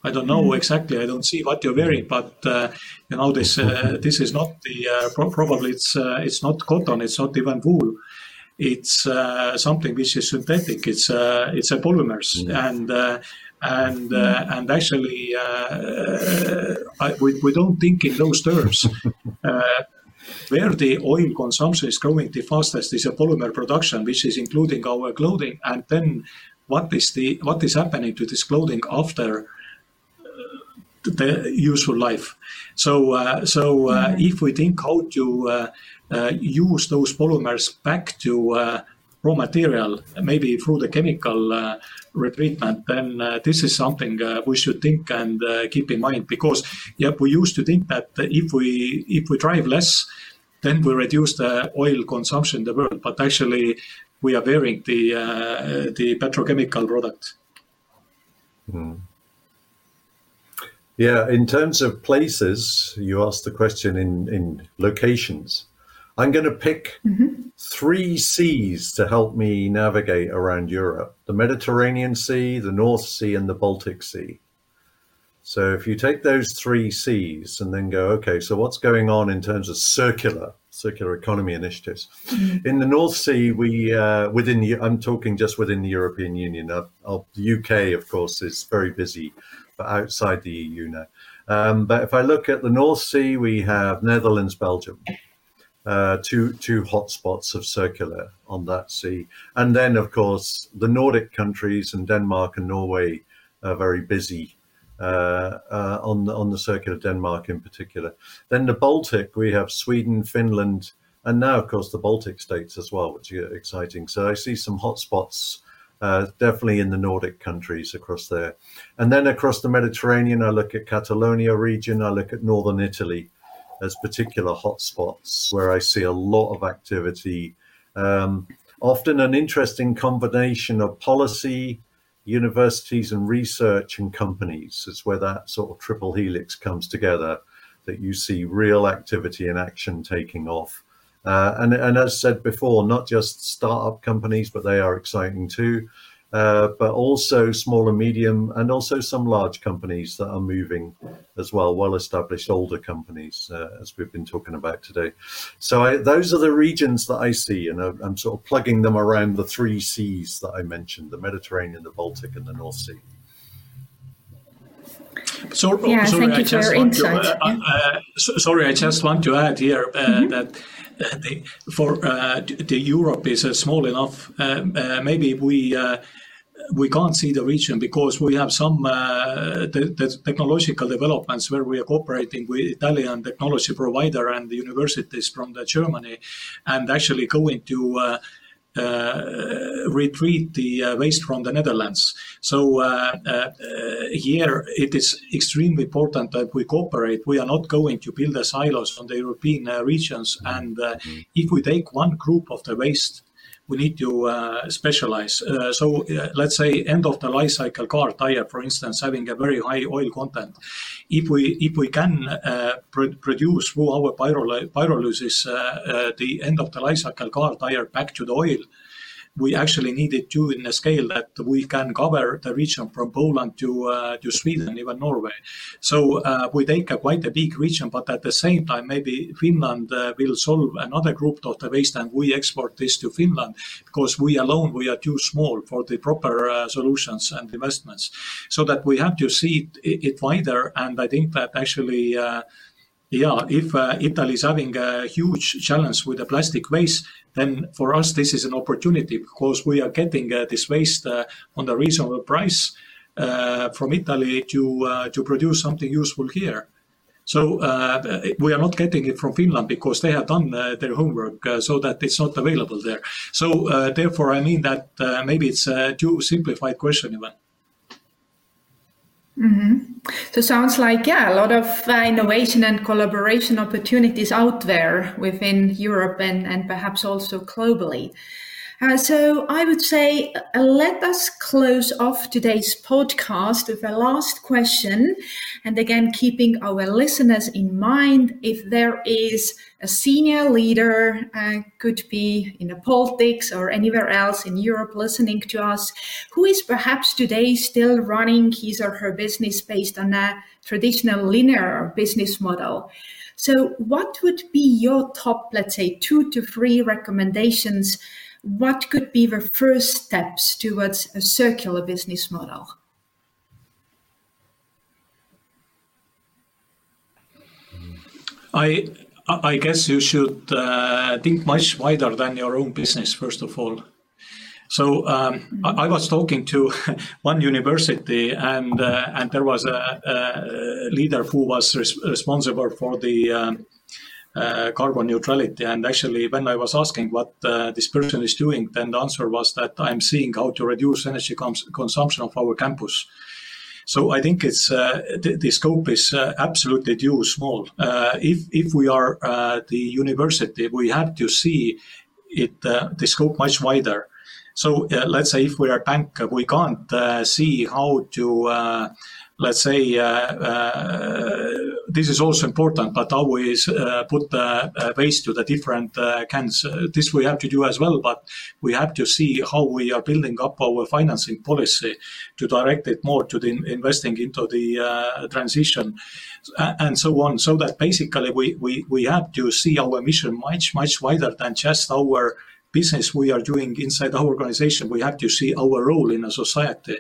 I 0.05 0.11
don't 0.11 0.27
know 0.27 0.43
mm. 0.43 0.57
exactly. 0.57 0.99
I 0.99 1.07
don't 1.07 1.25
see 1.25 1.43
what 1.43 1.63
you're 1.63 1.77
wearing, 1.77 2.07
but 2.09 2.35
uh, 2.45 2.69
you 3.09 3.17
know 3.17 3.33
this 3.33 3.59
uh, 3.59 3.99
this 4.01 4.21
is 4.21 4.33
not 4.33 4.61
the 4.63 5.13
pro- 5.15 5.31
probably 5.31 5.71
it's 5.71 5.95
it's 5.97 6.43
not 6.43 6.67
cotton. 6.67 7.01
It's 7.01 7.19
not 7.19 7.37
even 7.37 7.61
wool. 7.65 7.97
it's 8.59 9.07
uh, 9.07 9.57
something 9.59 9.95
which 9.95 10.17
is 10.17 10.31
synthetic. 10.31 10.87
It's 10.87 11.11
uh, 11.11 11.51
it's 11.55 11.71
a 11.71 11.79
polymers 11.79 12.37
mm. 12.37 12.55
and. 12.55 12.91
Uh, 12.91 13.21
and 13.65 14.13
uh, 14.13 14.45
and 14.49 14.69
actually, 14.73 15.37
uh, 15.39 16.75
I, 16.99 17.15
we, 17.21 17.39
we 17.45 17.53
don't 17.53 17.77
think 17.77 18.05
in 18.05 18.17
those 18.17 18.43
terms. 18.43 18.89
where 20.49 20.71
the 20.71 20.99
oil 20.99 21.35
consumption 21.35 21.89
is 21.89 21.99
growing 21.99 22.31
the 22.31 22.43
fastest 22.43 22.93
is 22.95 23.07
a 23.07 23.11
polymer 23.11 23.53
production, 23.53 24.05
which 24.05 24.25
is 24.25 24.39
including 24.39 24.87
our 24.87 25.13
clothing, 25.13 25.59
and 25.65 25.85
then 25.89 26.25
what 26.67 26.93
is 26.93 27.13
the 27.13 27.39
what 27.43 27.63
is 27.65 27.75
happening 27.75 28.15
to 28.15 28.27
this 28.27 28.45
clothing 28.45 28.81
after 28.91 29.47
the 31.05 31.53
useful 31.55 31.99
life. 31.99 32.37
So, 32.75 33.13
uh, 33.13 33.45
so 33.45 33.89
uh, 33.89 34.09
mm-hmm. 34.09 34.21
if 34.21 34.41
we 34.41 34.53
think 34.53 34.81
how 34.81 35.03
to 35.11 35.49
uh, 35.49 35.67
uh 36.11 36.33
use 36.41 36.89
those 36.89 37.17
polymers 37.17 37.83
back 37.83 38.19
to 38.19 38.53
uh, 38.53 38.81
raw 39.23 39.35
material, 39.35 40.01
maybe 40.21 40.57
through 40.57 40.79
the 40.79 40.89
chemical 40.89 41.53
uh, 41.53 41.79
retreatment, 42.15 42.85
then 42.87 43.19
this 43.45 43.63
is 43.63 43.75
something 43.75 44.19
we 44.47 44.57
should 44.57 44.83
think 44.83 45.11
and 45.11 45.41
keep 45.71 45.91
in 45.91 46.01
mind. 46.01 46.27
Because, 46.27 46.65
yeah, 46.97 47.11
we 47.21 47.31
used 47.31 47.55
to 47.55 47.65
think 47.65 47.89
that 47.89 48.11
if 48.19 48.53
we 48.53 49.05
if 49.09 49.31
we 49.31 49.39
drive 49.39 49.67
less, 49.67 50.07
then 50.63 50.83
we 50.83 50.93
reduce 50.93 51.37
the 51.37 51.73
oil 51.79 52.03
consumption 52.05 52.61
in 52.61 52.65
the 52.65 52.75
world. 52.75 53.01
But 53.03 53.21
actually, 53.21 53.79
we 54.23 54.35
are 54.35 54.43
wearing 54.43 54.83
the 54.87 55.93
the 55.97 56.19
petrochemical 56.19 56.87
product. 56.89 57.35
Mm. 58.73 59.01
Yeah, 60.99 61.29
in 61.29 61.47
terms 61.47 61.81
of 61.81 62.03
places, 62.03 62.95
you 62.97 63.25
asked 63.25 63.45
the 63.45 63.51
question 63.51 63.97
in, 63.97 64.29
in 64.29 64.69
locations. 64.79 65.67
I'm 66.19 66.31
going 66.31 66.45
to 66.45 66.53
pick 66.53 67.01
mm-hmm. 67.07 67.49
three 67.59 68.19
seas 68.19 68.93
to 68.95 69.09
help 69.09 69.35
me 69.35 69.69
navigate 69.69 70.31
around 70.31 70.71
Europe 70.71 71.17
the 71.27 71.33
Mediterranean 71.33 72.15
Sea, 72.15 72.59
the 72.59 72.73
North 72.73 73.05
Sea, 73.05 73.35
and 73.35 73.49
the 73.49 73.55
Baltic 73.55 74.03
Sea. 74.03 74.39
So 75.45 75.73
if 75.75 75.87
you 75.87 75.97
take 75.97 76.23
those 76.23 76.53
three 76.53 76.91
seas 76.91 77.61
and 77.61 77.75
then 77.75 77.91
go, 77.91 78.11
okay, 78.11 78.39
so 78.39 78.55
what's 78.57 78.79
going 78.79 79.11
on 79.11 79.29
in 79.29 79.41
terms 79.41 79.69
of 79.69 79.77
circular 79.77 80.55
circular 80.71 81.15
economy 81.15 81.53
initiatives 81.53 82.09
mm-hmm. 82.27 82.67
in 82.67 82.79
the 82.79 82.87
North 82.87 83.17
Sea? 83.17 83.51
We 83.51 83.95
uh, 83.95 84.31
within 84.31 84.61
the 84.61 84.79
I'm 84.81 85.01
talking 85.01 85.37
just 85.37 85.59
within 85.59 85.83
the 85.83 85.89
European 85.89 86.37
Union. 86.37 86.71
Uh, 86.71 86.85
uh, 87.05 87.19
the 87.35 87.55
UK, 87.55 87.99
of 87.99 88.09
course, 88.09 88.41
is 88.43 88.65
very 88.65 88.91
busy 88.91 89.33
but 89.77 89.87
outside 89.87 90.43
the 90.43 90.51
EU 90.51 90.89
now. 90.89 91.07
Um, 91.49 91.87
but 91.87 92.03
if 92.03 92.15
I 92.15 92.21
look 92.21 92.49
at 92.49 92.63
the 92.63 92.71
North 92.71 93.01
Sea, 93.01 93.37
we 93.37 93.63
have 93.63 94.03
Netherlands, 94.03 94.55
Belgium, 94.55 95.01
uh, 95.87 96.19
two 96.23 96.53
two 96.55 96.83
hotspots 96.83 97.55
of 97.55 97.67
circular 97.67 98.31
on 98.47 98.65
that 98.67 98.91
sea, 98.91 99.27
and 99.57 99.75
then 99.75 99.97
of 99.97 100.11
course 100.11 100.69
the 100.75 100.89
Nordic 100.89 101.33
countries 101.33 101.95
and 101.95 102.07
Denmark 102.07 102.57
and 102.57 102.69
Norway 102.69 103.21
are 103.63 103.77
very 103.77 104.01
busy 104.01 104.57
uh, 105.01 105.59
uh, 105.71 105.99
on 106.03 106.25
the, 106.25 106.35
on 106.35 106.51
the 106.51 106.59
circular 106.59 106.99
Denmark 106.99 107.49
in 107.49 107.61
particular. 107.61 108.15
Then 108.49 108.67
the 108.67 108.75
Baltic, 108.75 109.37
we 109.37 109.53
have 109.53 109.71
Sweden, 109.71 110.23
Finland, 110.23 110.93
and 111.25 111.41
now 111.41 111.59
of 111.59 111.69
course 111.69 111.91
the 111.91 111.99
Baltic 111.99 112.41
states 112.41 112.79
as 112.79 112.93
well, 112.93 113.13
which 113.15 113.33
is 113.33 113.53
exciting. 113.53 114.09
So 114.09 114.29
I 114.29 114.35
see 114.35 114.55
some 114.55 114.79
hotspots 114.79 115.59
uh, 116.01 116.27
definitely 116.39 116.81
in 116.81 116.91
the 116.91 116.99
Nordic 116.99 117.39
countries 117.41 117.95
across 117.95 118.29
there. 118.29 118.57
And 118.99 119.13
then 119.13 119.29
across 119.29 119.61
the 119.61 119.69
Mediterranean, 119.69 120.43
I 120.43 120.51
look 120.51 120.75
at 120.75 120.87
Catalonia 120.87 121.55
region, 121.55 122.03
I 122.03 122.11
look 122.11 122.33
at 122.33 122.43
northern 122.43 122.81
Italy 122.81 123.31
as 123.83 123.97
particular 124.03 124.55
hotspots 124.55 125.53
where 125.53 125.73
I 125.73 125.79
see 125.79 126.03
a 126.03 126.13
lot 126.13 126.55
of 126.55 126.63
activity. 126.63 127.55
Um, 127.97 128.47
often 128.81 129.21
an 129.21 129.35
interesting 129.35 129.95
combination 129.95 130.81
of 130.81 130.99
policy, 131.01 131.83
universities, 132.25 133.13
and 133.13 133.29
research 133.29 133.99
and 133.99 134.13
companies. 134.13 134.87
It's 134.89 135.05
where 135.05 135.19
that 135.19 135.51
sort 135.51 135.71
of 135.71 135.79
triple 135.79 136.13
helix 136.13 136.55
comes 136.55 136.89
together 136.89 137.39
that 137.85 137.99
you 137.99 138.15
see 138.15 138.45
real 138.45 138.87
activity 138.87 139.49
and 139.49 139.59
action 139.59 140.03
taking 140.03 140.49
off. 140.49 140.85
Uh, 141.25 141.55
and, 141.59 141.75
and 141.75 141.99
as 141.99 142.21
said 142.21 142.43
before, 142.43 142.87
not 142.87 143.07
just 143.07 143.49
startup 143.49 144.03
companies, 144.03 144.51
but 144.51 144.65
they 144.65 144.81
are 144.81 144.97
exciting 144.97 145.49
too. 145.49 145.89
Uh, 146.33 146.69
but 146.79 146.93
also 146.93 147.53
small 147.53 147.91
and 147.91 147.99
medium, 147.99 148.51
and 148.57 148.71
also 148.71 149.01
some 149.01 149.27
large 149.27 149.61
companies 149.61 150.17
that 150.17 150.29
are 150.29 150.41
moving 150.41 150.95
as 151.37 151.53
well, 151.53 151.77
well 151.77 151.95
established 151.95 152.49
older 152.49 152.79
companies, 152.79 153.51
uh, 153.53 153.69
as 153.83 153.99
we've 153.99 154.11
been 154.13 154.25
talking 154.25 154.55
about 154.55 154.83
today. 154.83 155.13
So, 155.59 155.83
I, 155.83 155.99
those 155.99 156.33
are 156.33 156.39
the 156.39 156.51
regions 156.51 157.07
that 157.09 157.17
I 157.17 157.33
see, 157.33 157.69
and 157.69 157.83
I'm, 157.83 158.01
I'm 158.03 158.17
sort 158.17 158.41
of 158.41 158.47
plugging 158.47 158.81
them 158.81 158.97
around 158.97 159.37
the 159.37 159.45
three 159.45 159.79
seas 159.79 160.41
that 160.41 160.53
I 160.57 160.63
mentioned 160.63 161.11
the 161.11 161.19
Mediterranean, 161.19 161.83
the 161.83 161.91
Baltic, 161.91 162.35
and 162.35 162.47
the 162.47 162.55
North 162.55 162.77
Sea. 162.77 163.01
So, 165.53 165.79
yeah, 165.87 166.07
sorry, 166.07 166.29
thank 166.29 166.39
you 166.39 166.45
for 166.47 166.65
your 166.65 166.75
insight. 166.75 167.25
To, 167.25 167.45
uh, 167.45 167.59
uh, 167.67 168.01
so, 168.17 168.39
sorry, 168.39 168.65
I 168.65 168.73
just 168.73 169.05
want 169.05 169.23
to 169.25 169.37
add 169.37 169.59
here 169.59 169.91
uh, 169.95 170.07
mm-hmm. 170.07 170.29
that 170.29 170.55
the, 171.21 171.43
for 171.75 172.03
uh, 172.03 172.41
the 172.41 172.81
Europe 172.81 173.27
is 173.27 173.45
uh, 173.45 173.53
small 173.53 173.85
enough. 173.85 174.31
Um, 174.41 174.75
uh, 174.77 175.03
maybe 175.03 175.35
we 175.35 175.77
we 176.73 176.89
can't 176.89 177.17
see 177.17 177.33
the 177.33 177.45
region 177.45 177.79
because 177.79 178.21
we 178.21 178.35
have 178.35 178.53
some 178.53 178.87
uh, 178.87 179.67
the, 179.67 179.95
the 179.97 180.19
technological 180.25 180.89
developments 180.89 181.51
where 181.51 181.65
we 181.65 181.79
are 181.81 181.85
cooperating 181.85 182.47
with 182.49 182.61
Italian 182.61 183.23
technology 183.23 183.75
provider 183.75 184.29
and 184.29 184.51
the 184.51 184.57
universities 184.57 185.29
from 185.29 185.53
the 185.53 185.65
Germany, 185.65 186.19
and 186.67 186.91
actually 186.91 187.27
going 187.27 187.63
to 187.63 187.99
uh, 187.99 188.19
uh, 188.75 189.23
retreat 189.91 190.55
the 190.55 190.83
uh, 190.83 190.97
waste 190.97 191.23
from 191.25 191.43
the 191.43 191.53
Netherlands. 191.53 192.15
So 192.41 192.81
uh, 192.81 193.19
here 194.13 194.65
it 194.79 194.95
is 194.95 195.21
extremely 195.35 195.85
important 195.85 196.31
that 196.31 196.55
we 196.55 196.65
cooperate. 196.65 197.21
We 197.27 197.39
are 197.39 197.45
not 197.45 197.69
going 197.69 197.99
to 197.99 198.13
build 198.13 198.35
the 198.35 198.45
silos 198.45 198.99
on 198.99 199.09
the 199.09 199.17
European 199.17 199.67
regions, 199.85 200.39
and 200.47 200.79
if 201.35 201.51
we 201.51 201.61
take 201.61 201.93
one 201.93 202.17
group 202.17 202.51
of 202.51 202.63
the 202.63 202.75
waste 202.75 203.23
we 203.73 203.79
need 203.79 203.97
to 203.97 204.29
uh, 204.29 204.69
specialize. 204.69 205.41
Uh, 205.41 205.73
so 205.73 206.05
uh, 206.05 206.29
let's 206.35 206.57
say 206.57 206.83
end 206.83 207.07
of 207.07 207.19
the 207.21 207.31
life 207.31 207.53
cycle 207.53 207.87
car 207.87 208.13
tire, 208.13 208.45
for 208.45 208.63
instance, 208.63 209.01
having 209.01 209.27
a 209.31 209.35
very 209.35 209.61
high 209.61 209.85
oil 209.99 210.11
content. 210.11 210.53
If 211.09 211.31
we 211.31 211.43
if 211.67 211.75
we 211.77 211.89
can 211.89 212.29
uh, 212.29 212.75
pr- 212.91 213.17
produce 213.27 213.71
through 213.71 213.91
our 213.97 214.13
pyrolysis 214.13 215.47
uh, 215.47 215.53
uh, 215.53 216.13
the 216.19 216.43
end 216.43 216.61
of 216.61 216.69
the 216.73 216.81
life 216.81 216.99
cycle 216.99 217.31
car 217.31 217.55
tire 217.57 217.87
back 217.87 218.15
to 218.17 218.27
the 218.27 218.35
oil, 218.45 218.63
we 219.37 219.55
actually 219.55 219.93
needed 219.93 220.31
to 220.31 220.51
in 220.51 220.67
a 220.67 220.73
scale 220.73 221.09
that 221.09 221.31
we 221.45 221.65
can 221.65 221.95
cover 221.95 222.39
the 222.43 222.55
region 222.55 222.91
from 222.91 223.11
Poland 223.11 223.57
to 223.59 223.89
uh, 223.89 224.17
to 224.19 224.31
Sweden, 224.31 224.79
even 224.79 224.99
Norway. 224.99 225.33
So 225.81 226.21
uh, 226.21 226.51
we 226.53 226.67
take 226.67 226.91
a 226.91 226.99
quite 226.99 227.25
a 227.25 227.31
big 227.31 227.59
region, 227.59 227.89
but 227.89 228.11
at 228.11 228.23
the 228.23 228.33
same 228.33 228.67
time, 228.67 228.87
maybe 228.87 229.33
Finland 229.41 229.91
uh, 229.93 230.13
will 230.19 230.37
solve 230.37 230.73
another 230.77 231.13
group 231.13 231.41
of 231.45 231.59
the 231.59 231.71
waste, 231.71 231.97
and 231.97 232.13
we 232.13 232.35
export 232.35 232.77
this 232.77 232.99
to 232.99 233.11
Finland 233.11 233.57
because 233.87 234.19
we 234.19 234.37
alone 234.37 234.73
we 234.75 234.89
are 234.89 234.99
too 234.99 235.19
small 235.19 235.63
for 235.63 235.83
the 235.85 235.97
proper 235.97 236.51
uh, 236.51 236.69
solutions 236.69 237.33
and 237.33 237.53
investments. 237.55 238.11
So 238.51 238.65
that 238.65 238.85
we 238.85 238.99
have 238.99 239.17
to 239.17 239.31
see 239.31 239.71
it, 239.83 240.05
it 240.05 240.23
wider, 240.23 240.73
and 240.77 241.01
I 241.01 241.09
think 241.09 241.33
that 241.33 241.51
actually. 241.55 242.19
Yeah, 243.13 243.45
if 243.51 243.75
uh, 243.75 243.99
Italy 244.01 244.33
is 244.33 244.43
having 244.43 244.75
a 244.75 245.07
huge 245.07 245.63
challenge 245.63 246.07
with 246.07 246.17
the 246.17 246.25
plastic 246.25 246.71
waste, 246.71 247.05
then 247.35 247.69
for 247.75 247.95
us 247.95 248.15
this 248.15 248.33
is 248.33 248.47
an 248.47 248.55
opportunity 248.55 249.19
because 249.19 249.67
we 249.67 249.83
are 249.83 249.91
getting 249.91 250.33
uh, 250.33 250.47
this 250.49 250.67
waste 250.71 251.05
uh, 251.05 251.25
on 251.55 251.69
a 251.69 251.77
reasonable 251.77 252.21
price 252.21 252.73
uh, 253.19 253.69
from 253.69 253.93
Italy 253.93 254.43
to 254.45 254.87
uh, 254.87 255.09
to 255.11 255.23
produce 255.23 255.61
something 255.61 255.93
useful 255.93 256.27
here. 256.29 256.69
So 257.27 257.61
uh, 257.61 258.23
we 258.39 258.55
are 258.55 258.59
not 258.59 258.79
getting 258.79 259.05
it 259.05 259.19
from 259.19 259.35
Finland 259.35 259.69
because 259.69 260.01
they 260.01 260.13
have 260.13 260.27
done 260.27 260.51
their 260.81 260.95
homework, 260.95 261.45
so 261.61 261.79
that 261.81 262.03
it's 262.03 262.19
not 262.19 262.35
available 262.39 262.81
there. 262.81 263.03
So 263.33 263.93
therefore, 263.95 264.33
I 264.33 264.41
mean 264.41 264.63
that 264.63 264.89
maybe 265.27 265.49
it's 265.49 265.67
a 265.67 265.95
too 265.95 266.23
simplified 266.23 266.79
question 266.79 267.13
even. 267.13 267.33
Mm-hmm. 269.39 269.99
So 270.33 270.41
sounds 270.41 270.79
like 270.79 271.07
yeah, 271.07 271.33
a 271.33 271.37
lot 271.37 271.53
of 271.53 271.67
uh, 271.89 272.05
innovation 272.07 272.63
and 272.65 272.85
collaboration 272.85 273.59
opportunities 273.59 274.31
out 274.31 274.63
there 274.63 275.15
within 275.19 275.71
Europe 275.71 276.21
and 276.21 276.47
and 276.47 276.67
perhaps 276.67 277.05
also 277.05 277.41
globally. 277.41 278.13
Uh, 278.83 278.97
so 278.97 279.47
I 279.49 279.65
would 279.65 279.81
say 279.81 280.33
uh, 280.33 280.61
let 280.61 281.05
us 281.05 281.31
close 281.31 281.93
off 282.01 282.31
today's 282.31 282.75
podcast 282.83 283.69
with 283.69 283.85
a 283.85 283.97
last 283.97 284.43
question. 284.43 285.15
And 285.65 285.79
again, 285.79 286.11
keeping 286.11 286.61
our 286.65 286.89
listeners 286.89 287.47
in 287.47 287.79
mind, 287.79 288.37
if 288.43 288.69
there 288.71 289.01
is 289.07 289.55
a 289.83 289.87
senior 289.87 290.51
leader, 290.51 291.31
uh, 291.33 291.59
could 291.79 292.03
be 292.11 292.57
in 292.59 292.67
the 292.67 292.77
politics 292.77 293.53
or 293.53 293.71
anywhere 293.71 294.09
else 294.09 294.47
in 294.47 294.57
Europe 294.57 294.97
listening 294.97 295.43
to 295.43 295.63
us, 295.63 295.93
who 296.33 296.45
is 296.45 296.61
perhaps 296.61 297.15
today 297.15 297.55
still 297.55 297.99
running 297.99 298.51
his 298.51 298.81
or 298.81 298.91
her 298.91 299.13
business 299.13 299.61
based 299.61 299.97
on 299.97 300.13
a 300.13 300.43
traditional 300.65 301.25
linear 301.25 301.93
business 301.95 302.41
model. 302.41 302.91
So 303.37 303.75
what 303.79 304.19
would 304.25 304.43
be 304.53 304.61
your 304.81 305.13
top, 305.13 305.51
let's 305.53 305.77
say, 305.77 305.99
two 306.01 306.33
to 306.33 306.43
three 306.43 306.81
recommendations 306.83 307.99
what 308.43 308.91
could 308.91 309.13
be 309.13 309.27
the 309.27 309.41
first 309.41 310.05
steps 310.05 310.57
towards 310.57 311.15
a 311.15 311.21
circular 311.21 311.83
business 311.83 312.31
model? 312.31 312.69
I 318.53 318.89
I 319.29 319.57
guess 319.57 319.89
you 319.89 320.01
should 320.01 320.53
uh, 320.53 321.19
think 321.21 321.47
much 321.47 321.79
wider 321.79 322.15
than 322.15 322.37
your 322.37 322.57
own 322.57 322.73
business, 322.73 323.15
first 323.15 323.41
of 323.41 323.59
all. 323.59 323.83
So 324.69 325.07
um, 325.07 325.61
I, 325.65 325.85
I, 325.85 325.87
was 325.87 326.09
talking 326.09 326.45
to 326.47 326.73
one 327.23 327.41
university, 327.41 328.33
and 328.33 328.81
uh, 328.81 329.07
and 329.15 329.31
there 329.31 329.45
was 329.45 329.65
a, 329.65 330.01
a, 330.05 330.89
leader 330.91 331.25
who 331.25 331.47
was 331.47 331.77
res- 331.77 331.99
responsible 332.05 332.71
for 332.71 332.99
the 332.99 333.33
um, 333.33 333.67
carbon 334.35 335.07
neutrality. 335.07 335.65
And 335.65 335.87
actually, 335.87 336.29
when 336.29 336.49
I 336.49 336.57
was 336.57 336.75
asking 336.75 337.11
what 337.11 337.35
uh, 337.45 337.71
this 337.73 337.89
person 337.89 338.23
is 338.23 338.35
doing, 338.35 338.69
then 338.73 338.91
the 338.91 338.99
answer 338.99 339.29
was 339.29 339.55
that 339.55 339.75
I'm 339.79 340.01
seeing 340.01 340.33
how 340.33 340.51
to 340.53 340.65
reduce 340.65 341.07
energy 341.07 341.35
cons- 341.35 341.69
consumption 341.75 342.25
of 342.25 342.37
our 342.37 342.55
campus. 342.55 343.07
So 343.85 344.13
I 344.13 344.23
think 344.23 344.45
it's 344.45 344.71
uh, 344.71 345.03
the, 345.21 345.37
the, 345.37 345.51
scope 345.51 345.89
is 345.89 346.15
uh, 346.15 346.35
absolutely 346.39 346.97
too 346.97 347.25
small. 347.25 347.69
Uh, 347.79 348.17
if 348.23 348.39
if 348.53 348.75
we 348.75 348.87
are 348.89 349.19
uh, 349.23 349.61
the 349.69 349.77
university, 349.77 350.69
we 350.69 350.89
have 350.91 351.17
to 351.17 351.29
see 351.29 351.79
it 352.29 352.55
uh, 352.65 352.91
the 352.97 353.07
scope 353.07 353.39
much 353.39 353.61
wider. 353.61 354.07
So 354.55 354.87
uh, 354.87 355.07
let's 355.07 355.33
say 355.33 355.45
if 355.45 355.59
we 355.59 355.69
are 355.69 355.81
a 355.81 355.83
bank, 355.83 356.19
we 356.31 356.45
can't 356.45 356.91
see 357.27 357.65
how 357.65 358.07
to 358.13 358.91
let's 359.43 359.63
say 359.63 359.99
uh, 359.99 360.05
uh, 360.05 361.59
this 361.93 362.09
is 362.09 362.21
also 362.21 362.47
important, 362.47 362.95
but 362.95 363.13
always 363.13 363.69
uh, 363.69 364.05
put 364.05 364.31
the 364.31 364.95
waste 364.97 365.25
to 365.25 365.33
the 365.33 365.45
different 365.45 365.97
uh, 365.99 366.25
cans. 366.27 366.65
this 366.95 367.13
we 367.13 367.25
have 367.25 367.39
to 367.39 367.49
do 367.49 367.65
as 367.65 367.79
well, 367.79 368.01
but 368.01 368.25
we 368.61 368.73
have 368.73 368.95
to 368.95 369.07
see 369.07 369.43
how 369.51 369.65
we 369.65 369.93
are 369.93 370.03
building 370.03 370.37
up 370.41 370.61
our 370.61 370.87
financing 370.87 371.43
policy 371.43 371.97
to 372.37 372.47
direct 372.47 372.87
it 372.89 373.05
more 373.05 373.25
to 373.25 373.39
the 373.39 373.51
investing 373.67 374.19
into 374.19 374.47
the 374.47 375.29
transition 375.31 375.95
and 376.57 376.99
so 376.99 377.21
on. 377.21 377.39
So 377.39 377.57
that 377.57 377.79
basically 377.79 378.31
we, 378.31 378.55
we, 378.55 378.85
we 378.89 379.05
have 379.05 379.33
to 379.33 379.51
see 379.51 379.79
our 379.79 380.01
mission 380.03 380.39
much, 380.39 380.75
much 380.75 381.01
wider 381.01 381.35
than 381.39 381.55
just 381.55 381.91
our 381.91 382.37
business 382.73 383.15
we 383.15 383.31
are 383.31 383.41
doing 383.41 383.79
inside 383.79 384.15
our 384.15 384.25
organization. 384.25 384.89
We 384.89 385.03
have 385.03 385.19
to 385.19 385.29
see 385.29 385.55
our 385.55 385.85
role 385.85 386.11
in 386.11 386.25
a 386.25 386.31
society 386.31 386.99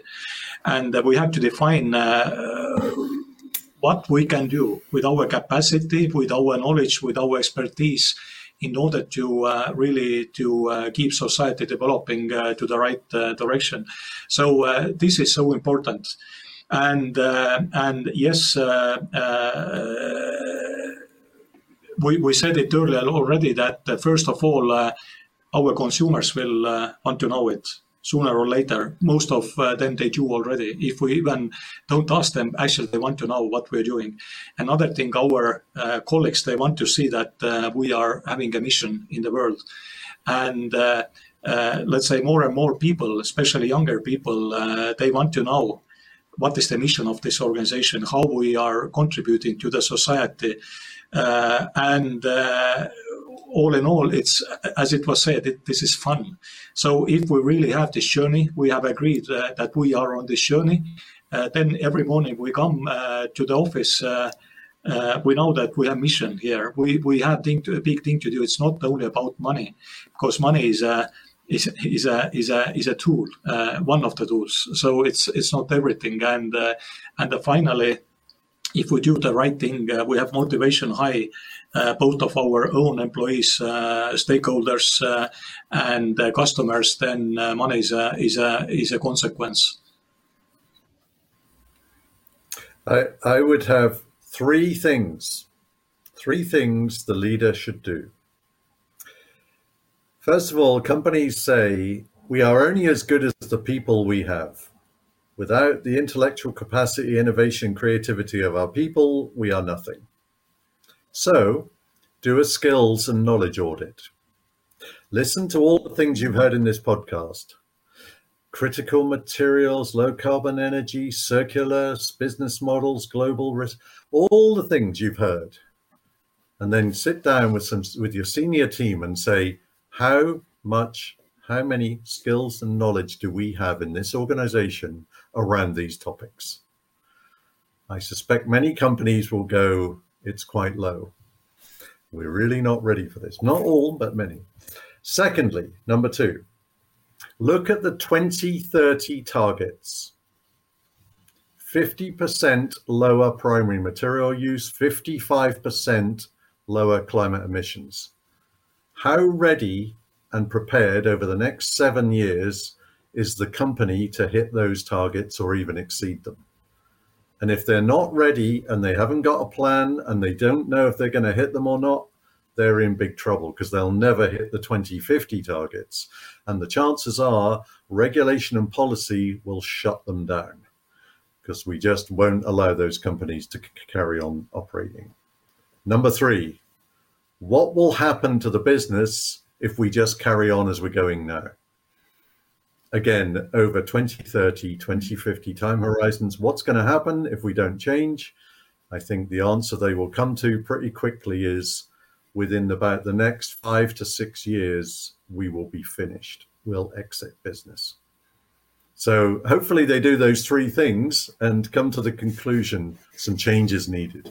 and 0.64 0.94
we 1.04 1.16
have 1.16 1.32
to 1.32 1.40
define 1.40 1.94
uh, 1.94 2.91
what 3.82 4.08
we 4.08 4.24
can 4.24 4.46
do 4.46 4.80
with 4.92 5.04
our 5.04 5.26
capacity, 5.26 6.06
with 6.06 6.30
our 6.30 6.56
knowledge, 6.56 7.02
with 7.02 7.18
our 7.18 7.36
expertise 7.38 8.14
in 8.60 8.76
order 8.76 9.02
to 9.02 9.44
uh, 9.44 9.72
really 9.74 10.26
to 10.26 10.70
uh, 10.70 10.90
keep 10.90 11.12
society 11.12 11.66
developing 11.66 12.32
uh, 12.32 12.54
to 12.54 12.64
the 12.64 12.78
right 12.78 13.02
uh, 13.12 13.34
direction. 13.34 13.84
So 14.28 14.64
uh, 14.64 14.92
this 14.94 15.18
is 15.18 15.34
so 15.34 15.52
important, 15.52 16.06
and 16.70 17.18
and 17.18 18.08
yes. 18.14 18.56
we, 21.98 22.16
we 22.18 22.32
said 22.32 22.56
it 22.56 22.72
earlier 22.72 23.06
already 23.16 23.52
that 23.52 24.00
first 24.00 24.28
of 24.28 24.44
all, 24.44 24.72
our 25.54 25.74
consumers 25.74 26.36
will 26.36 26.62
want 27.04 27.18
to 27.18 27.28
know 27.28 27.48
it 27.48 27.66
sooner 28.02 28.36
or 28.36 28.48
later. 28.48 28.96
Most 29.00 29.32
of 29.32 29.58
uh, 29.58 29.74
them 29.76 29.96
they 29.96 30.10
do 30.10 30.30
already. 30.30 30.76
If 30.80 31.00
we 31.00 31.14
even 31.14 31.52
don't 31.88 32.10
ask 32.10 32.32
them, 32.32 32.54
actually 32.58 32.88
they 32.88 32.98
want 32.98 33.18
to 33.18 33.26
know 33.26 33.42
what 33.42 33.70
we're 33.70 33.84
doing. 33.84 34.18
Another 34.58 34.92
thing, 34.92 35.16
our 35.16 35.64
uh, 35.76 36.00
colleagues 36.00 36.42
they 36.42 36.56
want 36.56 36.76
to 36.78 36.86
see 36.86 37.08
that 37.08 37.34
uh, 37.42 37.70
we 37.74 37.92
are 37.92 38.22
having 38.26 38.54
a 38.54 38.60
mission 38.60 39.06
in 39.10 39.22
the 39.22 39.32
world, 39.32 39.62
and. 40.26 40.74
Uh, 40.74 41.04
uh, 41.44 41.82
let's 41.86 42.06
say 42.06 42.20
more 42.20 42.44
and 42.44 42.54
more 42.54 42.78
people, 42.78 43.18
especially 43.18 43.66
younger 43.66 44.00
people, 44.00 44.54
uh, 44.54 44.94
they 44.96 45.10
want 45.10 45.32
to 45.32 45.42
know 45.42 45.82
what 46.38 46.56
is 46.56 46.68
the 46.68 46.78
mission 46.78 47.08
of 47.08 47.20
this 47.22 47.40
organization, 47.40 48.04
how 48.04 48.22
we 48.32 48.54
are 48.54 48.86
contributing 48.90 49.58
to 49.58 49.68
the 49.68 49.82
society, 49.82 50.54
and 51.12 52.24
all 53.52 53.74
in 53.74 53.86
all, 53.86 54.12
it's 54.12 54.42
as 54.76 54.92
it 54.92 55.06
was 55.06 55.22
said, 55.22 55.46
it, 55.46 55.64
this 55.66 55.82
is 55.82 55.94
fun. 55.94 56.38
So 56.74 57.04
if 57.06 57.30
we 57.30 57.40
really 57.40 57.70
have 57.70 57.92
this 57.92 58.06
journey, 58.06 58.50
we 58.56 58.70
have 58.70 58.84
agreed 58.84 59.30
uh, 59.30 59.54
that 59.56 59.76
we 59.76 59.94
are 59.94 60.16
on 60.16 60.26
this 60.26 60.40
journey. 60.40 60.82
Uh, 61.32 61.48
then 61.48 61.78
every 61.80 62.04
morning 62.04 62.36
we 62.38 62.52
come 62.52 62.86
uh, 62.88 63.26
to 63.34 63.46
the 63.46 63.54
office. 63.54 64.02
Uh, 64.02 64.30
uh, 64.84 65.20
we 65.24 65.34
know 65.34 65.52
that 65.52 65.76
we 65.76 65.86
have 65.86 65.98
mission 65.98 66.38
here. 66.38 66.72
We 66.76 66.98
we 66.98 67.20
have 67.20 67.42
thing 67.42 67.62
to, 67.62 67.76
a 67.76 67.80
big 67.80 68.02
thing 68.02 68.20
to 68.20 68.30
do. 68.30 68.42
It's 68.42 68.60
not 68.60 68.82
only 68.84 69.06
about 69.06 69.38
money, 69.38 69.74
because 70.12 70.40
money 70.40 70.68
is 70.68 70.82
a 70.82 71.08
is, 71.48 71.68
is 71.84 72.06
a 72.06 72.30
is 72.32 72.50
a 72.50 72.76
is 72.76 72.88
a 72.88 72.94
tool, 72.94 73.26
uh, 73.46 73.78
one 73.80 74.04
of 74.04 74.14
the 74.16 74.26
tools. 74.26 74.68
So 74.74 75.04
it's 75.04 75.28
it's 75.28 75.52
not 75.52 75.72
everything. 75.72 76.22
And 76.22 76.54
and 77.18 77.34
finally, 77.44 77.98
if 78.74 78.90
we 78.90 79.00
do 79.00 79.18
the 79.18 79.32
right 79.32 79.58
thing, 79.58 79.88
we 80.06 80.18
have 80.18 80.32
motivation 80.32 80.90
high 80.90 81.28
both 81.98 82.22
of 82.22 82.36
our 82.36 82.72
own 82.72 82.98
employees, 82.98 83.60
uh, 83.60 84.12
stakeholders, 84.14 85.00
uh, 85.02 85.28
and 85.70 86.18
customers, 86.34 86.96
then 86.98 87.34
money 87.34 87.78
is 87.78 87.92
a, 87.92 88.14
is 88.18 88.36
a 88.36 88.66
is 88.68 88.92
a 88.92 88.98
consequence. 88.98 89.78
I 92.86 93.04
I 93.24 93.40
would 93.40 93.64
have 93.64 94.02
three 94.22 94.74
things, 94.74 95.46
three 96.16 96.44
things 96.44 97.04
the 97.04 97.14
leader 97.14 97.54
should 97.54 97.82
do. 97.82 98.10
First 100.20 100.52
of 100.52 100.58
all, 100.58 100.80
companies 100.80 101.40
say 101.40 102.04
we 102.28 102.42
are 102.42 102.66
only 102.66 102.86
as 102.86 103.02
good 103.02 103.24
as 103.24 103.34
the 103.40 103.58
people 103.58 104.04
we 104.04 104.22
have. 104.22 104.68
Without 105.36 105.82
the 105.82 105.98
intellectual 105.98 106.52
capacity, 106.52 107.18
innovation, 107.18 107.74
creativity 107.74 108.40
of 108.40 108.54
our 108.54 108.68
people, 108.68 109.32
we 109.34 109.50
are 109.50 109.62
nothing. 109.62 110.06
So, 111.12 111.70
do 112.22 112.40
a 112.40 112.44
skills 112.44 113.06
and 113.06 113.22
knowledge 113.22 113.58
audit. 113.58 114.00
Listen 115.10 115.46
to 115.48 115.58
all 115.58 115.78
the 115.78 115.94
things 115.94 116.22
you've 116.22 116.34
heard 116.34 116.54
in 116.54 116.64
this 116.64 116.80
podcast 116.80 117.54
critical 118.50 119.04
materials, 119.04 119.94
low 119.94 120.12
carbon 120.12 120.58
energy, 120.58 121.10
circular 121.10 121.96
business 122.18 122.62
models, 122.62 123.06
global 123.06 123.54
risk, 123.54 123.78
all 124.10 124.54
the 124.54 124.62
things 124.62 125.00
you've 125.00 125.16
heard. 125.16 125.56
And 126.60 126.72
then 126.72 126.92
sit 126.94 127.22
down 127.22 127.52
with 127.52 127.64
some 127.64 127.82
with 127.98 128.14
your 128.14 128.24
senior 128.24 128.66
team 128.66 129.02
and 129.02 129.18
say, 129.18 129.58
how 129.90 130.40
much, 130.64 131.18
how 131.46 131.62
many 131.62 132.00
skills 132.04 132.62
and 132.62 132.78
knowledge 132.78 133.18
do 133.18 133.30
we 133.30 133.52
have 133.54 133.82
in 133.82 133.92
this 133.92 134.14
organization 134.14 135.06
around 135.34 135.74
these 135.74 135.98
topics? 135.98 136.60
I 137.90 137.98
suspect 137.98 138.48
many 138.48 138.74
companies 138.74 139.30
will 139.30 139.44
go, 139.44 140.00
it's 140.24 140.44
quite 140.44 140.76
low. 140.76 141.12
We're 142.10 142.30
really 142.30 142.60
not 142.60 142.82
ready 142.82 143.08
for 143.08 143.20
this. 143.20 143.42
Not 143.42 143.62
all, 143.62 143.92
but 143.92 144.16
many. 144.16 144.40
Secondly, 145.02 145.70
number 145.86 146.08
two, 146.08 146.44
look 147.38 147.70
at 147.70 147.82
the 147.82 147.96
2030 147.96 149.22
targets 149.22 150.12
50% 151.72 152.76
lower 152.86 153.30
primary 153.30 153.78
material 153.78 154.38
use, 154.38 154.70
55% 154.70 156.28
lower 156.66 157.02
climate 157.02 157.44
emissions. 157.44 158.10
How 158.92 159.16
ready 159.16 159.96
and 160.32 160.50
prepared 160.50 161.06
over 161.06 161.24
the 161.24 161.36
next 161.36 161.74
seven 161.74 162.12
years 162.12 162.76
is 163.14 163.34
the 163.34 163.46
company 163.46 164.08
to 164.08 164.28
hit 164.28 164.52
those 164.52 164.84
targets 164.84 165.40
or 165.40 165.54
even 165.54 165.78
exceed 165.78 166.24
them? 166.24 166.44
And 167.42 167.50
if 167.50 167.66
they're 167.66 167.82
not 167.82 168.14
ready 168.14 168.64
and 168.68 168.82
they 168.82 168.94
haven't 168.94 169.22
got 169.22 169.40
a 169.40 169.50
plan 169.50 170.00
and 170.06 170.22
they 170.22 170.32
don't 170.32 170.68
know 170.68 170.86
if 170.86 170.96
they're 170.96 171.10
going 171.10 171.24
to 171.24 171.32
hit 171.32 171.52
them 171.52 171.66
or 171.66 171.76
not, 171.76 172.06
they're 172.54 172.82
in 172.82 172.94
big 172.94 173.16
trouble 173.16 173.50
because 173.50 173.68
they'll 173.68 173.90
never 173.90 174.30
hit 174.30 174.52
the 174.52 174.60
2050 174.60 175.42
targets. 175.42 176.06
And 176.46 176.62
the 176.62 176.68
chances 176.68 177.18
are 177.18 177.64
regulation 177.88 178.58
and 178.58 178.70
policy 178.70 179.40
will 179.42 179.60
shut 179.60 180.06
them 180.06 180.24
down 180.24 180.60
because 181.40 181.66
we 181.66 181.80
just 181.80 182.12
won't 182.12 182.44
allow 182.44 182.74
those 182.74 182.96
companies 182.96 183.48
to 183.48 183.58
c- 183.58 183.64
carry 183.88 184.20
on 184.20 184.46
operating. 184.52 185.12
Number 185.84 186.12
three, 186.12 186.60
what 187.40 187.74
will 187.74 187.90
happen 187.90 188.38
to 188.38 188.50
the 188.50 188.60
business 188.60 189.40
if 189.58 189.80
we 189.80 189.90
just 189.90 190.20
carry 190.20 190.52
on 190.52 190.68
as 190.68 190.80
we're 190.80 190.90
going 190.90 191.26
now? 191.26 191.48
Again, 192.92 193.48
over 193.54 193.82
2030, 193.82 194.76
2050 194.76 195.54
time 195.54 195.80
horizons, 195.80 196.38
what's 196.38 196.62
going 196.62 196.76
to 196.76 196.82
happen 196.82 197.26
if 197.26 197.42
we 197.42 197.54
don't 197.54 197.78
change? 197.78 198.34
I 198.90 198.98
think 198.98 199.28
the 199.28 199.40
answer 199.40 199.76
they 199.76 199.94
will 199.94 200.10
come 200.10 200.36
to 200.36 200.62
pretty 200.62 200.90
quickly 200.90 201.44
is 201.44 201.84
within 202.34 202.70
about 202.70 203.04
the 203.04 203.12
next 203.12 203.54
five 203.54 203.94
to 203.94 204.04
six 204.04 204.46
years, 204.46 205.14
we 205.30 205.48
will 205.48 205.68
be 205.68 205.82
finished. 205.82 206.46
We'll 206.64 206.92
exit 206.96 207.34
business. 207.42 207.96
So 208.94 209.40
hopefully 209.46 209.84
they 209.84 210.00
do 210.00 210.16
those 210.16 210.46
three 210.46 210.70
things 210.70 211.28
and 211.40 211.70
come 211.72 211.90
to 211.90 212.02
the 212.02 212.12
conclusion 212.12 212.98
some 213.16 213.36
change 213.36 213.72
is 213.72 213.88
needed. 213.88 214.30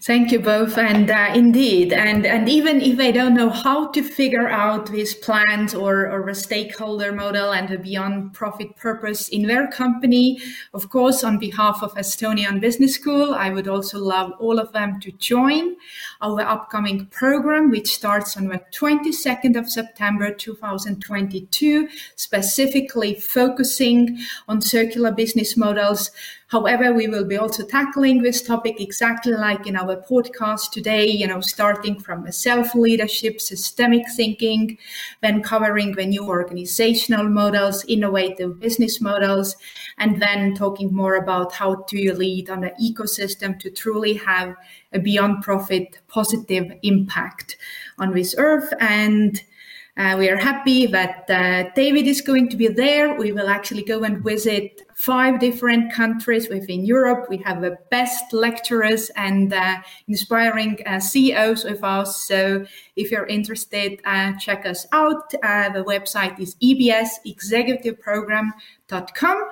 Thank 0.00 0.32
you 0.32 0.40
both, 0.40 0.76
and 0.78 1.10
uh, 1.10 1.32
indeed, 1.34 1.92
and 1.92 2.26
and 2.26 2.48
even 2.48 2.80
if 2.80 2.96
they 2.96 3.12
don't 3.12 3.34
know 3.34 3.50
how 3.50 3.90
to 3.92 4.02
figure 4.02 4.48
out 4.48 4.86
this 4.86 5.14
plans 5.14 5.74
or 5.74 6.10
or 6.10 6.28
a 6.28 6.34
stakeholder 6.34 7.12
model 7.12 7.52
and 7.52 7.70
a 7.70 7.78
beyond 7.78 8.32
profit 8.32 8.74
purpose 8.76 9.28
in 9.28 9.46
their 9.46 9.68
company, 9.68 10.40
of 10.74 10.90
course, 10.90 11.22
on 11.22 11.38
behalf 11.38 11.82
of 11.82 11.94
Estonian 11.94 12.60
Business 12.60 12.94
School, 12.94 13.34
I 13.34 13.50
would 13.50 13.68
also 13.68 13.98
love 13.98 14.32
all 14.40 14.58
of 14.58 14.72
them 14.72 14.98
to 15.00 15.12
join 15.12 15.76
our 16.22 16.40
upcoming 16.40 17.06
program, 17.06 17.70
which 17.70 17.92
starts 17.92 18.36
on 18.36 18.46
the 18.46 18.62
22nd 18.72 19.58
of 19.58 19.68
September 19.68 20.32
2022, 20.32 21.88
specifically 22.14 23.14
focusing 23.14 24.18
on 24.48 24.62
circular 24.62 25.10
business 25.10 25.56
models. 25.56 26.12
However, 26.46 26.92
we 26.92 27.08
will 27.08 27.24
be 27.24 27.38
also 27.38 27.64
tackling 27.64 28.22
this 28.22 28.42
topic 28.42 28.78
exactly 28.78 29.32
like 29.32 29.66
in 29.66 29.74
our 29.74 29.96
podcast 30.02 30.70
today, 30.70 31.06
you 31.06 31.26
know, 31.26 31.40
starting 31.40 31.98
from 31.98 32.30
self 32.30 32.74
leadership, 32.74 33.40
systemic 33.40 34.04
thinking, 34.14 34.76
then 35.22 35.42
covering 35.42 35.92
the 35.92 36.04
new 36.04 36.28
organizational 36.28 37.26
models, 37.26 37.86
innovative 37.88 38.60
business 38.60 39.00
models, 39.00 39.56
and 39.96 40.20
then 40.20 40.54
talking 40.54 40.94
more 40.94 41.16
about 41.16 41.54
how 41.54 41.86
do 41.88 41.98
you 41.98 42.12
lead 42.12 42.50
on 42.50 42.64
an 42.64 42.72
ecosystem 42.80 43.58
to 43.58 43.70
truly 43.70 44.12
have 44.14 44.54
a 44.94 44.98
beyond 44.98 45.42
profit 45.42 45.98
positive 46.08 46.72
impact 46.82 47.56
on 47.98 48.12
this 48.12 48.34
earth. 48.38 48.72
And 48.80 49.42
uh, 49.94 50.16
we 50.18 50.30
are 50.30 50.36
happy 50.36 50.86
that 50.86 51.28
uh, 51.28 51.64
David 51.74 52.06
is 52.06 52.22
going 52.22 52.48
to 52.48 52.56
be 52.56 52.68
there. 52.68 53.14
We 53.14 53.30
will 53.30 53.48
actually 53.48 53.82
go 53.82 54.04
and 54.04 54.24
visit 54.24 54.80
five 54.94 55.38
different 55.38 55.92
countries 55.92 56.48
within 56.48 56.86
Europe. 56.86 57.26
We 57.28 57.36
have 57.38 57.60
the 57.60 57.76
best 57.90 58.32
lecturers 58.32 59.10
and 59.16 59.52
uh, 59.52 59.82
inspiring 60.08 60.78
uh, 60.86 60.98
CEOs 60.98 61.64
with 61.64 61.84
us. 61.84 62.26
So 62.26 62.64
if 62.96 63.10
you're 63.10 63.26
interested, 63.26 64.00
uh, 64.06 64.32
check 64.38 64.64
us 64.64 64.86
out. 64.92 65.34
Uh, 65.42 65.68
the 65.68 65.84
website 65.84 66.40
is 66.40 66.56
ebsexecutiveprogram.com. 66.62 69.44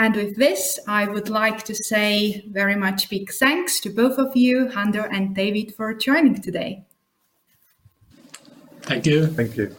And 0.00 0.16
with 0.16 0.36
this, 0.36 0.78
I 0.88 1.06
would 1.06 1.28
like 1.28 1.62
to 1.64 1.74
say 1.74 2.42
very 2.48 2.74
much 2.74 3.10
big 3.10 3.30
thanks 3.30 3.80
to 3.80 3.90
both 3.90 4.16
of 4.16 4.34
you, 4.34 4.64
Hando 4.68 5.06
and 5.12 5.34
David, 5.34 5.74
for 5.74 5.92
joining 5.92 6.40
today. 6.40 6.86
Thank 8.80 9.04
you. 9.04 9.26
Thank 9.26 9.58
you. 9.58 9.76